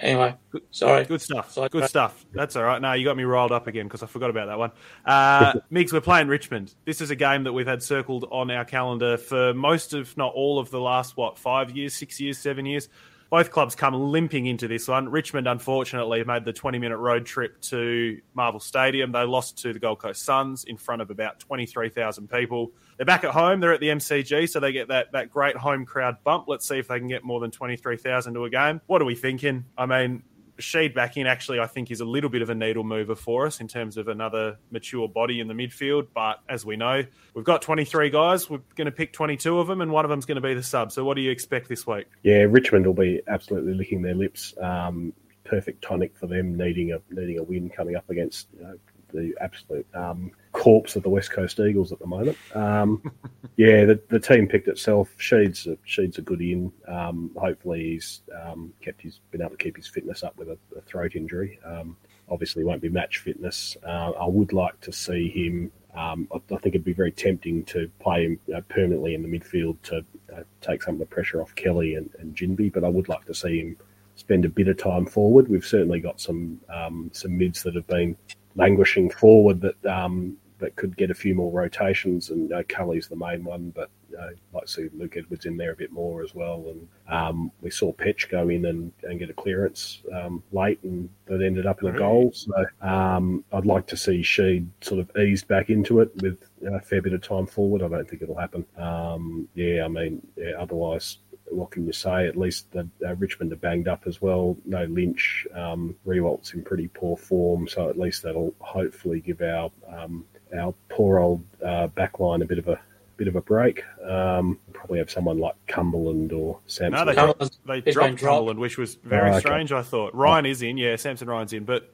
Anyway, 0.00 0.34
sorry. 0.70 1.04
Good 1.04 1.20
stuff. 1.20 1.56
Good 1.70 1.88
stuff. 1.88 2.24
That's 2.32 2.56
all 2.56 2.62
right. 2.62 2.80
No, 2.80 2.92
you 2.94 3.04
got 3.04 3.16
me 3.16 3.24
riled 3.24 3.52
up 3.52 3.66
again 3.66 3.86
because 3.86 4.02
I 4.02 4.06
forgot 4.06 4.30
about 4.30 4.46
that 4.46 4.58
one. 4.58 4.72
Uh, 5.04 5.52
Migs, 5.72 5.92
we're 5.92 6.00
playing 6.00 6.28
Richmond. 6.28 6.74
This 6.84 7.00
is 7.00 7.10
a 7.10 7.16
game 7.16 7.44
that 7.44 7.52
we've 7.52 7.66
had 7.66 7.82
circled 7.82 8.26
on 8.30 8.50
our 8.50 8.64
calendar 8.64 9.16
for 9.18 9.52
most, 9.54 9.92
if 9.94 10.16
not 10.16 10.32
all, 10.34 10.58
of 10.58 10.70
the 10.70 10.80
last, 10.80 11.16
what, 11.16 11.38
five 11.38 11.76
years, 11.76 11.94
six 11.94 12.20
years, 12.20 12.38
seven 12.38 12.66
years? 12.66 12.88
Both 13.30 13.52
clubs 13.52 13.76
come 13.76 13.94
limping 13.94 14.46
into 14.46 14.66
this 14.66 14.88
one. 14.88 15.08
Richmond, 15.08 15.46
unfortunately, 15.46 16.24
made 16.24 16.44
the 16.44 16.52
20 16.52 16.80
minute 16.80 16.96
road 16.96 17.24
trip 17.24 17.60
to 17.62 18.20
Marvel 18.34 18.58
Stadium. 18.58 19.12
They 19.12 19.22
lost 19.22 19.56
to 19.58 19.72
the 19.72 19.78
Gold 19.78 20.00
Coast 20.00 20.24
Suns 20.24 20.64
in 20.64 20.76
front 20.76 21.00
of 21.00 21.10
about 21.10 21.38
23,000 21.38 22.28
people. 22.28 22.72
They're 22.96 23.06
back 23.06 23.22
at 23.22 23.30
home. 23.30 23.60
They're 23.60 23.72
at 23.72 23.78
the 23.78 23.90
MCG, 23.90 24.48
so 24.48 24.58
they 24.58 24.72
get 24.72 24.88
that, 24.88 25.12
that 25.12 25.30
great 25.30 25.56
home 25.56 25.86
crowd 25.86 26.16
bump. 26.24 26.46
Let's 26.48 26.66
see 26.66 26.78
if 26.78 26.88
they 26.88 26.98
can 26.98 27.06
get 27.06 27.22
more 27.22 27.38
than 27.38 27.52
23,000 27.52 28.34
to 28.34 28.44
a 28.46 28.50
game. 28.50 28.80
What 28.88 29.00
are 29.00 29.04
we 29.04 29.14
thinking? 29.14 29.64
I 29.78 29.86
mean, 29.86 30.24
Sheed 30.60 30.94
back 30.94 31.16
in 31.16 31.26
actually, 31.26 31.60
I 31.60 31.66
think, 31.66 31.90
is 31.90 32.00
a 32.00 32.04
little 32.04 32.30
bit 32.30 32.42
of 32.42 32.50
a 32.50 32.54
needle 32.54 32.84
mover 32.84 33.14
for 33.14 33.46
us 33.46 33.60
in 33.60 33.68
terms 33.68 33.96
of 33.96 34.08
another 34.08 34.58
mature 34.70 35.08
body 35.08 35.40
in 35.40 35.48
the 35.48 35.54
midfield. 35.54 36.08
But 36.14 36.40
as 36.48 36.64
we 36.64 36.76
know, 36.76 37.04
we've 37.34 37.44
got 37.44 37.62
23 37.62 38.10
guys. 38.10 38.48
We're 38.48 38.60
going 38.76 38.86
to 38.86 38.92
pick 38.92 39.12
22 39.12 39.58
of 39.58 39.66
them, 39.66 39.80
and 39.80 39.90
one 39.90 40.04
of 40.04 40.08
them's 40.08 40.26
going 40.26 40.36
to 40.36 40.46
be 40.46 40.54
the 40.54 40.62
sub. 40.62 40.92
So, 40.92 41.04
what 41.04 41.14
do 41.14 41.22
you 41.22 41.30
expect 41.30 41.68
this 41.68 41.86
week? 41.86 42.06
Yeah, 42.22 42.46
Richmond 42.48 42.86
will 42.86 42.94
be 42.94 43.20
absolutely 43.26 43.74
licking 43.74 44.02
their 44.02 44.14
lips. 44.14 44.54
Um, 44.60 45.12
perfect 45.44 45.82
tonic 45.82 46.16
for 46.16 46.26
them, 46.26 46.56
needing 46.56 46.92
a 46.92 47.00
needing 47.10 47.38
a 47.38 47.42
win 47.42 47.68
coming 47.68 47.96
up 47.96 48.08
against 48.08 48.48
you 48.56 48.62
know, 48.62 48.74
the 49.12 49.34
absolute 49.40 49.86
um, 49.94 50.30
corpse 50.52 50.96
of 50.96 51.02
the 51.02 51.08
West 51.08 51.30
Coast 51.30 51.58
Eagles 51.60 51.92
at 51.92 51.98
the 51.98 52.06
moment. 52.06 52.36
Um, 52.54 53.02
yeah, 53.56 53.84
the, 53.84 54.00
the 54.08 54.20
team 54.20 54.46
picked 54.46 54.68
itself. 54.68 55.14
Sheed's 55.16 55.66
a, 55.66 55.76
Sheed's 55.84 56.18
a 56.18 56.22
good 56.22 56.40
in. 56.40 56.72
Um, 56.88 57.30
hopefully, 57.36 57.92
he's 57.92 58.22
um, 58.44 58.72
kept 58.80 59.02
his 59.02 59.20
been 59.30 59.40
able 59.40 59.50
to 59.50 59.56
keep 59.56 59.76
his 59.76 59.86
fitness 59.86 60.22
up 60.22 60.36
with 60.36 60.48
a, 60.48 60.58
a 60.76 60.80
throat 60.82 61.16
injury. 61.16 61.58
Um, 61.64 61.96
obviously, 62.28 62.64
won't 62.64 62.82
be 62.82 62.88
match 62.88 63.18
fitness. 63.18 63.76
Uh, 63.86 64.10
I 64.10 64.26
would 64.26 64.52
like 64.52 64.80
to 64.82 64.92
see 64.92 65.28
him. 65.28 65.72
Um, 65.94 66.28
I, 66.32 66.36
I 66.36 66.58
think 66.58 66.74
it'd 66.74 66.84
be 66.84 66.92
very 66.92 67.12
tempting 67.12 67.64
to 67.64 67.90
play 68.00 68.24
him 68.24 68.40
uh, 68.54 68.60
permanently 68.68 69.14
in 69.14 69.22
the 69.22 69.38
midfield 69.38 69.76
to 69.84 70.04
uh, 70.34 70.42
take 70.60 70.82
some 70.82 70.94
of 70.94 71.00
the 71.00 71.06
pressure 71.06 71.42
off 71.42 71.54
Kelly 71.54 71.94
and, 71.94 72.10
and 72.18 72.34
Ginbey, 72.36 72.72
but 72.72 72.84
I 72.84 72.88
would 72.88 73.08
like 73.08 73.24
to 73.26 73.34
see 73.34 73.60
him 73.60 73.76
spend 74.20 74.44
a 74.44 74.48
bit 74.48 74.68
of 74.68 74.76
time 74.76 75.06
forward. 75.06 75.48
We've 75.48 75.64
certainly 75.64 75.98
got 75.98 76.20
some 76.20 76.60
um, 76.68 77.10
some 77.12 77.36
mids 77.36 77.62
that 77.64 77.74
have 77.74 77.86
been 77.86 78.16
languishing 78.56 79.10
forward 79.10 79.60
that 79.60 79.86
um, 79.86 80.36
that 80.60 80.76
could 80.76 80.96
get 80.96 81.10
a 81.10 81.14
few 81.14 81.34
more 81.34 81.50
rotations, 81.50 82.30
and 82.30 82.52
uh, 82.52 82.62
Culley's 82.68 83.08
the 83.08 83.16
main 83.16 83.42
one, 83.44 83.72
but 83.74 83.90
uh, 84.18 84.26
I'd 84.26 84.38
like 84.52 84.66
to 84.66 84.70
see 84.70 84.88
Luke 84.94 85.16
Edwards 85.16 85.46
in 85.46 85.56
there 85.56 85.72
a 85.72 85.76
bit 85.76 85.92
more 85.92 86.22
as 86.22 86.34
well. 86.34 86.66
And 86.68 86.88
um, 87.08 87.50
we 87.60 87.70
saw 87.70 87.92
Petch 87.92 88.28
go 88.30 88.48
in 88.48 88.66
and, 88.66 88.92
and 89.02 89.18
get 89.18 89.30
a 89.30 89.34
clearance 89.34 90.02
um, 90.14 90.42
late, 90.52 90.78
and 90.82 91.08
that 91.26 91.42
ended 91.42 91.66
up 91.66 91.82
in 91.82 91.88
a 91.88 91.98
goal. 91.98 92.32
So 92.32 92.52
um, 92.82 93.44
I'd 93.52 93.66
like 93.66 93.86
to 93.88 93.96
see 93.96 94.20
Sheed 94.20 94.66
sort 94.80 95.00
of 95.00 95.10
eased 95.16 95.48
back 95.48 95.70
into 95.70 96.00
it 96.00 96.10
with 96.20 96.38
a 96.66 96.80
fair 96.80 97.02
bit 97.02 97.14
of 97.14 97.22
time 97.22 97.46
forward. 97.46 97.82
I 97.82 97.88
don't 97.88 98.08
think 98.08 98.22
it'll 98.22 98.38
happen. 98.38 98.64
Um, 98.76 99.48
yeah, 99.54 99.84
I 99.84 99.88
mean, 99.88 100.26
yeah, 100.36 100.52
otherwise 100.58 101.18
what 101.50 101.70
can 101.70 101.86
you 101.86 101.92
say? 101.92 102.26
At 102.26 102.36
least 102.36 102.70
the, 102.72 102.88
uh, 103.06 103.14
Richmond 103.16 103.52
are 103.52 103.56
banged 103.56 103.88
up 103.88 104.04
as 104.06 104.20
well. 104.22 104.56
No 104.64 104.84
Lynch. 104.84 105.46
Um, 105.54 105.96
Riewoldt's 106.06 106.54
in 106.54 106.62
pretty 106.62 106.88
poor 106.88 107.16
form, 107.16 107.68
so 107.68 107.88
at 107.88 107.98
least 107.98 108.22
that'll 108.22 108.54
hopefully 108.60 109.20
give 109.20 109.40
our 109.42 109.70
um, 109.88 110.24
our 110.56 110.74
poor 110.88 111.18
old 111.18 111.44
uh, 111.64 111.88
backline 111.88 112.42
a 112.42 112.46
bit 112.46 112.58
of 112.58 112.68
a 112.68 112.80
bit 113.16 113.28
of 113.28 113.36
a 113.36 113.40
break. 113.40 113.84
Um, 114.02 114.58
probably 114.72 114.98
have 114.98 115.10
someone 115.10 115.38
like 115.38 115.54
Cumberland 115.66 116.32
or 116.32 116.58
Samson. 116.66 116.92
No, 116.92 117.04
they, 117.04 117.12
they 117.80 117.92
dropped 117.92 118.16
dropped. 118.16 118.18
Cumberland, 118.20 118.58
which 118.58 118.78
was 118.78 118.94
very 118.94 119.28
Oh, 119.28 119.32
okay. 119.34 119.40
strange, 119.40 119.72
I 119.72 119.82
thought. 119.82 120.14
Ryan 120.14 120.46
is 120.46 120.62
in, 120.62 120.78
yeah, 120.78 120.96
Samson 120.96 121.28
Ryan's 121.28 121.52
in, 121.52 121.64
but 121.64 121.92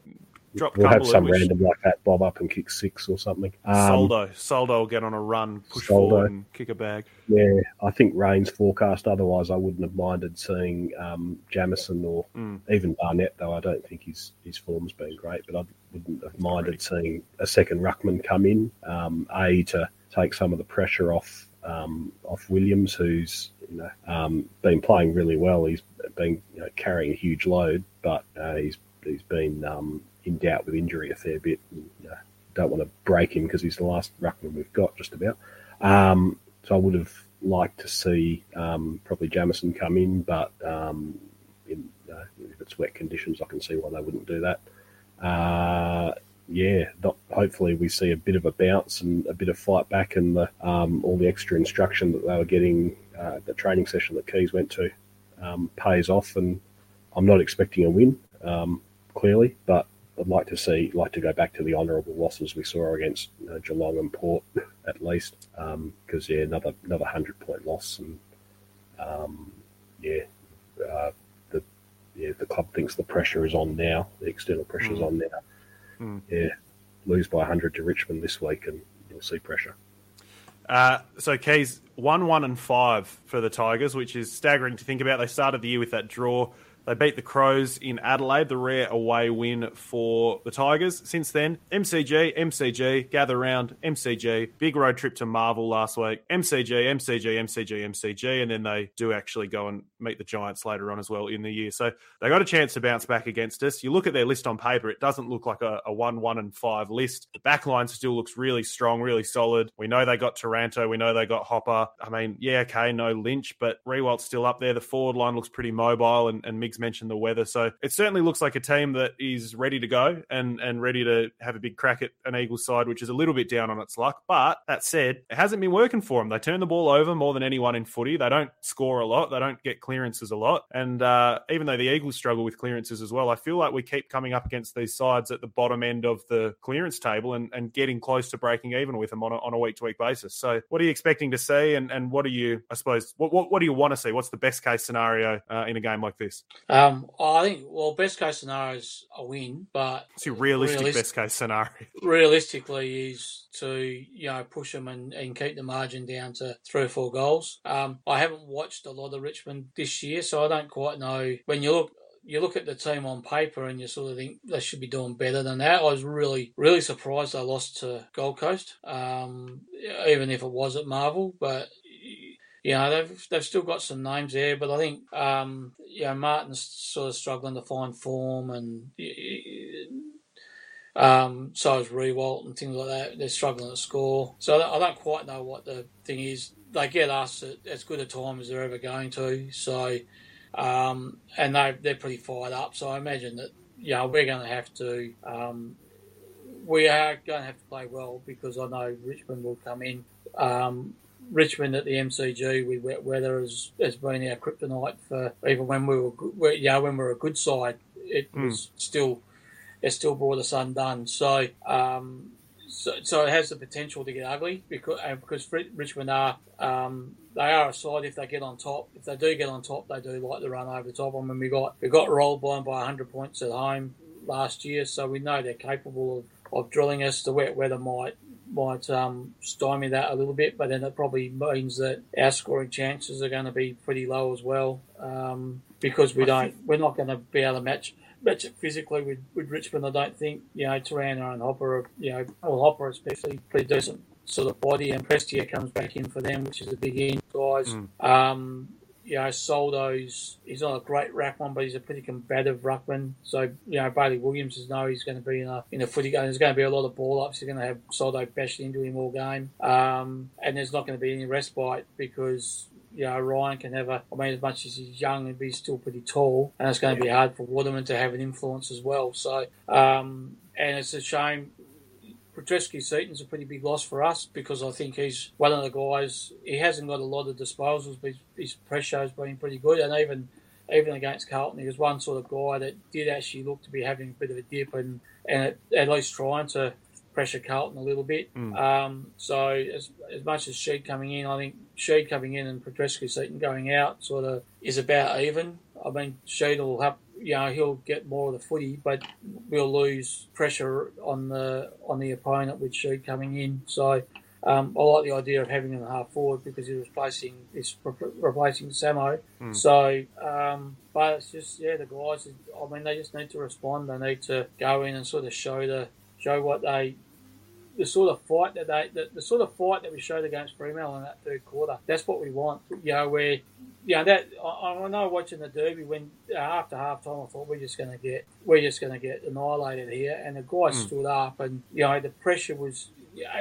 drop 0.56 0.76
we'll 0.76 0.88
have 0.88 1.06
some 1.06 1.24
which- 1.24 1.32
random 1.32 1.60
like 1.60 1.80
that 1.84 2.02
bob 2.04 2.22
up 2.22 2.40
and 2.40 2.50
kick 2.50 2.70
six 2.70 3.08
or 3.08 3.18
something. 3.18 3.52
Um, 3.64 3.74
Soldo. 3.74 4.30
Soldo 4.34 4.78
will 4.80 4.86
get 4.86 5.04
on 5.04 5.14
a 5.14 5.20
run, 5.20 5.60
push 5.70 5.86
Soldo. 5.86 6.10
forward, 6.16 6.30
and 6.30 6.52
kick 6.52 6.68
a 6.68 6.74
bag. 6.74 7.04
Yeah, 7.28 7.60
I 7.82 7.90
think 7.90 8.12
rain's 8.16 8.50
forecast. 8.50 9.06
Otherwise, 9.06 9.50
I 9.50 9.56
wouldn't 9.56 9.82
have 9.82 9.94
minded 9.94 10.38
seeing 10.38 10.92
um, 10.98 11.38
Jamieson 11.50 12.04
or 12.04 12.24
Mm. 12.36 12.60
even 12.70 12.94
Barnett. 13.00 13.34
Though 13.38 13.52
I 13.52 13.60
don't 13.60 13.86
think 13.86 14.02
his 14.04 14.32
his 14.44 14.56
form's 14.56 14.92
been 14.92 15.16
great, 15.16 15.42
but 15.46 15.56
I 15.58 15.64
wouldn't 15.92 16.22
have 16.22 16.38
minded 16.40 16.80
seeing 16.82 17.22
a 17.38 17.46
second 17.46 17.80
ruckman 17.80 18.22
come 18.24 18.46
in. 18.46 18.70
Um, 18.84 19.26
a 19.36 19.62
to 19.64 19.88
take 20.14 20.34
some 20.34 20.52
of 20.52 20.58
the 20.58 20.64
pressure 20.64 21.12
off 21.12 21.48
um, 21.64 22.12
off 22.24 22.48
Williams, 22.48 22.94
who's 22.94 23.50
you 23.70 23.78
know 23.78 23.90
um, 24.06 24.48
been 24.62 24.80
playing 24.80 25.14
really 25.14 25.36
well. 25.36 25.64
He's 25.64 25.82
been 26.14 26.40
you 26.54 26.60
know, 26.60 26.68
carrying 26.76 27.12
a 27.12 27.16
huge 27.16 27.46
load, 27.46 27.82
but 28.02 28.24
uh, 28.40 28.54
he's 28.54 28.78
he's 29.04 29.22
been 29.22 29.64
um, 29.64 30.00
in 30.26 30.38
doubt 30.38 30.66
with 30.66 30.74
injury 30.74 31.10
a 31.10 31.14
fair 31.14 31.38
bit. 31.40 31.60
And, 31.70 31.90
don't 32.56 32.70
want 32.70 32.82
to 32.82 32.88
break 33.04 33.36
him 33.36 33.44
because 33.44 33.62
he's 33.62 33.76
the 33.76 33.84
last 33.84 34.10
ruckman 34.20 34.54
we've 34.54 34.72
got 34.72 34.96
just 34.96 35.12
about. 35.12 35.38
Um, 35.80 36.38
so 36.64 36.74
I 36.74 36.78
would 36.78 36.94
have 36.94 37.12
liked 37.42 37.78
to 37.80 37.88
see 37.88 38.42
um, 38.56 39.00
probably 39.04 39.28
Jamieson 39.28 39.74
come 39.74 39.96
in, 39.96 40.22
but 40.22 40.52
um, 40.64 41.20
in, 41.68 41.88
uh, 42.10 42.24
if 42.50 42.60
it's 42.60 42.78
wet 42.78 42.94
conditions, 42.94 43.40
I 43.40 43.44
can 43.44 43.60
see 43.60 43.76
why 43.76 43.90
they 43.90 44.04
wouldn't 44.04 44.26
do 44.26 44.40
that. 44.40 44.60
Uh, 45.24 46.14
yeah, 46.48 46.86
not, 47.02 47.16
hopefully 47.30 47.74
we 47.74 47.88
see 47.88 48.10
a 48.12 48.16
bit 48.16 48.36
of 48.36 48.46
a 48.46 48.52
bounce 48.52 49.00
and 49.02 49.26
a 49.26 49.34
bit 49.34 49.48
of 49.48 49.58
fight 49.58 49.88
back, 49.88 50.16
and 50.16 50.36
the, 50.36 50.48
um, 50.60 51.04
all 51.04 51.18
the 51.18 51.28
extra 51.28 51.58
instruction 51.58 52.12
that 52.12 52.26
they 52.26 52.36
were 52.36 52.44
getting, 52.44 52.96
uh, 53.18 53.38
the 53.44 53.54
training 53.54 53.86
session 53.86 54.16
that 54.16 54.26
Keys 54.26 54.52
went 54.52 54.70
to, 54.72 54.90
um, 55.42 55.70
pays 55.76 56.08
off. 56.08 56.36
And 56.36 56.60
I'm 57.14 57.26
not 57.26 57.40
expecting 57.40 57.84
a 57.84 57.90
win, 57.90 58.18
um, 58.42 58.80
clearly, 59.14 59.56
but 59.66 59.86
I'd 60.18 60.28
like 60.28 60.46
to 60.48 60.56
see, 60.56 60.90
like 60.94 61.12
to 61.12 61.20
go 61.20 61.32
back 61.32 61.52
to 61.54 61.62
the 61.62 61.74
honourable 61.74 62.14
losses 62.14 62.56
we 62.56 62.64
saw 62.64 62.94
against 62.94 63.30
you 63.40 63.48
know, 63.50 63.58
Geelong 63.58 63.98
and 63.98 64.12
Port, 64.12 64.42
at 64.86 65.04
least, 65.04 65.48
because 66.06 66.28
yeah, 66.28 66.40
another 66.40 66.72
another 66.84 67.04
hundred 67.04 67.38
point 67.40 67.66
loss, 67.66 67.98
and 67.98 68.18
um, 68.98 69.52
yeah, 70.02 70.22
uh, 70.90 71.10
the 71.50 71.62
yeah 72.14 72.32
the 72.38 72.46
club 72.46 72.72
thinks 72.72 72.94
the 72.94 73.02
pressure 73.02 73.44
is 73.44 73.54
on 73.54 73.76
now, 73.76 74.08
the 74.20 74.26
external 74.26 74.64
pressure 74.64 74.92
is 74.92 75.00
Mm. 75.00 75.06
on 75.06 75.18
now. 75.18 75.26
Mm. 76.00 76.20
Yeah, 76.30 76.48
lose 77.04 77.28
by 77.28 77.44
hundred 77.44 77.74
to 77.74 77.82
Richmond 77.82 78.22
this 78.22 78.40
week, 78.40 78.66
and 78.66 78.80
you'll 79.10 79.20
see 79.20 79.38
pressure. 79.38 79.74
Uh, 80.68 80.98
so 81.18 81.36
Keys 81.38 81.80
one, 81.94 82.26
one, 82.26 82.44
and 82.44 82.58
five 82.58 83.06
for 83.26 83.40
the 83.40 83.50
Tigers, 83.50 83.94
which 83.94 84.16
is 84.16 84.32
staggering 84.32 84.76
to 84.76 84.84
think 84.84 85.00
about. 85.00 85.18
They 85.18 85.26
started 85.26 85.62
the 85.62 85.68
year 85.68 85.78
with 85.78 85.92
that 85.92 86.08
draw. 86.08 86.50
They 86.86 86.94
beat 86.94 87.16
the 87.16 87.22
Crows 87.22 87.78
in 87.78 87.98
Adelaide, 87.98 88.48
the 88.48 88.56
rare 88.56 88.86
away 88.88 89.28
win 89.28 89.70
for 89.74 90.40
the 90.44 90.52
Tigers. 90.52 91.02
Since 91.04 91.32
then, 91.32 91.58
MCG, 91.72 92.38
MCG, 92.38 93.10
gather 93.10 93.36
round, 93.36 93.76
MCG, 93.82 94.52
big 94.58 94.76
road 94.76 94.96
trip 94.96 95.16
to 95.16 95.26
Marvel 95.26 95.68
last 95.68 95.96
week, 95.96 96.22
MCG, 96.28 96.70
MCG, 96.70 97.24
MCG, 97.24 97.84
MCG, 97.90 98.42
and 98.42 98.50
then 98.50 98.62
they 98.62 98.90
do 98.96 99.12
actually 99.12 99.48
go 99.48 99.68
and 99.68 99.82
meet 100.00 100.18
the 100.18 100.24
Giants 100.24 100.64
later 100.64 100.90
on 100.90 100.98
as 100.98 101.10
well 101.10 101.28
in 101.28 101.42
the 101.42 101.50
year. 101.50 101.70
So 101.70 101.92
they 102.20 102.28
got 102.28 102.42
a 102.42 102.44
chance 102.44 102.74
to 102.74 102.80
bounce 102.80 103.06
back 103.06 103.26
against 103.26 103.62
us. 103.62 103.82
You 103.82 103.92
look 103.92 104.06
at 104.06 104.12
their 104.12 104.26
list 104.26 104.46
on 104.46 104.58
paper, 104.58 104.90
it 104.90 105.00
doesn't 105.00 105.28
look 105.28 105.46
like 105.46 105.62
a, 105.62 105.80
a 105.86 105.92
1 105.92 106.20
1 106.20 106.38
and 106.38 106.54
5 106.54 106.90
list. 106.90 107.28
The 107.32 107.40
back 107.40 107.66
line 107.66 107.88
still 107.88 108.16
looks 108.16 108.36
really 108.36 108.62
strong, 108.62 109.00
really 109.00 109.24
solid. 109.24 109.70
We 109.76 109.86
know 109.86 110.04
they 110.04 110.16
got 110.16 110.36
Taranto, 110.36 110.88
we 110.88 110.96
know 110.96 111.14
they 111.14 111.26
got 111.26 111.44
Hopper. 111.44 111.88
I 112.00 112.10
mean, 112.10 112.36
yeah, 112.38 112.60
okay, 112.60 112.92
no 112.92 113.12
Lynch, 113.12 113.56
but 113.58 113.78
Riewoldt's 113.86 114.24
still 114.24 114.46
up 114.46 114.60
there. 114.60 114.74
The 114.74 114.80
forward 114.80 115.16
line 115.16 115.34
looks 115.34 115.48
pretty 115.48 115.70
mobile, 115.70 116.28
and, 116.28 116.44
and 116.44 116.62
Migs 116.62 116.78
mentioned 116.78 117.10
the 117.10 117.16
weather. 117.16 117.44
So 117.44 117.70
it 117.82 117.92
certainly 117.92 118.20
looks 118.20 118.40
like 118.40 118.56
a 118.56 118.60
team 118.60 118.92
that 118.92 119.12
is 119.18 119.54
ready 119.54 119.80
to 119.80 119.86
go 119.86 120.22
and, 120.30 120.60
and 120.60 120.82
ready 120.82 121.04
to 121.04 121.30
have 121.40 121.56
a 121.56 121.60
big 121.60 121.76
crack 121.76 122.02
at 122.02 122.10
an 122.24 122.36
Eagles 122.36 122.64
side, 122.64 122.88
which 122.88 123.02
is 123.02 123.08
a 123.08 123.14
little 123.14 123.34
bit 123.34 123.48
down 123.48 123.70
on 123.70 123.80
its 123.80 123.96
luck. 123.98 124.22
But 124.28 124.58
that 124.68 124.84
said, 124.84 125.22
it 125.30 125.34
hasn't 125.34 125.60
been 125.60 125.70
working 125.70 126.00
for 126.00 126.20
them. 126.20 126.28
They 126.28 126.38
turn 126.38 126.60
the 126.60 126.66
ball 126.66 126.88
over 126.88 127.14
more 127.14 127.34
than 127.34 127.42
anyone 127.42 127.74
in 127.74 127.84
footy. 127.84 128.16
They 128.16 128.28
don't 128.28 128.50
score 128.60 129.00
a 129.00 129.06
lot. 129.06 129.30
They 129.30 129.38
don't 129.38 129.62
get 129.62 129.80
clearances 129.86 130.32
a 130.32 130.36
lot. 130.36 130.64
And 130.74 131.00
uh, 131.00 131.38
even 131.48 131.68
though 131.68 131.76
the 131.76 131.88
Eagles 131.94 132.16
struggle 132.16 132.42
with 132.42 132.58
clearances 132.58 133.00
as 133.00 133.12
well, 133.12 133.28
I 133.30 133.36
feel 133.36 133.56
like 133.56 133.72
we 133.72 133.84
keep 133.84 134.08
coming 134.08 134.32
up 134.32 134.44
against 134.44 134.74
these 134.74 134.96
sides 134.96 135.30
at 135.30 135.40
the 135.40 135.46
bottom 135.46 135.84
end 135.84 136.04
of 136.04 136.22
the 136.28 136.56
clearance 136.60 136.98
table 136.98 137.34
and, 137.34 137.50
and 137.54 137.72
getting 137.72 138.00
close 138.00 138.30
to 138.30 138.36
breaking 138.36 138.72
even 138.72 138.96
with 138.98 139.10
them 139.10 139.22
on 139.22 139.30
a, 139.30 139.36
on 139.36 139.54
a 139.54 139.58
week-to-week 139.58 139.96
basis. 139.96 140.34
So 140.34 140.60
what 140.70 140.80
are 140.80 140.84
you 140.84 140.90
expecting 140.90 141.30
to 141.30 141.38
see? 141.38 141.74
And, 141.74 141.92
and 141.92 142.10
what 142.10 142.26
are 142.26 142.30
you, 142.30 142.62
I 142.68 142.74
suppose, 142.74 143.14
what, 143.16 143.32
what, 143.32 143.52
what 143.52 143.60
do 143.60 143.64
you 143.64 143.72
want 143.72 143.92
to 143.92 143.96
see? 143.96 144.10
What's 144.10 144.30
the 144.30 144.36
best 144.36 144.64
case 144.64 144.82
scenario 144.82 145.40
uh, 145.48 145.66
in 145.68 145.76
a 145.76 145.80
game 145.80 146.02
like 146.02 146.18
this? 146.18 146.42
Um, 146.68 147.08
I 147.20 147.44
think 147.44 147.64
well, 147.68 147.94
best 147.94 148.18
case 148.18 148.38
scenario 148.38 148.78
is 148.78 149.06
a 149.16 149.24
win, 149.24 149.68
but 149.72 150.08
It's 150.16 150.26
your 150.26 150.34
realistic 150.34 150.80
realis- 150.80 150.94
best 150.94 151.14
case 151.14 151.32
scenario. 151.32 151.70
realistically 152.02 153.10
is 153.12 153.46
to 153.60 153.78
you 154.12 154.26
know 154.26 154.44
push 154.44 154.72
them 154.72 154.88
and, 154.88 155.14
and 155.14 155.36
keep 155.36 155.54
the 155.56 155.62
margin 155.62 156.06
down 156.06 156.32
to 156.34 156.56
three 156.66 156.82
or 156.82 156.88
four 156.88 157.12
goals. 157.12 157.60
Um, 157.64 158.00
I 158.06 158.18
haven't 158.18 158.46
watched 158.46 158.86
a 158.86 158.90
lot 158.90 159.14
of 159.14 159.22
Richmond 159.22 159.66
this 159.76 160.02
year, 160.02 160.22
so 160.22 160.44
I 160.44 160.48
don't 160.48 160.70
quite 160.70 160.98
know. 160.98 161.36
When 161.46 161.62
you 161.62 161.72
look 161.72 161.92
you 162.28 162.40
look 162.40 162.56
at 162.56 162.66
the 162.66 162.74
team 162.74 163.06
on 163.06 163.22
paper 163.22 163.66
and 163.66 163.80
you 163.80 163.86
sort 163.86 164.10
of 164.10 164.16
think 164.16 164.38
they 164.42 164.58
should 164.58 164.80
be 164.80 164.88
doing 164.88 165.14
better 165.14 165.44
than 165.44 165.58
that. 165.58 165.80
I 165.80 165.84
was 165.84 166.02
really 166.02 166.52
really 166.56 166.80
surprised 166.80 167.34
they 167.34 167.40
lost 167.40 167.78
to 167.78 168.06
Gold 168.12 168.38
Coast, 168.38 168.76
um, 168.84 169.60
even 170.06 170.30
if 170.30 170.42
it 170.42 170.50
was 170.50 170.76
at 170.76 170.86
Marvel, 170.86 171.34
but. 171.40 171.68
You 172.62 172.72
know 172.72 172.90
they've 172.90 173.26
they've 173.30 173.44
still 173.44 173.62
got 173.62 173.80
some 173.80 174.02
names 174.02 174.32
there, 174.32 174.56
but 174.56 174.72
I 174.72 174.76
think 174.76 175.02
um, 175.12 175.74
you 175.86 176.02
know 176.02 176.16
Martin's 176.16 176.60
sort 176.60 177.10
of 177.10 177.14
struggling 177.14 177.54
to 177.54 177.62
find 177.62 177.96
form, 177.96 178.50
and 178.50 178.90
um, 180.96 181.50
so 181.52 181.78
is 181.78 181.88
Riewoldt 181.88 182.46
and 182.46 182.56
things 182.56 182.74
like 182.74 182.88
that. 182.88 183.18
They're 183.18 183.28
struggling 183.28 183.70
to 183.70 183.76
score. 183.76 184.34
So 184.38 184.60
I 184.60 184.78
don't 184.78 184.98
quite 184.98 185.26
know 185.26 185.42
what 185.42 185.66
the 185.66 185.86
thing 186.04 186.20
is. 186.20 186.52
They 186.76 186.88
get 186.88 187.08
us 187.10 187.42
at 187.42 187.66
as 187.66 187.84
good 187.84 188.00
a 188.00 188.04
time 188.06 188.38
as 188.38 188.48
they're 188.50 188.62
ever 188.62 188.76
going 188.78 189.10
to. 189.12 189.50
So, 189.50 189.98
um, 190.54 191.18
and 191.36 191.56
they 191.56 191.76
they're 191.82 191.94
pretty 191.96 192.18
fired 192.18 192.52
up. 192.52 192.74
So 192.76 192.88
I 192.90 192.98
imagine 192.98 193.36
that 193.36 193.50
you 193.78 193.94
know 193.94 194.06
we're 194.06 194.26
going 194.26 194.42
to 194.42 194.54
have 194.54 194.72
to. 194.74 195.14
Um, 195.24 195.76
we 196.66 196.88
are 196.88 197.18
going 197.26 197.40
to 197.40 197.46
have 197.46 197.58
to 197.58 197.64
play 197.70 197.86
well 197.86 198.22
because 198.26 198.58
I 198.58 198.66
know 198.66 198.96
Richmond 199.04 199.42
will 199.44 199.56
come 199.64 199.82
in. 199.82 200.04
Um, 200.36 200.94
Richmond 201.32 201.74
at 201.74 201.86
the 201.86 201.92
MCG 201.92 202.66
with 202.66 202.82
wet 202.82 203.02
weather 203.04 203.40
has, 203.40 203.72
has 203.80 203.96
been 203.96 204.28
our 204.28 204.36
kryptonite 204.36 204.98
for 205.08 205.34
even 205.48 205.66
when 205.66 205.86
we 205.86 205.98
were 205.98 206.10
good, 206.12 206.60
yeah 206.60 206.78
when 206.78 206.92
we 206.96 207.04
were 207.04 207.12
a 207.12 207.16
good 207.18 207.38
side. 207.38 207.78
It 207.96 208.30
Mm. 208.32 208.44
was 208.44 208.70
still 208.76 209.22
it 209.82 209.92
still 209.92 210.14
brought 210.14 210.38
us 210.38 210.52
undone. 210.52 211.06
So, 211.06 211.48
um, 211.66 212.35
so, 212.68 212.92
so 213.02 213.24
it 213.24 213.30
has 213.30 213.48
the 213.48 213.56
potential 213.56 214.04
to 214.04 214.12
get 214.12 214.24
ugly 214.24 214.64
because 214.68 214.98
uh, 215.04 215.14
because 215.14 215.50
Richmond 215.52 216.10
are 216.10 216.38
um, 216.58 217.16
they 217.34 217.52
are 217.52 217.68
a 217.68 217.72
side 217.72 218.04
if 218.04 218.14
they 218.14 218.26
get 218.26 218.42
on 218.42 218.56
top. 218.56 218.88
If 218.94 219.04
they 219.04 219.16
do 219.16 219.34
get 219.34 219.48
on 219.48 219.62
top, 219.62 219.88
they 219.88 220.00
do 220.00 220.10
like 220.26 220.42
to 220.42 220.50
run 220.50 220.68
over 220.68 220.82
the 220.82 220.92
top. 220.92 221.14
I 221.14 221.20
mean, 221.20 221.38
we 221.38 221.48
got 221.48 221.76
we 221.80 221.88
got 221.88 222.10
rolled 222.10 222.40
by 222.40 222.56
them 222.56 222.64
by 222.64 222.78
100 222.78 223.10
points 223.12 223.42
at 223.42 223.50
home 223.50 223.94
last 224.26 224.64
year, 224.64 224.84
so 224.84 225.06
we 225.06 225.18
know 225.18 225.42
they're 225.42 225.54
capable 225.54 226.18
of, 226.18 226.24
of 226.52 226.70
drilling 226.70 227.02
us. 227.02 227.22
The 227.22 227.32
wet 227.32 227.56
weather 227.56 227.78
might 227.78 228.16
might 228.50 228.88
um, 228.90 229.34
stymie 229.40 229.88
that 229.88 230.10
a 230.10 230.14
little 230.14 230.34
bit, 230.34 230.56
but 230.56 230.68
then 230.68 230.84
it 230.84 230.94
probably 230.94 231.28
means 231.28 231.78
that 231.78 232.02
our 232.18 232.30
scoring 232.30 232.70
chances 232.70 233.22
are 233.22 233.28
going 233.28 233.44
to 233.44 233.52
be 233.52 233.74
pretty 233.84 234.06
low 234.06 234.32
as 234.32 234.42
well 234.42 234.80
um, 234.98 235.62
because 235.80 236.14
we 236.14 236.24
don't 236.24 236.54
we're 236.64 236.78
not 236.78 236.96
going 236.96 237.08
to 237.08 237.16
be 237.16 237.40
able 237.40 237.56
to 237.56 237.60
match 237.60 237.94
match 238.22 238.44
it 238.44 238.54
physically 238.58 239.02
with, 239.02 239.18
with 239.34 239.50
Richmond. 239.50 239.86
I 239.86 239.90
don't 239.90 240.16
think 240.16 240.42
you 240.54 240.66
know 240.66 240.78
Taranto 240.78 241.30
and 241.30 241.42
Hopper, 241.42 241.78
are, 241.78 241.90
you 241.98 242.12
know, 242.12 242.26
well 242.42 242.60
Hopper 242.60 242.88
especially 242.88 243.40
pretty 243.50 243.66
decent 243.66 244.02
sort 244.24 244.48
of 244.48 244.60
body, 244.60 244.90
and 244.90 245.08
Prestia 245.08 245.50
comes 245.50 245.70
back 245.70 245.96
in 245.96 246.08
for 246.08 246.20
them, 246.20 246.44
which 246.44 246.60
is 246.60 246.72
a 246.72 246.76
big 246.76 246.98
in 246.98 247.22
guys. 247.32 247.74
Um, 248.00 248.68
you 249.04 249.14
know, 249.14 249.30
Soldo's 249.30 250.38
he's 250.44 250.62
not 250.62 250.76
a 250.76 250.80
great 250.80 251.14
ruckman, 251.14 251.54
but 251.54 251.62
he's 251.62 251.76
a 251.76 251.80
pretty 251.80 252.02
combative 252.02 252.62
ruckman. 252.62 253.12
So 253.22 253.42
you 253.66 253.80
know, 253.80 253.88
Bailey 253.88 254.18
Williams 254.18 254.56
is 254.56 254.68
know 254.68 254.86
he's 254.86 255.04
going 255.04 255.16
to 255.16 255.22
be 255.22 255.40
in 255.40 255.48
a 255.48 255.64
in 255.70 255.82
a 255.82 255.86
footy 255.86 256.10
game. 256.10 256.22
There's 256.22 256.38
going 256.38 256.52
to 256.52 256.56
be 256.56 256.62
a 256.62 256.70
lot 256.70 256.84
of 256.84 256.96
ball 256.96 257.24
ups. 257.24 257.38
He's 257.38 257.46
going 257.46 257.58
to 257.58 257.64
have 257.64 257.78
Soldo 257.92 258.26
bashed 258.26 258.58
into 258.58 258.82
him 258.82 258.96
all 258.96 259.12
game, 259.12 259.50
um, 259.60 260.30
and 260.42 260.56
there's 260.56 260.72
not 260.72 260.86
going 260.86 260.98
to 260.98 261.00
be 261.00 261.12
any 261.12 261.24
respite 261.24 261.86
because 261.96 262.66
you 262.96 263.04
know, 263.04 263.20
Ryan 263.20 263.58
can 263.58 263.72
have 263.74 263.88
a, 263.88 264.02
I 264.10 264.16
mean, 264.16 264.34
as 264.34 264.40
much 264.40 264.64
as 264.66 264.76
he's 264.76 265.00
young, 265.00 265.28
and 265.28 265.36
he's 265.38 265.58
still 265.58 265.78
pretty 265.78 266.00
tall, 266.00 266.54
and 266.58 266.68
it's 266.68 266.78
going 266.78 266.96
to 266.96 267.02
be 267.02 267.08
hard 267.08 267.36
for 267.36 267.44
Waterman 267.44 267.84
to 267.84 267.96
have 267.96 268.14
an 268.14 268.20
influence 268.20 268.70
as 268.70 268.80
well. 268.80 269.12
So, 269.12 269.46
um, 269.68 270.36
and 270.56 270.78
it's 270.78 270.94
a 270.94 271.00
shame. 271.00 271.52
Petrevski-Seton's 272.34 273.20
a 273.20 273.24
pretty 273.24 273.44
big 273.44 273.64
loss 273.64 273.82
for 273.82 274.02
us 274.02 274.26
because 274.26 274.62
I 274.62 274.70
think 274.70 274.96
he's 274.96 275.32
one 275.36 275.52
of 275.52 275.62
the 275.62 275.70
guys. 275.70 276.32
He 276.44 276.58
hasn't 276.58 276.88
got 276.88 277.00
a 277.00 277.04
lot 277.04 277.28
of 277.28 277.36
disposals, 277.36 277.96
but 278.00 278.08
his, 278.08 278.18
his 278.36 278.54
pressure 278.54 278.98
has 278.98 279.12
been 279.12 279.36
pretty 279.36 279.58
good. 279.58 279.78
And 279.78 279.94
even 279.94 280.28
even 280.72 280.94
against 280.94 281.30
Carlton, 281.30 281.60
he 281.60 281.66
was 281.66 281.78
one 281.78 282.00
sort 282.00 282.18
of 282.18 282.28
guy 282.28 282.58
that 282.58 282.90
did 282.90 283.08
actually 283.08 283.44
look 283.44 283.62
to 283.62 283.70
be 283.70 283.82
having 283.82 284.10
a 284.10 284.12
bit 284.12 284.30
of 284.30 284.36
a 284.36 284.42
dip 284.42 284.74
and 284.74 285.00
and 285.28 285.42
at, 285.44 285.58
at 285.76 285.88
least 285.88 286.14
trying 286.14 286.46
to 286.48 286.74
pressure 287.14 287.40
Carlton 287.40 287.78
a 287.78 287.82
little 287.82 288.04
bit. 288.04 288.32
Mm. 288.34 288.58
Um, 288.58 289.06
so 289.16 289.48
as, 289.48 289.90
as 290.12 290.22
much 290.24 290.48
as 290.48 290.54
Sheed 290.54 290.84
coming 290.84 291.12
in, 291.12 291.26
I 291.26 291.38
think 291.38 291.56
Sheed 291.76 292.08
coming 292.08 292.34
in 292.34 292.46
and 292.46 292.64
Petrevski-Seton 292.64 293.38
going 293.38 293.72
out 293.72 294.02
sort 294.02 294.24
of 294.24 294.42
is 294.60 294.78
about 294.78 295.20
even. 295.20 295.58
I 295.84 295.90
mean, 295.90 296.18
Sheed 296.26 296.58
will 296.58 296.80
have 296.80 296.96
you 297.18 297.34
know 297.34 297.50
he'll 297.50 297.74
get 297.74 298.06
more 298.06 298.32
of 298.32 298.40
the 298.40 298.46
footy, 298.46 298.80
but 298.82 299.02
we'll 299.48 299.72
lose 299.72 300.26
pressure 300.34 300.92
on 301.02 301.28
the 301.28 301.72
on 301.86 301.98
the 301.98 302.10
opponent 302.12 302.60
with 302.60 302.72
Sheed 302.72 303.04
coming 303.04 303.36
in. 303.36 303.62
So 303.66 304.02
um, 304.46 304.76
I 304.78 304.82
like 304.82 305.04
the 305.04 305.12
idea 305.12 305.42
of 305.42 305.48
having 305.48 305.72
him 305.72 305.84
half 305.84 306.10
forward 306.12 306.44
because 306.44 306.68
he's 306.68 306.76
replacing 306.76 307.34
he's 307.52 307.76
replacing 307.84 308.68
Samo. 308.68 309.18
Hmm. 309.40 309.52
So, 309.52 310.04
um, 310.22 310.76
but 310.94 311.14
it's 311.14 311.32
just 311.32 311.58
yeah, 311.58 311.76
the 311.76 311.86
guys. 311.86 312.28
I 312.28 312.72
mean, 312.72 312.84
they 312.84 312.96
just 312.96 313.12
need 313.12 313.30
to 313.30 313.38
respond. 313.38 313.88
They 313.88 313.98
need 313.98 314.22
to 314.22 314.46
go 314.58 314.84
in 314.84 314.94
and 314.94 315.06
sort 315.06 315.24
of 315.24 315.34
show 315.34 315.66
the 315.66 315.88
show 316.18 316.40
what 316.42 316.62
they 316.62 316.94
the 317.76 317.86
sort 317.86 318.10
of 318.10 318.20
fight 318.22 318.54
that 318.54 318.66
they 318.66 318.90
the, 318.92 319.08
the 319.14 319.22
sort 319.22 319.40
of 319.40 319.52
fight 319.54 319.82
that 319.82 319.92
we 319.92 320.00
showed 320.00 320.24
against 320.24 320.56
Fremantle 320.56 320.96
in 320.96 321.02
that 321.02 321.18
third 321.24 321.44
quarter. 321.44 321.78
That's 321.86 322.06
what 322.06 322.20
we 322.20 322.30
want. 322.30 322.62
You 322.82 322.92
know, 322.92 323.08
where 323.08 323.32
you 323.84 323.94
know 323.96 324.04
that 324.04 324.28
I, 324.42 324.72
I 324.84 324.88
know 324.88 325.08
watching 325.08 325.38
the 325.40 325.48
derby 325.48 325.84
when 325.84 326.10
uh, 326.34 326.38
after 326.38 326.76
half 326.76 327.04
time 327.04 327.20
I 327.22 327.26
thought 327.26 327.46
we're 327.48 327.58
just 327.60 327.78
going 327.78 327.90
to 327.90 327.98
get 327.98 328.26
we're 328.44 328.60
just 328.60 328.80
going 328.80 328.92
to 328.92 328.98
get 328.98 329.22
annihilated 329.24 329.90
here, 329.92 330.20
and 330.24 330.36
the 330.36 330.42
guys 330.42 330.76
Mm. 330.76 330.86
stood 330.86 331.06
up, 331.06 331.40
and 331.40 331.62
you 331.72 331.82
know 331.84 332.00
the 332.00 332.10
pressure 332.10 332.54
was. 332.54 332.88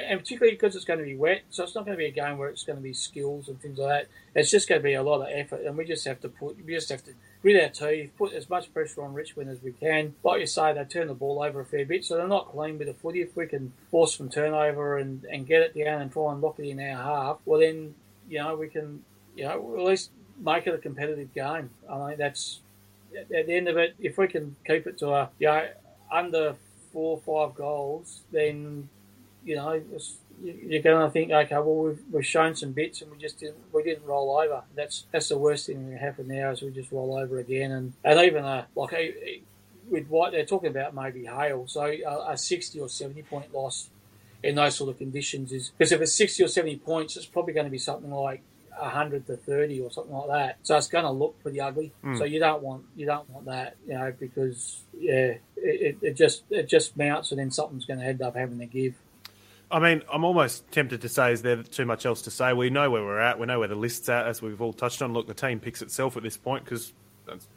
And 0.08 0.22
particularly 0.22 0.56
because 0.56 0.74
it's 0.78 0.86
going 0.86 1.00
to 1.00 1.06
be 1.06 1.18
wet, 1.18 1.42
so 1.50 1.66
it's 1.66 1.76
not 1.76 1.84
going 1.84 1.98
to 1.98 2.02
be 2.02 2.06
a 2.06 2.12
game 2.12 2.38
where 2.38 2.48
it's 2.48 2.64
going 2.64 2.78
to 2.78 2.82
be 2.82 2.94
skills 2.94 3.50
and 3.50 3.62
things 3.62 3.78
like 3.78 3.90
that. 3.90 4.40
It's 4.40 4.50
just 4.50 4.70
going 4.70 4.80
to 4.80 4.84
be 4.84 4.94
a 4.94 5.04
lot 5.04 5.20
of 5.20 5.28
effort, 5.30 5.66
and 5.66 5.76
we 5.78 5.84
just 5.84 6.06
have 6.06 6.22
to 6.22 6.30
put, 6.30 6.56
we 6.66 6.74
just 6.76 6.88
have 6.88 7.04
to 7.04 7.12
grit 7.46 7.62
our 7.62 7.70
teeth, 7.70 8.10
put 8.18 8.34
as 8.34 8.50
much 8.50 8.74
pressure 8.74 9.04
on 9.04 9.14
Richmond 9.14 9.52
as 9.52 9.62
we 9.62 9.72
can. 9.72 10.16
Like 10.24 10.40
you 10.40 10.48
say, 10.48 10.74
they 10.74 10.84
turn 10.84 11.10
the 11.10 11.14
ball 11.14 11.44
over 11.44 11.60
a 11.60 11.66
fair 11.66 11.86
bit, 11.86 12.04
so 12.04 12.18
they're 12.18 12.28
not 12.28 12.52
clean 12.52 12.80
with 12.80 12.88
the 12.88 12.96
footy. 12.96 13.22
If 13.22 13.36
we 13.36 13.46
can 13.46 13.72
force 13.92 14.16
some 14.16 14.30
turnover 14.30 14.98
and, 14.98 15.24
and 15.26 15.46
get 15.46 15.62
it 15.62 15.78
down 15.78 16.02
and 16.02 16.12
try 16.12 16.32
and 16.32 16.42
lock 16.42 16.58
it 16.58 16.68
in 16.68 16.80
our 16.80 17.04
half, 17.04 17.38
well 17.46 17.60
then, 17.60 17.94
you 18.28 18.40
know, 18.40 18.56
we 18.56 18.68
can, 18.68 19.04
you 19.36 19.44
know, 19.44 19.76
at 19.78 19.84
least 19.84 20.10
make 20.44 20.66
it 20.66 20.74
a 20.74 20.80
competitive 20.80 21.36
game. 21.36 21.70
I 21.88 22.08
mean, 22.08 22.18
that's 22.18 22.62
at 23.16 23.46
the 23.46 23.54
end 23.54 23.68
of 23.68 23.78
it. 23.78 23.94
If 24.00 24.18
we 24.18 24.28
can 24.28 24.56
keep 24.66 24.88
it 24.88 24.98
to 24.98 25.10
a, 25.10 25.30
you 25.38 25.46
know, 25.46 25.68
under 26.12 26.56
four 26.92 27.22
or 27.24 27.48
five 27.48 27.56
goals, 27.56 28.22
then 28.32 28.90
you 29.44 29.56
know 29.56 29.80
it's, 29.94 30.16
you're 30.44 30.82
going 30.82 31.06
to 31.06 31.12
think, 31.12 31.32
okay, 31.32 31.56
well 31.56 31.76
we've, 31.76 32.00
we've 32.12 32.26
shown 32.26 32.56
some 32.56 32.72
bits 32.72 33.02
and 33.02 33.12
we 33.12 33.18
just 33.18 33.40
didn't 33.40 33.58
we 33.74 33.84
didn't 33.84 34.06
roll 34.06 34.38
over. 34.40 34.64
That's 34.76 35.06
that's 35.12 35.30
the 35.30 35.38
worst 35.38 35.66
thing 35.68 35.84
that 35.86 35.92
can 35.92 35.98
happen 36.00 36.28
now 36.28 36.52
is 36.52 36.62
we 36.62 36.72
just 36.72 36.92
roll 36.92 37.18
over 37.18 37.38
again 37.40 37.72
and 37.72 37.94
and 38.04 38.20
even 38.20 38.44
a 38.44 38.68
like 38.76 38.94
a, 38.94 39.42
with 39.90 40.08
what 40.08 40.32
they're 40.32 40.46
talking 40.46 40.70
about 40.70 40.94
maybe 40.96 41.26
hail, 41.26 41.66
so 41.68 41.86
a, 41.86 42.32
a 42.32 42.38
sixty 42.38 42.80
or 42.80 42.90
seventy 42.90 43.22
point 43.24 43.54
loss 43.54 43.90
in 44.44 44.56
those 44.56 44.76
sort 44.76 44.90
of 44.90 44.98
conditions 44.98 45.52
is 45.52 45.72
because 45.78 45.92
if 45.92 46.02
it's 46.02 46.14
sixty 46.14 46.44
or 46.44 46.48
seventy 46.48 46.78
points, 46.78 47.16
it's 47.18 47.26
probably 47.26 47.54
going 47.54 47.66
to 47.66 47.72
be 47.72 47.78
something 47.78 48.12
like. 48.12 48.42
100 48.78 49.26
to 49.28 49.38
30 49.38 49.80
or 49.80 49.90
something 49.90 50.14
like 50.14 50.28
that 50.28 50.58
so 50.64 50.76
it's 50.76 50.90
going 50.90 51.06
to 51.06 51.10
look 51.10 51.42
pretty 51.42 51.62
ugly 51.62 51.94
Mm. 52.04 52.18
so 52.18 52.26
you 52.26 52.42
don't 52.42 52.62
want 52.62 52.84
you 52.98 53.06
don't 53.06 53.30
want 53.30 53.46
that 53.46 53.78
you 53.88 53.94
know 53.94 54.14
because 54.20 54.82
yeah 55.00 55.14
it, 55.16 55.40
it, 55.56 55.98
it 56.02 56.14
just 56.18 56.44
it 56.50 56.68
just 56.68 56.98
mounts 56.98 57.32
and 57.32 57.40
then 57.40 57.52
something's 57.52 57.86
going 57.86 58.02
to 58.02 58.06
end 58.06 58.22
up 58.22 58.36
having 58.36 58.60
to 58.60 58.66
give 58.66 58.96
I 59.76 59.80
mean, 59.80 60.04
I'm 60.10 60.24
almost 60.24 60.72
tempted 60.72 61.02
to 61.02 61.10
say, 61.10 61.34
is 61.34 61.42
there 61.42 61.62
too 61.62 61.86
much 61.86 62.06
else 62.06 62.22
to 62.22 62.32
say? 62.32 62.54
We 62.54 62.70
know 62.70 62.90
where 62.90 63.04
we're 63.04 63.20
at. 63.20 63.38
We 63.38 63.46
know 63.46 63.60
where 63.60 63.68
the 63.68 63.76
list's 63.76 64.08
at, 64.08 64.26
as 64.26 64.42
we've 64.42 64.62
all 64.62 64.72
touched 64.72 65.02
on. 65.02 65.12
Look, 65.12 65.28
the 65.28 65.34
team 65.34 65.60
picks 65.60 65.82
itself 65.82 66.16
at 66.16 66.24
this 66.24 66.38
point 66.38 66.64
because 66.64 66.94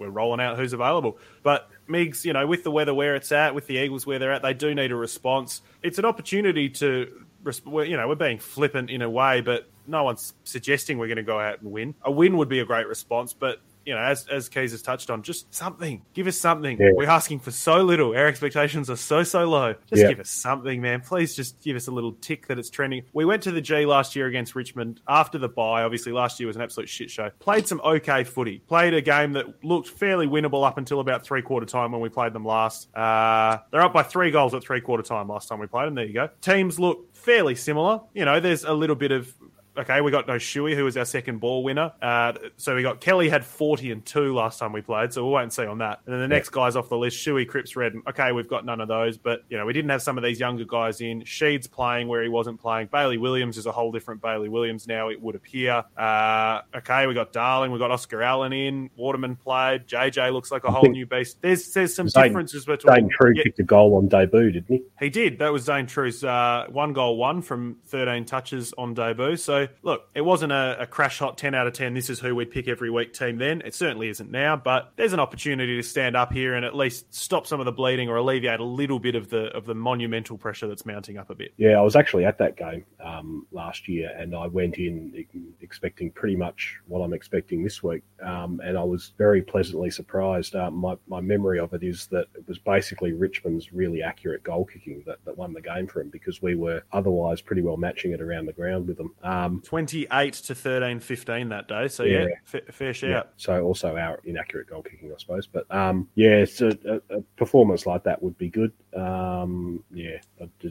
we're 0.01 0.09
rolling 0.09 0.41
out 0.41 0.57
who's 0.57 0.73
available. 0.73 1.17
But 1.45 1.71
Migs, 1.89 2.25
you 2.25 2.33
know, 2.33 2.45
with 2.45 2.65
the 2.65 2.73
weather 2.73 2.93
where 2.93 3.15
it's 3.15 3.31
at, 3.31 3.55
with 3.55 3.69
the 3.69 3.77
Eagles 3.77 4.05
where 4.05 4.19
they're 4.19 4.33
at, 4.33 4.43
they 4.43 4.53
do 4.53 4.75
need 4.75 4.91
a 4.91 4.97
response. 4.97 5.63
It's 5.81 6.01
an 6.01 6.05
opportunity 6.05 6.69
to, 6.71 7.25
you 7.65 7.97
know, 7.97 8.09
we're 8.09 8.17
being 8.17 8.41
flippant 8.41 8.91
in 8.91 9.01
a 9.01 9.09
way, 9.09 9.41
but 9.41 9.71
no 9.87 10.03
one's 10.03 10.35
suggesting 10.43 10.99
we're 10.99 11.07
going 11.07 11.19
to 11.19 11.23
go 11.23 11.39
out 11.39 11.61
and 11.61 11.71
win. 11.71 11.95
A 12.03 12.11
win 12.11 12.37
would 12.37 12.49
be 12.49 12.59
a 12.59 12.65
great 12.65 12.89
response, 12.89 13.33
but 13.33 13.61
you 13.89 13.95
know, 13.95 14.01
as 14.01 14.27
as 14.29 14.51
Keys 14.51 14.73
has 14.73 14.83
touched 14.83 15.09
on, 15.09 15.23
just 15.23 15.53
something. 15.55 16.03
Give 16.13 16.27
us 16.27 16.37
something. 16.37 16.79
Yeah. 16.79 16.91
We're 16.95 17.09
asking 17.09 17.39
for 17.41 17.51
so 17.51 17.83
little. 17.83 18.11
Our 18.15 18.27
expectations 18.27 18.91
are 18.91 18.97
so 18.97 19.23
so 19.23 19.49
low. 19.49 19.75
Just 19.89 20.03
Yeah. 20.03 20.09
give 20.09 20.21
us 20.21 20.29
something, 20.29 20.83
man. 20.83 21.01
Please 21.01 21.35
just 21.35 21.63
give 21.63 21.75
us 21.75 21.87
a 21.87 21.91
little 21.91 22.13
tick 22.21 22.47
that 22.49 22.59
it's 22.59 22.69
trending. 22.69 23.05
We 23.15 23.25
went 23.25 23.43
to 23.45 23.51
the 23.51 23.63
G 23.63 23.87
last 23.87 24.15
year 24.15 24.27
against 24.27 24.55
Richmond 24.55 25.01
after 25.09 25.39
the 25.39 25.49
bye. 25.49 25.83
Obviously, 25.85 26.13
last 26.13 26.39
year 26.39 26.47
was 26.47 26.57
an 26.57 26.63
absolute 26.63 26.91
shit 26.91 27.11
show. 27.11 27.31
Played 27.39 27.67
some 27.67 27.81
okay 27.81 28.25
footy. 28.25 28.59
Played 28.69 28.93
a 28.93 29.01
game 29.01 29.33
that 29.33 29.65
looked 29.65 29.89
fairly 29.89 30.27
winnable 30.27 30.67
up 30.67 30.77
until 30.77 31.01
about 31.01 31.25
three 31.25 31.41
quarter 31.41 31.65
time 31.67 31.91
when 31.93 32.03
we 32.03 32.11
played 32.11 32.35
them 32.35 32.45
last. 32.45 32.95
Uh, 32.95 33.57
they're 33.71 33.81
up 33.81 33.95
by 33.95 34.03
three 34.03 34.31
goals 34.31 34.53
at 34.53 34.63
three 34.63 34.83
quarter 34.83 35.03
time 35.03 35.29
last 35.29 35.49
time 35.49 35.61
we 35.61 35.67
played 35.67 35.87
them. 35.87 35.95
There 35.95 36.05
you 36.05 36.13
go. 36.13 36.29
Teams 36.43 36.79
look 36.79 37.15
fairly 37.17 37.55
similar. 37.55 38.01
You 38.13 38.27
know, 38.27 38.39
there's 38.39 38.65
a 38.65 38.73
little 38.75 38.97
bit 38.97 39.13
of 39.13 39.33
Okay, 39.79 40.01
we 40.01 40.11
got 40.11 40.27
no 40.27 40.35
Shuey, 40.35 40.75
who 40.75 40.85
was 40.85 40.97
our 40.97 41.05
second 41.05 41.39
ball 41.39 41.63
winner. 41.63 41.93
Uh, 42.03 42.33
so 42.57 42.75
we 42.75 42.83
got 42.83 43.01
Kelly 43.01 43.29
had 43.29 43.45
40 43.45 43.93
and 43.93 44.05
2 44.05 44.35
last 44.35 44.59
time 44.59 44.73
we 44.73 44.81
played, 44.81 45.13
so 45.13 45.25
we 45.25 45.31
won't 45.31 45.53
see 45.53 45.67
on 45.67 45.79
that. 45.79 46.01
And 46.05 46.15
then 46.15 46.21
the 46.21 46.27
next 46.29 46.49
guys 46.49 46.75
off 46.75 46.89
the 46.89 46.97
list, 46.99 47.17
Shuey, 47.25 47.47
Cripps, 47.47 47.77
Red. 47.77 47.95
Okay, 48.09 48.33
we've 48.33 48.49
got 48.49 48.65
none 48.65 48.81
of 48.81 48.89
those, 48.89 49.19
but, 49.19 49.45
you 49.49 49.57
know, 49.57 49.65
we 49.65 49.73
didn't 49.73 49.91
have 49.91 50.03
some 50.03 50.19
of 50.19 50.25
these 50.25 50.41
younger 50.41 50.65
guys 50.65 51.01
in. 51.01 51.23
Sheed's 51.25 51.69
playing 51.69 52.09
where 52.09 52.25
he 52.25 52.29
wasn't 52.29 52.61
playing. 52.61 52.89
Bailey 52.91 53.19
Williams 53.19 53.57
is 53.57 53.67
a 53.67 53.73
whole 53.73 53.93
different 53.93 54.21
Bailey 54.21 54.49
Williams 54.49 54.89
now, 54.89 55.11
it 55.11 55.23
would 55.23 55.37
appear. 55.37 55.85
Uh, 55.97 56.63
okay, 56.75 57.07
we 57.07 57.15
got 57.15 57.33
Darling, 57.33 57.71
we 57.71 57.79
got 57.79 57.93
Oscar 57.93 58.21
Allen 58.21 58.53
in. 58.53 58.91
Waterman 58.97 59.37
played. 59.37 59.87
JJ 59.87 60.33
looks 60.33 60.51
like 60.51 60.65
a 60.65 60.73
whole 60.73 60.91
new 60.91 61.07
beast. 61.07 61.39
There's 61.41 61.73
there's 61.73 61.95
some 61.95 62.09
Zane- 62.09 62.25
differences 62.25 62.65
between. 62.65 62.95
Dane 62.97 63.11
Trew 63.11 63.33
Yeah, 63.37 63.45
kicked 63.45 63.61
a 63.61 63.63
goal 63.63 63.95
on 63.95 64.09
debut, 64.09 64.51
didn't 64.51 64.67
he? 64.69 64.83
he 64.99 65.09
did. 65.09 65.39
That 65.39 65.53
was 65.53 65.63
Zane 65.63 65.87
Trew's 65.87 66.25
uh, 66.25 66.67
one 66.69 66.93
goal, 66.95 67.17
one 67.17 67.43
from 67.43 67.77
13 67.87 68.25
touches 68.25 68.75
on 68.77 68.95
debut. 68.95 69.37
So, 69.37 69.68
look, 69.83 70.09
it 70.15 70.21
wasn't 70.21 70.53
a, 70.53 70.77
a 70.81 70.87
crash 70.87 71.19
hot 71.19 71.39
10 71.39 71.55
out 71.55 71.67
of 71.67 71.73
10. 71.73 71.95
This 71.95 72.11
is 72.11 72.21
who 72.21 72.35
we'd 72.35 72.51
pick 72.51 72.69
every 72.69 72.91
week 72.91 73.13
team 73.13 73.39
then. 73.39 73.63
It 73.65 73.75
certainly 73.75 74.09
isn't 74.09 74.31
now, 74.31 74.57
but 74.57 74.93
there's 74.97 75.13
an 75.13 75.21
opportunity 75.21 75.77
to 75.77 75.83
stand 75.83 76.17
up 76.17 76.33
here 76.33 76.55
and 76.55 76.65
at 76.65 76.75
least 76.75 77.15
stop 77.15 77.47
some 77.47 77.61
of 77.61 77.67
the 77.67 77.73
bleeding 77.73 78.09
or 78.09 78.17
alleviate 78.17 78.61
a 78.61 78.65
little 78.65 78.99
bit 78.99 79.15
of 79.15 79.31
the 79.31 79.47
of 79.57 79.67
the 79.67 79.75
monumental 79.75 80.39
pressure 80.39 80.69
that's 80.69 80.87
mounting 80.87 81.19
up 81.19 81.31
a 81.31 81.35
bit. 81.35 81.53
Yeah, 81.57 81.79
I 81.79 81.83
was 81.83 81.97
actually 81.97 82.25
at 82.25 82.39
that 82.39 82.57
game 82.57 82.85
um, 83.03 83.47
last 83.53 83.89
year, 83.89 84.11
and 84.17 84.35
I 84.35 84.47
went 84.47 84.77
in 84.77 85.25
expecting 85.61 86.11
pretty 86.11 86.37
much 86.37 86.77
what 86.87 87.01
I'm 87.01 87.13
expecting 87.13 87.63
this 87.63 87.83
week, 87.83 88.03
um, 88.23 88.61
and 88.65 88.77
I 88.77 88.85
was 88.85 89.13
very 89.19 89.43
pleasantly 89.43 89.91
surprised. 89.91 90.55
Uh, 90.55 90.71
my 90.71 90.97
my 91.07 91.21
memory 91.21 91.59
of 91.59 91.73
it 91.75 91.83
is 91.83 92.07
that 92.09 92.27
it 92.35 92.47
was 92.47 92.59
basically 92.59 93.13
Richmond's 93.13 93.73
really 93.73 94.03
accurate 94.03 94.43
goal 94.43 94.65
kicking 94.65 95.03
that, 95.07 95.25
that 95.25 95.37
won 95.37 95.53
the 95.53 95.61
game 95.61 95.87
for 95.87 96.01
him 96.01 96.11
because 96.11 96.43
we 96.43 96.55
were 96.55 96.83
otherwise 96.93 97.41
pretty 97.41 97.63
well 97.63 97.77
matching 97.77 98.13
it 98.13 98.21
around 98.21 98.47
the 98.47 98.53
ground 98.53 98.87
with 98.87 98.97
them. 98.97 99.15
Um, 99.23 99.58
28 99.63 100.33
to 100.35 100.55
13 100.55 101.01
15 101.01 101.49
that 101.51 101.69
day. 101.69 101.89
So, 101.89 102.05
yeah, 102.05 102.21
Yeah. 102.21 102.27
fa- 102.45 102.73
fair 102.73 102.95
share. 102.95 103.11
yeah, 103.11 103.23
so 103.37 103.63
also 103.63 103.97
our 103.97 104.21
inaccurate 104.25 104.69
goal 104.69 104.83
kicking, 104.83 105.13
I 105.13 105.17
suppose. 105.19 105.47
But 105.47 105.73
um, 105.75 106.09
yeah, 106.15 106.45
so 106.45 106.71
a, 106.87 107.17
a 107.17 107.21
performance 107.37 107.87
like 107.87 108.03
that 108.05 108.23
would 108.23 108.37
be 108.39 108.49
good. 108.49 108.73
Um, 108.95 109.83
yeah, 109.93 110.19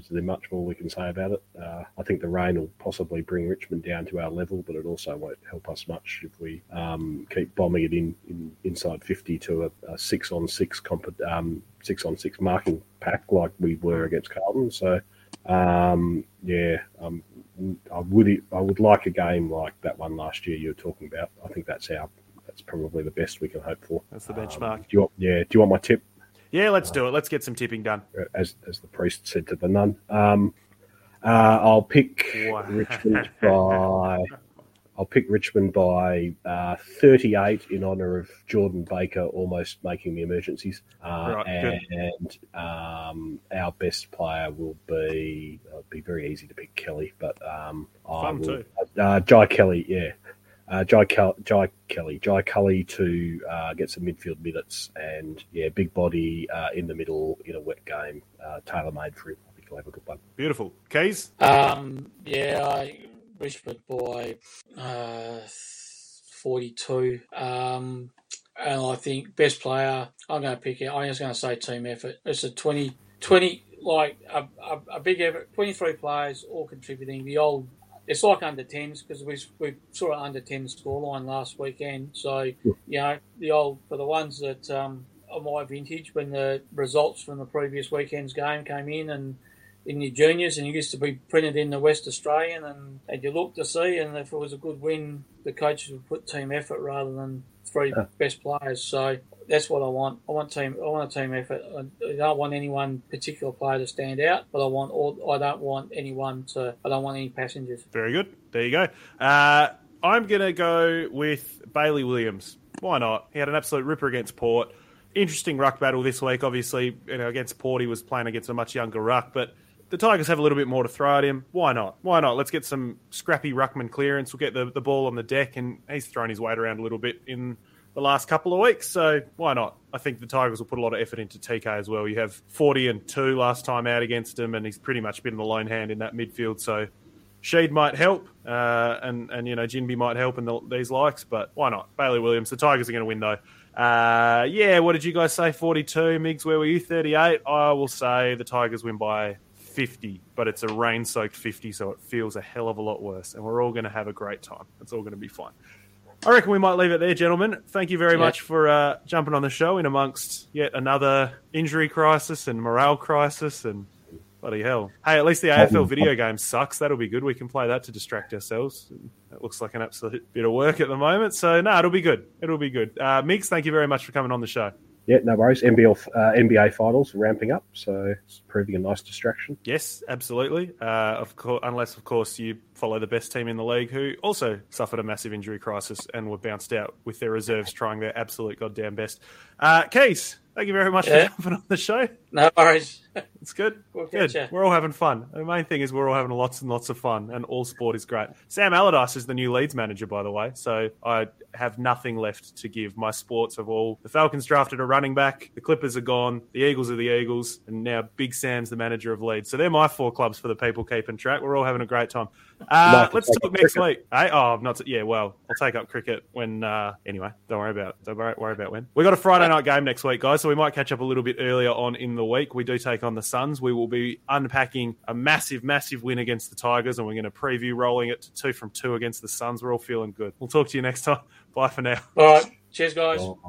there 0.10 0.22
much 0.24 0.52
more 0.52 0.66
we 0.66 0.76
can 0.76 0.90
say 0.90 1.10
about 1.10 1.32
it? 1.32 1.44
Uh, 1.62 1.84
I 1.98 2.04
think 2.04 2.22
the 2.22 2.28
rain 2.28 2.60
will 2.60 2.70
possibly 2.80 3.22
bring 3.22 3.48
Richmond 3.48 3.84
down 3.84 4.06
to 4.08 4.20
our 4.20 4.30
level, 4.30 4.64
but 4.66 4.76
it 4.76 4.86
also 4.86 5.16
won't 5.16 5.38
help 5.50 5.70
us 5.70 5.88
much 5.88 6.22
if 6.24 6.40
we 6.40 6.62
um, 6.72 7.28
keep 7.30 7.54
bombing 7.56 7.84
it 7.84 7.94
in, 7.94 8.16
in 8.30 8.52
inside 8.64 9.04
fifty 9.04 9.38
to 9.40 9.66
a, 9.66 9.94
a 9.94 9.98
six 9.98 10.32
on 10.32 10.48
six 10.48 10.80
comp, 10.80 11.06
um, 11.28 11.62
six 11.84 12.06
on 12.06 12.18
six 12.18 12.42
marking 12.42 12.82
pack 13.00 13.24
like 13.32 13.52
we 13.60 13.76
were 13.76 14.06
against 14.06 14.30
Carlton. 14.30 14.72
So 14.72 15.00
um, 15.46 16.24
yeah, 16.44 16.78
um, 17.00 17.24
I 17.94 18.00
would 18.00 18.44
I 18.52 18.60
would 18.62 18.80
like 18.80 19.06
a 19.06 19.10
game 19.10 19.52
like 19.52 19.74
that 19.82 19.98
one 19.98 20.16
last 20.16 20.46
year 20.48 20.58
you 20.58 20.70
were 20.70 20.74
talking 20.76 21.08
about. 21.08 21.30
I 21.44 21.48
think 21.50 21.66
that's 21.66 21.90
our 21.92 22.10
that's 22.46 22.62
probably 22.62 23.04
the 23.04 23.12
best 23.12 23.42
we 23.42 23.50
can 23.50 23.62
hope 23.62 23.84
for. 23.86 24.02
That's 24.12 24.26
the 24.26 24.34
Um, 24.34 24.48
benchmark. 24.48 24.78
do 24.80 24.86
you 24.90 25.00
want, 25.02 25.12
yeah, 25.18 25.40
do 25.40 25.48
you 25.52 25.60
want 25.62 25.72
my 25.72 25.78
tip? 25.80 26.02
Yeah, 26.52 26.70
let's 26.70 26.90
do 26.92 27.08
it. 27.08 27.12
Let's 27.12 27.28
get 27.30 27.44
some 27.44 27.56
tipping 27.56 27.84
done. 27.84 28.02
As 28.34 28.56
as 28.68 28.80
the 28.80 28.88
priest 28.88 29.28
said 29.28 29.48
to 29.48 29.56
the 29.56 29.68
nun, 29.68 29.98
um, 30.10 30.54
uh, 31.24 31.60
I'll 31.62 31.82
pick 31.82 32.26
Wow. 32.48 32.64
Richmond 32.70 33.30
by. 33.42 34.24
I'll 34.98 35.06
pick 35.06 35.26
Richmond 35.30 35.74
by 35.74 36.34
uh, 36.44 36.76
38 37.00 37.68
in 37.70 37.84
honour 37.84 38.18
of 38.18 38.30
Jordan 38.48 38.84
Baker 38.84 39.26
almost 39.26 39.84
making 39.84 40.16
the 40.16 40.24
emergencies. 40.24 40.82
Uh, 41.04 41.36
Right, 41.38 41.80
and 41.92 42.38
um, 42.54 43.40
our 43.54 43.72
best 43.74 44.10
player 44.12 44.50
will 44.52 44.78
be, 44.88 45.60
it'll 45.68 45.86
be 45.90 46.02
very 46.02 46.32
easy 46.32 46.48
to 46.48 46.54
pick 46.54 46.74
Kelly, 46.76 47.14
but 47.20 47.38
um, 47.48 47.88
I 48.10 48.22
Fun 48.22 48.40
will, 48.40 48.46
too. 48.48 48.66
Uh, 48.98 49.20
Jai 49.20 49.46
Kelly, 49.46 49.86
yeah. 49.88 50.12
Uh, 50.70 50.84
Jai, 50.84 51.06
Kel- 51.06 51.36
Jai 51.44 51.70
Kelly, 51.88 52.20
Jai 52.20 52.42
Culley 52.42 52.84
to 52.86 53.40
uh, 53.50 53.74
get 53.74 53.90
some 53.90 54.04
midfield 54.04 54.40
minutes 54.42 54.90
and 54.98 55.44
yeah, 55.54 55.70
big 55.70 55.94
body 55.94 56.50
uh, 56.50 56.68
in 56.76 56.88
the 56.88 56.96
middle 56.96 57.38
in 57.46 57.56
a 57.56 57.60
wet 57.60 57.86
game, 57.86 58.22
uh, 58.46 58.60
tailor 58.66 58.92
made 58.92 59.16
for 59.16 59.30
him. 59.30 59.38
I 59.50 59.56
think 59.56 59.70
he'll 59.70 59.78
have 59.78 59.88
a 59.88 59.92
good 59.92 60.06
one. 60.06 60.18
Beautiful. 60.36 60.74
Keys? 60.90 61.32
Um, 61.40 62.12
yeah, 62.26 62.66
I 62.66 63.00
Richmond 63.40 63.80
by 63.88 64.38
uh, 64.78 65.40
42. 66.42 67.22
Um, 67.36 68.12
and 68.60 68.82
I 68.82 68.96
think 68.96 69.36
best 69.36 69.62
player, 69.62 70.10
I'm 70.30 70.42
going 70.42 70.56
to 70.56 70.62
pick 70.62 70.82
it. 70.82 70.88
I'm 70.90 71.08
just 71.08 71.20
going 71.20 71.34
to 71.34 71.40
say 71.40 71.56
team 71.56 71.86
effort. 71.86 72.16
It's 72.26 72.44
a 72.44 72.52
20, 72.52 72.98
20 73.22 73.64
like 73.82 74.18
a, 74.34 74.48
a, 74.64 74.82
a 74.96 75.00
big 75.00 75.22
effort. 75.22 75.54
23 75.54 75.94
players 75.94 76.46
all 76.50 76.68
contributing. 76.68 77.26
The 77.26 77.38
old, 77.38 77.68
it's 78.08 78.24
like 78.24 78.44
under 78.44 78.64
10s 78.64 79.08
because 79.08 79.24
we, 79.24 79.38
we 79.60 79.76
saw 79.92 80.14
an 80.14 80.20
under 80.20 80.42
10 80.42 80.66
scoreline 80.66 81.26
last 81.26 81.60
weekend. 81.60 82.12
So, 82.14 82.42
you 82.88 83.00
know, 83.00 83.20
the 83.40 83.52
old, 83.52 83.80
for 83.88 83.98
the 83.98 84.06
ones 84.06 84.40
that, 84.40 84.70
um, 84.72 85.06
of 85.30 85.44
my 85.44 85.64
vintage 85.66 86.16
when 86.16 86.32
the 86.32 86.62
results 86.74 87.22
from 87.22 87.38
the 87.38 87.46
previous 87.46 87.92
weekend's 87.92 88.34
game 88.34 88.64
came 88.64 88.90
in 88.90 89.10
and 89.10 89.36
in 89.88 90.02
your 90.02 90.12
juniors 90.12 90.58
and 90.58 90.68
you 90.68 90.74
used 90.74 90.92
to 90.92 90.98
be 90.98 91.14
printed 91.30 91.56
in 91.56 91.70
the 91.72 91.80
West 91.80 92.08
Australian 92.08 92.64
and, 92.66 93.00
and 93.08 93.24
you 93.24 93.32
look 93.32 93.56
to 93.56 93.64
see 93.66 93.98
and 93.98 94.16
if 94.18 94.32
it 94.34 94.38
was 94.38 94.54
a 94.54 94.58
good 94.58 94.80
win 94.82 95.24
the 95.46 95.52
coaches 95.54 95.92
would 95.92 96.06
put 96.08 96.28
team 96.28 96.52
effort 96.52 96.80
rather 96.82 97.12
than 97.14 97.44
three 97.66 97.90
Yeah. 97.96 98.06
best 98.18 98.44
players 98.44 98.84
so 98.84 99.18
that's 99.48 99.70
what 99.70 99.82
I 99.82 99.88
want 99.88 100.20
I 100.28 100.34
want 100.34 100.52
team 100.52 100.76
I 100.84 100.88
want 100.90 101.10
a 101.16 101.20
team 101.20 101.34
effort 101.34 101.62
I 101.76 101.80
I 102.06 102.16
don't 102.18 102.38
want 102.38 102.54
any 102.54 102.68
one 102.70 103.02
particular 103.10 103.54
player 103.54 103.80
to 103.80 103.88
stand 103.88 104.20
out 104.20 104.44
but 104.52 104.62
I 104.64 104.68
want 104.68 104.92
all 104.92 105.32
I 105.32 105.38
don't 105.38 105.62
want 105.62 105.92
anyone 105.96 106.44
to 106.54 106.76
I 106.84 106.90
don't 106.90 107.04
want 107.04 107.18
any 107.18 107.30
passengers 107.30 107.82
Very 107.94 108.12
good. 108.12 108.36
There 108.52 108.64
you 108.64 108.72
go. 108.72 108.88
Uh, 109.20 109.70
I'm 110.04 110.28
going 110.28 110.42
to 110.42 110.54
go 110.54 111.08
with 111.12 111.62
Bailey 111.74 112.04
Williams. 112.04 112.58
Why 112.82 112.98
not? 113.00 113.28
He 113.34 113.40
had 113.40 113.50
an 113.50 113.56
absolute 113.56 113.84
ripper 113.86 114.08
against 114.08 114.36
Port. 114.36 114.70
Interesting 115.16 115.58
ruck 115.58 115.80
battle 115.80 116.04
this 116.04 116.22
week. 116.22 116.44
Obviously, 116.44 116.98
you 117.08 117.18
know, 117.18 117.28
against 117.28 117.58
Port, 117.58 117.82
he 117.82 117.88
was 117.88 118.04
playing 118.04 118.28
against 118.28 118.50
a 118.50 118.54
much 118.54 118.76
younger 118.76 119.02
ruck, 119.02 119.34
but 119.34 119.56
the 119.90 119.98
Tigers 119.98 120.28
have 120.28 120.40
a 120.40 120.42
little 120.42 120.58
bit 120.58 120.68
more 120.68 120.84
to 120.84 120.90
throw 120.90 121.18
at 121.18 121.24
him. 121.24 121.46
Why 121.52 121.74
not? 121.74 121.98
Why 122.02 122.20
not? 122.20 122.36
Let's 122.36 122.52
get 122.52 122.66
some 122.66 123.00
scrappy 123.10 123.54
ruckman 123.54 123.90
clearance. 123.90 124.34
We'll 124.34 124.40
get 124.40 124.54
the, 124.54 124.72
the 124.72 124.82
ball 124.82 125.08
on 125.08 125.16
the 125.16 125.24
deck, 125.24 125.56
and 125.56 125.80
he's 125.90 126.08
thrown 126.08 126.30
his 126.30 126.42
weight 126.42 126.58
around 126.58 126.80
a 126.80 126.84
little 126.84 126.98
bit 126.98 127.22
in 127.28 127.58
the 127.94 128.02
last 128.02 128.28
couple 128.28 128.54
of 128.54 128.60
weeks. 128.60 128.90
So 128.90 129.22
why 129.38 129.54
not? 129.54 129.78
I 129.94 129.98
think 129.98 130.20
the 130.20 130.28
Tigers 130.28 130.60
will 130.60 130.68
put 130.68 130.78
a 130.80 130.82
lot 130.82 130.94
of 130.94 131.00
effort 131.00 131.20
into 131.20 131.40
TK 131.40 131.66
as 131.66 131.90
well. 131.90 132.08
You 132.08 132.20
have 132.20 132.34
40 132.50 132.90
and 132.90 133.08
2 133.08 133.38
last 133.38 133.66
time 133.66 133.88
out 133.88 134.04
against 134.04 134.38
him, 134.38 134.56
and 134.56 134.66
he's 134.66 134.78
pretty 134.78 135.00
much 135.00 135.24
been 135.24 135.38
the 135.38 135.44
lone 135.44 135.68
hand 135.68 135.90
in 135.92 136.00
that 136.00 136.14
midfield. 136.14 136.60
So 136.60 136.88
Sheed 137.42 137.72
might 137.72 137.96
help, 137.96 138.28
uh, 138.46 139.00
and 139.02 139.32
and 139.32 139.48
you 139.48 139.56
know 139.56 139.66
Jinby 139.66 139.96
might 139.96 140.18
help 140.18 140.38
in 140.38 140.46
the, 140.46 140.60
these 140.70 140.92
likes, 140.92 141.24
but 141.24 141.52
why 141.54 141.70
not? 141.70 141.96
Bailey 141.96 142.20
Williams. 142.20 142.50
The 142.50 142.58
Tigers 142.58 142.90
are 142.90 142.92
going 142.92 143.02
to 143.02 143.06
win 143.06 143.20
though. 143.20 143.38
Uh, 143.76 144.46
yeah, 144.50 144.80
what 144.80 144.94
did 144.94 145.04
you 145.04 145.14
guys 145.14 145.34
say? 145.34 145.52
Forty-two. 145.52 146.20
Migs, 146.20 146.44
where 146.44 146.58
were 146.58 146.66
you? 146.66 146.80
Thirty-eight. 146.80 147.42
I 147.46 147.72
will 147.72 147.88
say 147.88 148.36
the 148.36 148.44
Tigers 148.44 148.84
win 148.84 148.98
by 148.98 149.38
fifty, 149.78 150.20
but 150.36 150.48
it's 150.48 150.64
a 150.64 150.68
rain-soaked 150.68 151.36
fifty, 151.36 151.72
so 151.72 151.92
it 151.92 152.00
feels 152.02 152.36
a 152.36 152.42
hell 152.42 152.68
of 152.68 152.78
a 152.80 152.82
lot 152.82 153.00
worse, 153.02 153.36
and 153.36 153.44
we're 153.44 153.64
all 153.64 153.72
going 153.72 153.84
to 153.84 153.92
have 153.92 154.08
a 154.08 154.14
great 154.14 154.42
time. 154.42 154.66
It's 154.82 154.92
all 154.92 155.02
going 155.02 155.12
to 155.12 155.18
be 155.18 155.28
fine. 155.28 155.52
I 156.26 156.32
reckon 156.32 156.52
we 156.52 156.58
might 156.58 156.74
leave 156.74 156.90
it 156.90 157.00
there, 157.00 157.14
gentlemen. 157.14 157.62
Thank 157.68 157.92
you 157.92 158.00
very 158.00 158.14
Yeah. 158.14 158.18
much 158.26 158.42
for 158.42 158.68
uh, 158.68 158.98
jumping 159.06 159.36
on 159.36 159.44
the 159.44 159.52
show 159.52 159.78
in 159.78 159.86
amongst 159.86 160.48
yet 160.52 160.72
another 160.74 161.34
injury 161.54 161.90
crisis 161.90 162.48
and 162.48 162.60
morale 162.60 162.98
crisis 162.98 163.66
and 163.66 163.86
bloody 164.42 164.64
hell. 164.64 164.90
Hey, 165.06 165.18
at 165.20 165.26
least 165.26 165.44
the 165.44 165.50
AFL 165.50 165.88
video 165.88 166.16
game 166.16 166.40
sucks. 166.40 166.80
That'll 166.80 166.98
be 166.98 167.08
good. 167.08 167.24
We 167.24 167.36
can 167.36 167.48
play 167.48 167.68
that 167.68 167.84
to 167.84 167.92
distract 167.92 168.34
ourselves. 168.34 168.92
It 169.32 169.44
looks 169.44 169.62
like 169.62 169.76
an 169.76 169.84
absolute 169.84 170.26
bit 170.34 170.44
of 170.44 170.52
work 170.54 170.82
at 170.82 170.88
the 170.88 170.98
moment. 170.98 171.36
So, 171.36 171.62
no, 171.62 171.78
it'll 171.78 171.92
be 171.92 172.02
good. 172.02 172.26
It'll 172.42 172.58
be 172.58 172.72
good. 172.72 172.98
Uh, 173.00 173.22
Migs, 173.22 173.46
thank 173.46 173.68
you 173.68 173.72
very 173.72 173.88
much 173.88 174.04
for 174.06 174.12
coming 174.12 174.32
on 174.32 174.42
the 174.42 174.48
show. 174.48 174.72
Yeah, 175.08 175.20
no 175.24 175.36
worries. 175.36 175.62
NBL, 175.62 176.08
uh, 176.14 176.34
NBA 176.36 176.74
finals 176.74 177.16
ramping 177.16 177.52
up, 177.52 177.64
so 177.72 178.14
it's 178.26 178.42
proving 178.50 178.76
a 178.76 178.80
nice 178.80 179.02
distraction. 179.02 179.58
Yes, 179.64 180.04
absolutely. 180.10 180.74
Uh, 180.82 181.16
of 181.16 181.38
course, 181.38 181.62
unless 181.64 181.96
of 181.96 182.04
course 182.04 182.38
you 182.38 182.58
follow 182.74 183.00
the 183.00 183.08
best 183.08 183.32
team 183.32 183.48
in 183.48 183.56
the 183.56 183.64
league, 183.64 183.90
who 183.90 184.14
also 184.22 184.60
suffered 184.70 185.00
a 185.00 185.04
massive 185.04 185.34
injury 185.34 185.60
crisis 185.60 186.00
and 186.14 186.30
were 186.30 186.38
bounced 186.38 186.74
out 186.74 186.96
with 187.06 187.20
their 187.22 187.32
reserves 187.32 187.72
trying 187.72 188.02
their 188.02 188.16
absolute 188.18 188.60
goddamn 188.60 188.96
best. 188.96 189.22
Uh, 189.62 189.84
Keys, 189.84 190.38
thank 190.58 190.68
you 190.68 190.74
very 190.74 190.92
much 190.92 191.08
Yeah. 191.08 191.30
for 191.30 191.44
jumping 191.44 191.54
on 191.54 191.64
the 191.70 191.78
show. 191.78 192.10
no 192.34 192.50
worries 192.58 193.02
It's 193.42 193.54
good. 193.54 193.82
We'll 193.94 194.06
good. 194.08 194.36
We're 194.52 194.64
all 194.66 194.72
having 194.72 194.92
fun. 194.92 195.26
The 195.34 195.44
main 195.46 195.66
thing 195.66 195.82
is 195.82 195.92
we're 195.94 196.08
all 196.08 196.14
having 196.16 196.30
lots 196.32 196.62
and 196.62 196.70
lots 196.70 196.90
of 196.90 197.00
fun, 197.00 197.32
and 197.32 197.46
all 197.46 197.66
sport 197.66 197.96
is 197.96 198.06
great. 198.06 198.28
Sam 198.48 198.74
Allardyce 198.74 199.16
is 199.16 199.26
the 199.26 199.34
new 199.34 199.52
Leeds 199.52 199.74
manager, 199.74 200.06
by 200.06 200.22
the 200.22 200.30
way. 200.30 200.52
So 200.54 200.90
I 201.04 201.28
have 201.56 201.80
nothing 201.80 202.18
left 202.18 202.58
to 202.58 202.68
give. 202.68 202.96
My 202.96 203.10
sports 203.10 203.56
have 203.56 203.70
all. 203.70 203.98
The 204.04 204.10
Falcons 204.10 204.46
drafted 204.46 204.80
a 204.82 204.86
running 204.86 205.16
back. 205.16 205.50
The 205.56 205.62
Clippers 205.62 205.98
are 205.98 206.02
gone. 206.02 206.42
The 206.52 206.60
Eagles 206.60 206.92
are 206.92 206.96
the 206.96 207.10
Eagles, 207.10 207.60
and 207.66 207.84
now 207.84 208.04
Big 208.18 208.36
Sam's 208.36 208.70
the 208.70 208.76
manager 208.76 209.14
of 209.14 209.22
Leeds. 209.24 209.50
So 209.50 209.58
they're 209.58 209.70
my 209.72 209.88
four 209.88 210.12
clubs 210.12 210.38
for 210.38 210.48
the 210.50 210.56
people 210.56 210.84
keeping 210.84 211.18
track. 211.18 211.42
We're 211.42 211.58
all 211.58 211.66
having 211.66 211.82
a 211.82 211.88
great 211.88 212.12
time. 212.12 212.28
Uh, 212.70 213.08
let's 213.14 213.28
talk 213.28 213.52
next 213.54 213.74
cricket. 213.74 214.00
week. 214.02 214.08
Hey, 214.12 214.30
oh, 214.32 214.54
I'm 214.56 214.64
not. 214.64 214.86
Yeah, 214.88 215.04
well, 215.04 215.36
I'll 215.50 215.56
take 215.56 215.76
up 215.76 215.90
cricket 215.90 216.24
when. 216.32 216.64
Uh, 216.64 216.94
anyway, 217.06 217.30
don't 217.48 217.60
worry 217.60 217.72
about 217.72 217.90
it. 217.90 217.96
Don't 218.04 218.18
worry, 218.18 218.34
worry 218.38 218.54
about 218.54 218.72
when. 218.72 218.88
We 218.96 219.04
got 219.04 219.14
a 219.14 219.18
Friday 219.18 219.48
night 219.48 219.64
game 219.66 219.84
next 219.84 220.04
week, 220.04 220.22
guys. 220.22 220.42
So 220.42 220.50
we 220.50 220.56
might 220.56 220.74
catch 220.74 220.92
up 220.92 221.00
a 221.00 221.04
little 221.04 221.24
bit 221.24 221.38
earlier 221.40 221.70
on 221.70 221.96
in 221.96 222.16
the 222.16 222.26
week. 222.26 222.56
We 222.56 222.64
do 222.64 222.78
take 222.78 223.04
on 223.04 223.16
the 223.16 223.22
Suns. 223.22 223.62
We 223.62 223.74
will 223.74 223.88
be 223.88 224.20
unpacking 224.30 224.96
a 225.08 225.14
massive, 225.14 225.64
massive 225.64 226.04
win 226.04 226.20
against 226.20 226.50
the 226.50 226.56
Tigers, 226.56 226.98
and 227.00 227.08
we're 227.08 227.14
going 227.14 227.24
to 227.26 227.32
preview 227.32 227.76
rolling 227.76 228.10
it 228.10 228.22
to 228.24 228.34
two 228.34 228.54
from 228.54 228.70
two 228.72 228.96
against 228.96 229.22
the 229.22 229.28
Suns. 229.28 229.62
We're 229.64 229.72
all 229.72 229.80
feeling 229.80 230.12
good. 230.12 230.34
We'll 230.40 230.48
talk 230.50 230.68
to 230.70 230.78
you 230.78 230.82
next 230.82 231.04
time. 231.04 231.20
Bye 231.56 231.70
for 231.70 231.82
now. 231.82 232.00
all 232.16 232.26
right 232.26 232.52
cheers 232.72 232.94
guys 232.94 233.20
Oh, 233.22 233.40